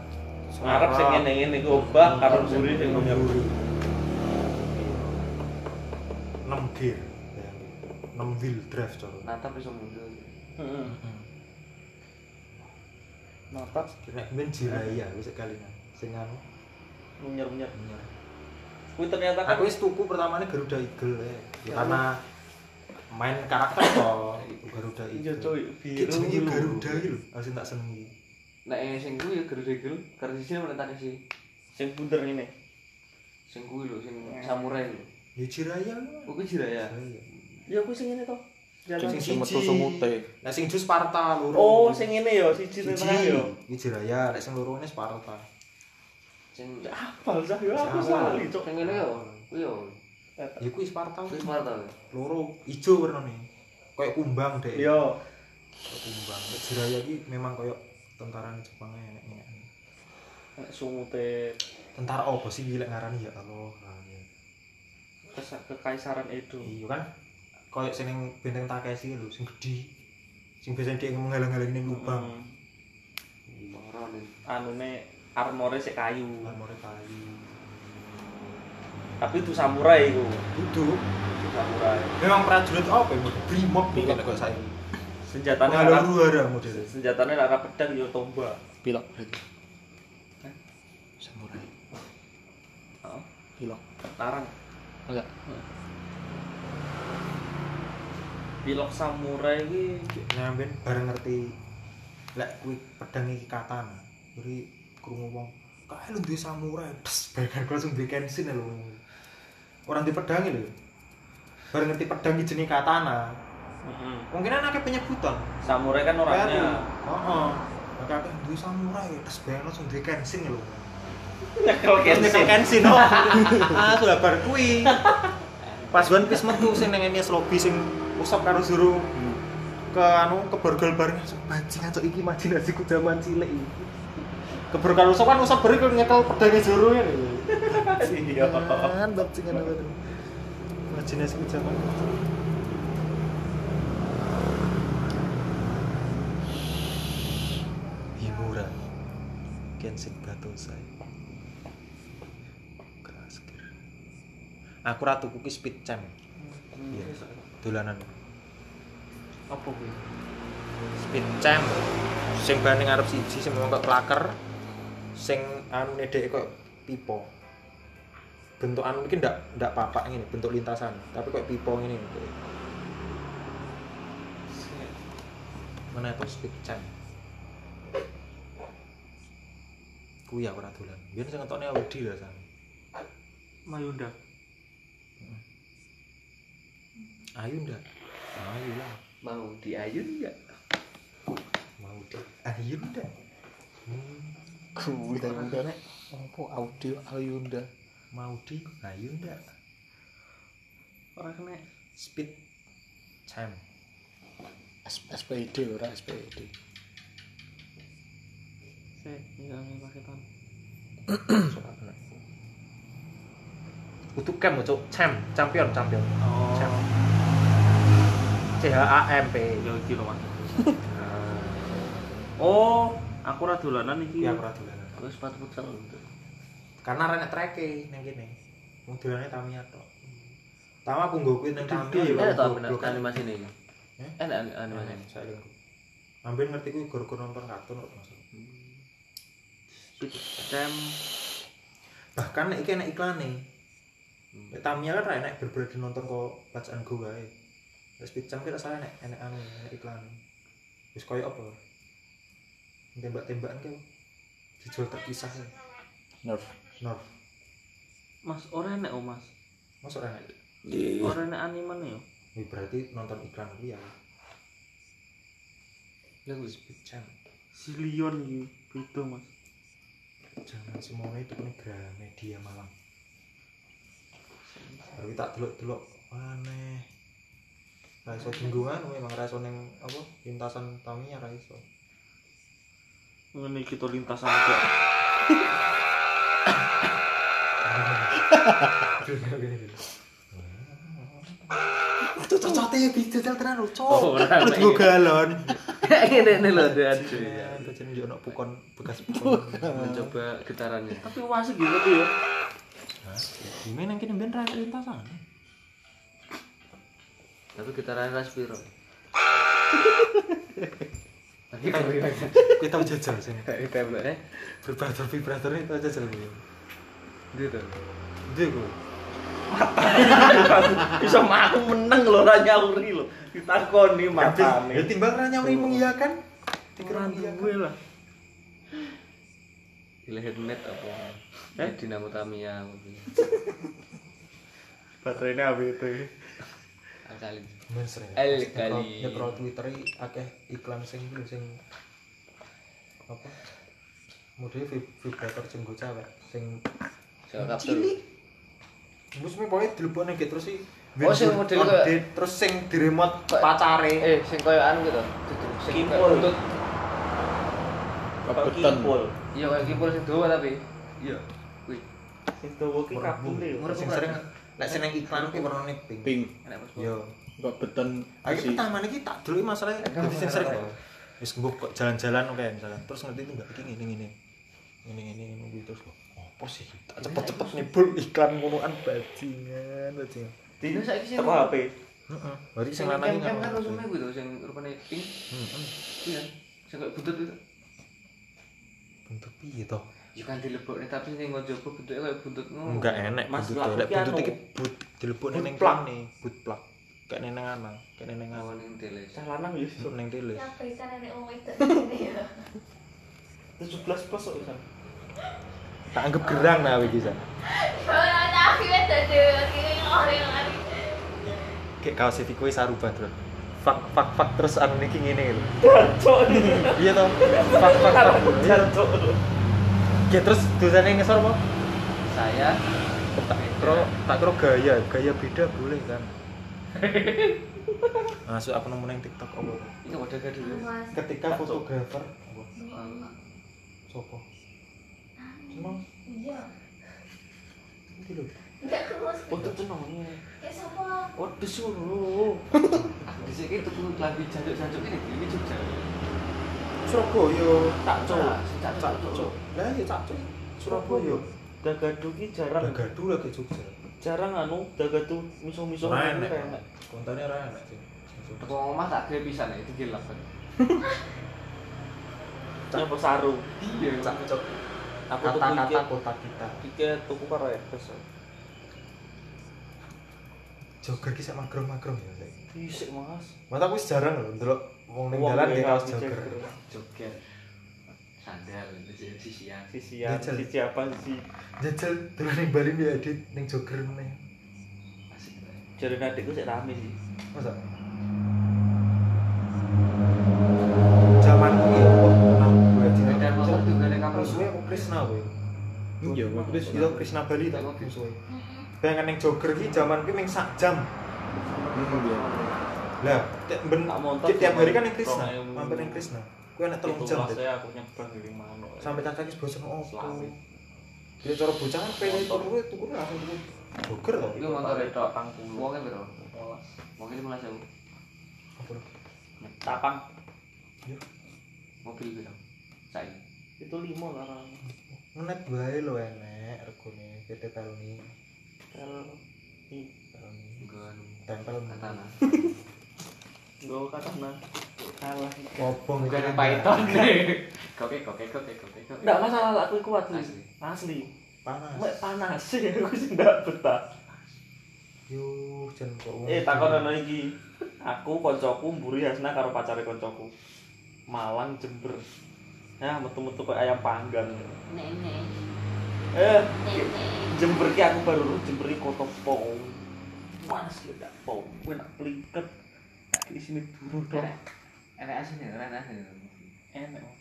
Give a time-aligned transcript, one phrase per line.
[0.59, 3.31] Ngarep sing ngene-ngene iku obah karo mburi sing Enam nyebur.
[3.31, 3.43] buru.
[6.51, 6.99] 6 gear.
[8.19, 9.19] 6 wheel drive coro.
[9.23, 10.03] Natap iso mundur.
[10.59, 11.18] Heeh.
[13.49, 15.71] Napa kira ben jiraya wis sekalian.
[15.97, 16.35] Sing anu.
[17.25, 17.65] Munyer-munyer.
[17.65, 18.01] nyer.
[18.95, 21.39] Kuwi ternyata Aku wis tuku pertamane Garuda Eagle ya.
[21.65, 22.01] Ya, karena
[23.15, 24.37] main karakter kok
[24.69, 25.41] Garuda Iya, Eagle.
[25.41, 26.51] coy, Ki biru jenenge.
[26.51, 28.05] Garuda iki lho, aku sing tak senengi.
[28.69, 31.09] Nek sing kuwi ya Garuda Eagle, karena sini menentang si
[31.73, 32.45] sing bunder ngene.
[33.49, 34.13] sing kuwi lho, sing
[34.45, 35.01] samurai lho.
[35.33, 35.95] Ya jiraya.
[36.27, 36.85] Kuwi Jiraya.
[37.65, 38.35] Ya kuwi sing ngene to.
[38.89, 39.05] Jalan.
[39.07, 39.67] Sing Sing metu siji.
[39.67, 40.11] sumute.
[40.41, 41.53] Nah sing jus Sparta loro.
[41.55, 42.89] Oh, sing ngene ya, siji siji.
[42.89, 43.41] nang tengah ya.
[43.63, 45.37] Iki Jiraya, nek sing loro ini Sparta.
[46.51, 48.63] Sing Apal sah ya aku sali cok.
[48.63, 49.09] sing ngene yo.
[49.47, 49.73] Kuwi yo.
[50.35, 51.21] Ya kuwi Sparta.
[51.21, 51.77] Kuwi Sparta.
[52.09, 53.35] Loro ijo warnane.
[53.93, 54.73] Kayak kumbang deh.
[54.75, 55.13] Yo.
[55.69, 56.41] Kayak kumbang.
[56.41, 57.77] Nek Jiraya iki memang kayak
[58.15, 59.45] tentara Jepang enek enek.
[60.57, 61.53] Nek sumute
[61.89, 63.71] Tentara apa sih gila ngarani ya Allah.
[63.83, 64.19] Ah, ya.
[65.35, 66.59] kes- kekaisaran Edo.
[66.59, 67.01] Iya kan
[67.93, 69.85] sing ning benteng Takeshi lho sing gedhi.
[70.59, 72.25] Sing biasanya dia menghalang-halangi ning lubang.
[72.25, 74.09] Hmm.
[74.09, 74.25] Nih.
[74.49, 75.05] Anune
[75.37, 76.25] armore sik kayu.
[76.41, 77.21] Armore kayu.
[79.19, 80.25] Tapi itu samurai iku.
[80.57, 80.97] Duduk.
[80.97, 81.99] Itu samurai.
[82.23, 83.29] Memang prajurit apa ya?
[83.45, 84.57] Brimob iki kok saya.
[85.29, 86.73] Senjatanya Halo lara, luar model.
[87.61, 88.57] pedang yo tombak.
[88.81, 89.37] Pilok berarti.
[91.21, 91.61] Samurai.
[93.05, 93.21] Heeh.
[93.61, 93.81] Pilok.
[94.17, 94.47] Larang.
[95.05, 95.27] Enggak.
[98.59, 101.47] Pilok samurai iki Nyamben bareng ngerti
[102.35, 103.97] lek kuwi pedang iki katana.
[104.35, 104.67] Jadi
[104.99, 105.47] krungu wong
[105.87, 106.91] kae lu duwe samurai.
[107.01, 108.67] Des, bagian ku langsung duwe kensin lho.
[109.87, 110.67] Orang di pedang lho.
[111.71, 113.31] Bareng ngerti pedang iki jenenge katana.
[113.87, 114.17] Heeh.
[114.35, 115.39] Mungkin akeh penyebutan.
[115.63, 117.47] Samurai kan orangnya Heeh.
[118.05, 120.59] Akeh akeh duwe samurai, des bagian langsung duwe kensin lho.
[121.63, 122.47] nyekel Kensin Kenshin.
[122.47, 122.83] kensin.
[122.83, 122.99] Oh.
[123.79, 124.83] Ah, sudah bar kuwi.
[125.93, 127.73] Pas One Piece metu sing nang ngene lobby sing
[128.19, 128.99] usap karo Zoro
[129.89, 131.17] ke anu ke borgol bareng
[131.49, 133.83] bajingan cok iki imajinasiku zaman cilik iki.
[134.69, 137.13] Ke borgol usap kan usap bareng nyekel pedangnya Zoro ngene.
[138.29, 138.45] Iya.
[138.51, 139.89] Kan bajingan tuh.
[140.89, 141.73] Imajinasiku zaman
[148.19, 148.67] Himura
[149.79, 150.83] Genshin Batosai
[152.99, 153.63] Krasker
[154.83, 156.03] Aku ratu kuki speed champ
[156.79, 157.05] Iya,
[157.63, 157.97] dolanan.
[159.49, 159.89] Apa kuwi?
[161.09, 161.65] speed champ.
[162.39, 164.31] Sing bane ngarep siji sing kok klaker
[165.17, 165.43] sing
[165.73, 166.47] anu nedek kok
[166.87, 167.27] pipo.
[168.59, 171.97] Bentuk anu iki ndak ndak papak ngene bentuk lintasan tapi kok pipo ngene
[175.89, 176.83] mana itu speed champ?
[180.29, 180.99] Kuwi aku ora dolan.
[181.11, 182.41] Biyen sing ngetokne Audi rasane.
[183.65, 184.28] Mayunda.
[187.37, 187.81] Ayu ndak
[188.39, 190.31] ayu lah Mau diayun enggak?
[191.83, 193.09] mau deh ayu ndak
[193.87, 194.19] hmm.
[194.71, 195.73] Kuwi ta mangkane.
[196.15, 197.59] Apa audio Ayunda.
[198.15, 199.39] mau di ayu ndak
[201.19, 201.51] Ora kena.
[201.99, 202.31] speed
[203.27, 203.51] champ
[204.87, 206.47] S- SPD ora SPD.
[209.03, 210.19] Sik, ngene paketan.
[211.53, 211.93] Soal kena.
[214.15, 216.01] Kudu cam cuk, champ, champion, champion.
[216.23, 216.55] Oh.
[216.57, 216.73] Champ.
[218.59, 219.35] C H A M P.
[219.63, 220.19] Yo iki lho, Mas.
[222.39, 222.91] Oh,
[223.23, 224.27] aku ora dolanan iki.
[224.27, 224.87] Iya, aku ora dolanan.
[224.99, 225.63] Aku sepatu futsal.
[226.83, 228.27] Karena ora nek treke ning kene.
[228.83, 229.87] Wong dolane Tamiya tok.
[230.83, 232.35] Tahu aku nggo kuwi ning Tamiya ya.
[232.35, 233.47] Enak animasi ini.
[234.03, 234.11] Eh?
[234.27, 235.05] Enak animasi ini.
[235.07, 235.39] Saya.
[236.27, 238.19] Ambil ngerti kuwi gara-gara nonton kartun kok masuk.
[239.95, 240.11] Speed
[240.51, 240.75] Champ.
[242.19, 243.39] Bahkan nek iki enak iklane.
[244.51, 247.38] Nek Tamiya kan ra enak berbeda nonton kok bacaan gue wae.
[247.99, 250.07] Nek Speed Jam kita salah enak enak anu enak iklane.
[250.95, 251.43] Wis koyo apa?
[252.95, 253.71] Tembak-tembakan ke
[254.63, 255.45] dijual terpisah ya.
[256.23, 256.43] Nerf.
[256.79, 256.95] Nor.
[258.23, 259.23] Mas, ora enek oh, Mas.
[259.83, 260.23] Masuk enak.
[261.03, 261.99] Ora enek animan yo.
[262.39, 263.79] Ini berarti nonton iklan kuwi ya.
[266.23, 267.03] Ya wis Speed Jam.
[267.51, 269.23] Silion iki beda, Mas.
[270.47, 272.71] Jangan semono itu punya Gramedia Malang.
[274.95, 275.83] Baru tak delok-delok
[276.15, 276.88] aneh.
[278.09, 281.53] Ra iso tunggungan memang ra iso ning apa lintasan Tamiya ra iso.
[283.37, 284.61] Ngene kita lintasan kok.
[292.29, 294.01] Cocote dijajal tenan lho, Oh, cok.
[294.15, 295.29] ora, Terus nek- gue galon.
[295.89, 297.47] Ini ini loh dia aduh ya.
[297.59, 299.41] Terus njuk ono pukon bekas pukon.
[299.57, 300.95] Mencoba getarannya.
[301.01, 302.07] Tapi wasik gitu tuh ya.
[303.65, 305.01] Gimana nang kene ben ra lintasan.
[307.59, 308.55] Tapi getarannya ras piro?
[311.59, 311.79] Kita
[312.63, 313.35] kita jajal sing
[313.67, 314.15] Tembak eh.
[314.63, 316.31] vibrator vibrator itu jajal gue.
[317.35, 317.59] Gitu.
[318.39, 318.69] Dia gue.
[321.03, 323.11] Bisa mau menang lho ora nyauri lho.
[323.35, 324.73] Ditakoni Ya matane.
[324.87, 326.11] timbang ra nyawi mengiyakan.
[326.15, 327.39] Ora Dikira mengiyakan.
[327.43, 327.75] duwe lah.
[330.07, 330.87] Gila headnet apa?
[331.59, 333.21] Eh dinamo Tamiya apa gitu.
[337.19, 337.43] Alkali.
[337.75, 338.11] Men sering.
[338.15, 339.03] El kali.
[339.03, 339.67] nyekrol Twitter
[339.99, 341.43] akeh iklan sing kuwi sing
[343.05, 343.27] apa?
[344.39, 346.63] Model vib- vibrator jenggo cewek sing
[347.27, 347.99] kapsul.
[349.11, 350.63] Terus me pokoke dilebokne gitu terus sih.
[350.95, 353.91] Oh, sing model kayak- terus sing di remote Kayak- pacare.
[353.91, 355.01] Eh, sing koyo anu gitu.
[355.67, 356.23] Sing Kimpul.
[358.55, 359.01] Kimpul.
[359.35, 360.55] Iya kayak kimpul sing dawa tapi.
[361.03, 361.19] Iya.
[361.67, 361.83] Kuwi.
[362.39, 362.95] Sing dawa ki.
[362.95, 364.13] Terus sing sering
[364.59, 365.99] nek sing nang iklan kuwi warnane pink.
[366.03, 366.23] Pink.
[366.75, 366.99] Yo.
[367.39, 368.51] Kok beton Ayo isi.
[368.51, 370.51] taman iki tak deloki masalahnya dadi sing sering.
[371.17, 372.81] Wis mbok kok jalan-jalan oke misalkan.
[372.83, 374.07] Terus ngerti itu enggak iki ngene ngene.
[374.83, 375.95] Ngene ngene ngene terus kok.
[376.19, 381.53] Oh, apa sih tak cepet-cepet nyebul iklan ngonoan bajingan bajingan Dino saiki sing HP
[382.09, 384.99] heeh berarti sing lanang iki kan konsumen kuwi to sing rupane pink.
[384.99, 385.63] heeh
[386.11, 386.21] Iya.
[386.67, 387.35] Sing kayak buntut itu.
[389.07, 389.79] bentuk piye to
[390.19, 392.75] Ya kan dilebokne tapi sing ngojobo bentuknya kayak buntut ngono.
[392.75, 395.77] enggak enek Mas, buntut lek buntut iki but dilebokne ning plug.
[395.79, 396.61] kene but plug
[397.07, 399.01] kayak neneng lanang kayak neneng Awal lanang ning tele.
[399.09, 402.23] cah lanang ya iso ning tele Yang berikan nenek wong itu ini ya.
[403.59, 404.53] 17 plus kok iso
[405.89, 407.15] tak anggap gerang nah iki san
[407.81, 410.47] Kalau ada aku itu deh, ini orang-orang.
[411.79, 413.07] kayak kaos Vico wis saruban bro
[413.59, 416.27] fak fak fak terus anu niki ngene lho Jancuk.
[416.77, 417.03] iya to
[417.53, 418.87] fak fak fak iya Jancuk.
[420.09, 421.37] Oke, terus dosane ngesor apa
[422.17, 422.57] Saya
[423.29, 426.01] tak kro tak kro gaya gaya beda boleh kan
[428.25, 429.53] masuk apa nemu nang TikTok apa
[429.85, 430.41] ini wadah gadu.
[430.65, 432.41] Mas, ketika fotografer apa
[433.93, 434.17] sopo
[435.45, 435.77] seneng
[436.09, 436.41] iya.
[438.01, 438.25] iki lho
[438.59, 439.19] Enggak kemus.
[439.31, 440.19] Untuk jenenge.
[440.43, 441.15] Ya siapa?
[441.15, 442.35] Oh, disuruh.
[443.07, 445.55] Aku dhisik iki tuku klambi jancuk-jancuk ini di Jogja.
[446.89, 447.51] Surabaya
[447.85, 448.21] Cakcuk.
[448.59, 450.17] Cak cacuk lah ya cacuk
[450.57, 451.15] Surabaya
[451.59, 453.63] Dagadu ki jarang gadu lagi Jogja
[453.99, 456.31] jarang anu dagadu miso-miso enek.
[456.31, 456.63] enak.
[456.87, 457.75] kontane ora enak sih
[458.39, 460.17] Teko omah tak gawe pisan itu gelap kan.
[462.71, 463.33] Nyapa saru.
[463.59, 463.97] Iya.
[463.99, 464.39] cacuk
[465.09, 465.73] Aku tuku iki.
[465.73, 467.89] kata-kata kota kita Iki tuku karo Epes.
[470.79, 472.13] jogger ki sak magrong-magrong ya.
[472.55, 473.35] Isik Mas.
[473.49, 476.13] Mata aku wis jarang lho ndelok wong ning dalan nggih kaos jogger.
[476.73, 477.13] jogger.
[478.25, 478.67] Sandal
[479.17, 479.63] sisian.
[479.69, 481.17] Sisian, sisi apa sih?
[481.61, 484.09] Jajal dolan ning Bali mbek Adit ning jogger meneh.
[485.79, 486.93] Jarene adikku sik rame sih.
[487.33, 487.53] Masa?
[491.23, 492.13] Zaman kuwi kok
[492.79, 494.21] gaji Sepeda motor juga ning kampus.
[494.25, 495.21] Musuhnya aku Krisna kowe.
[495.99, 496.77] Iya, kok Krisna.
[496.77, 498.11] Itu Krisna Bali tak musuhe.
[498.79, 500.81] Bayangkan ning jogger ki zaman kuwi ming sak jam.
[500.81, 502.38] Hmm, iya.
[502.99, 503.87] Lah, tiap ben
[504.35, 505.25] tiap hari kan cuma Krisna,
[505.55, 506.19] mampir ning Krisna.
[506.59, 507.23] Kuwi enak telung jam.
[507.23, 508.67] Itu saya aku nyebrang dari mana.
[508.83, 509.79] Sampai tak wis bosen opo.
[509.87, 510.27] Selawi.
[511.23, 513.35] Dia cara bocah kan pengen turu tuku langsung tuku
[513.87, 514.29] jogger to.
[514.39, 515.03] Iku motor itu.
[515.15, 515.55] Tang puluh.
[515.55, 516.03] Wongnya piro?
[516.99, 517.59] Mobil 15 ewu.
[518.59, 518.81] Apa lho?
[519.63, 519.97] Tapang.
[521.87, 522.33] Mobil piro?
[522.91, 523.19] Saiki.
[523.63, 524.43] Itu limo lah.
[525.15, 528.03] Ngenet wae lho enek regone PT Pelni.
[528.75, 529.79] Ini
[530.11, 530.47] Pelni.
[530.67, 532.03] Gue anu Tempel katana.
[533.59, 534.31] gue katana
[534.99, 535.31] kalah.
[535.59, 536.79] Ngobong Bukan yang Python.
[537.79, 538.79] Koke koke koke koke.
[538.87, 540.19] Enggak masalah aku kuat Asli.
[540.19, 540.41] asli.
[540.59, 540.99] Asli.
[541.43, 541.75] panas.
[541.79, 543.81] Mek panas sih aku sih enggak betah.
[545.11, 545.23] Yo
[545.75, 546.27] jan kok.
[546.27, 547.31] Eh takon ana iki.
[547.79, 550.31] Aku koncoku mburi Hasna karo pacare koncoku.
[551.07, 551.95] Malang Jember.
[552.79, 554.31] Ya metu-metu kok ayam panggang.
[554.75, 555.27] Nenek.
[556.15, 556.41] Eh.
[557.39, 559.59] Jember ki aku baru Jember ki kota pong.
[560.49, 562.41] Mas ya gak pong, gue nak peliket.
[563.37, 564.25] Sini dulu dong.
[564.97, 566.05] Enak aslinya, enak aslinya.
[566.73, 567.09] Enak.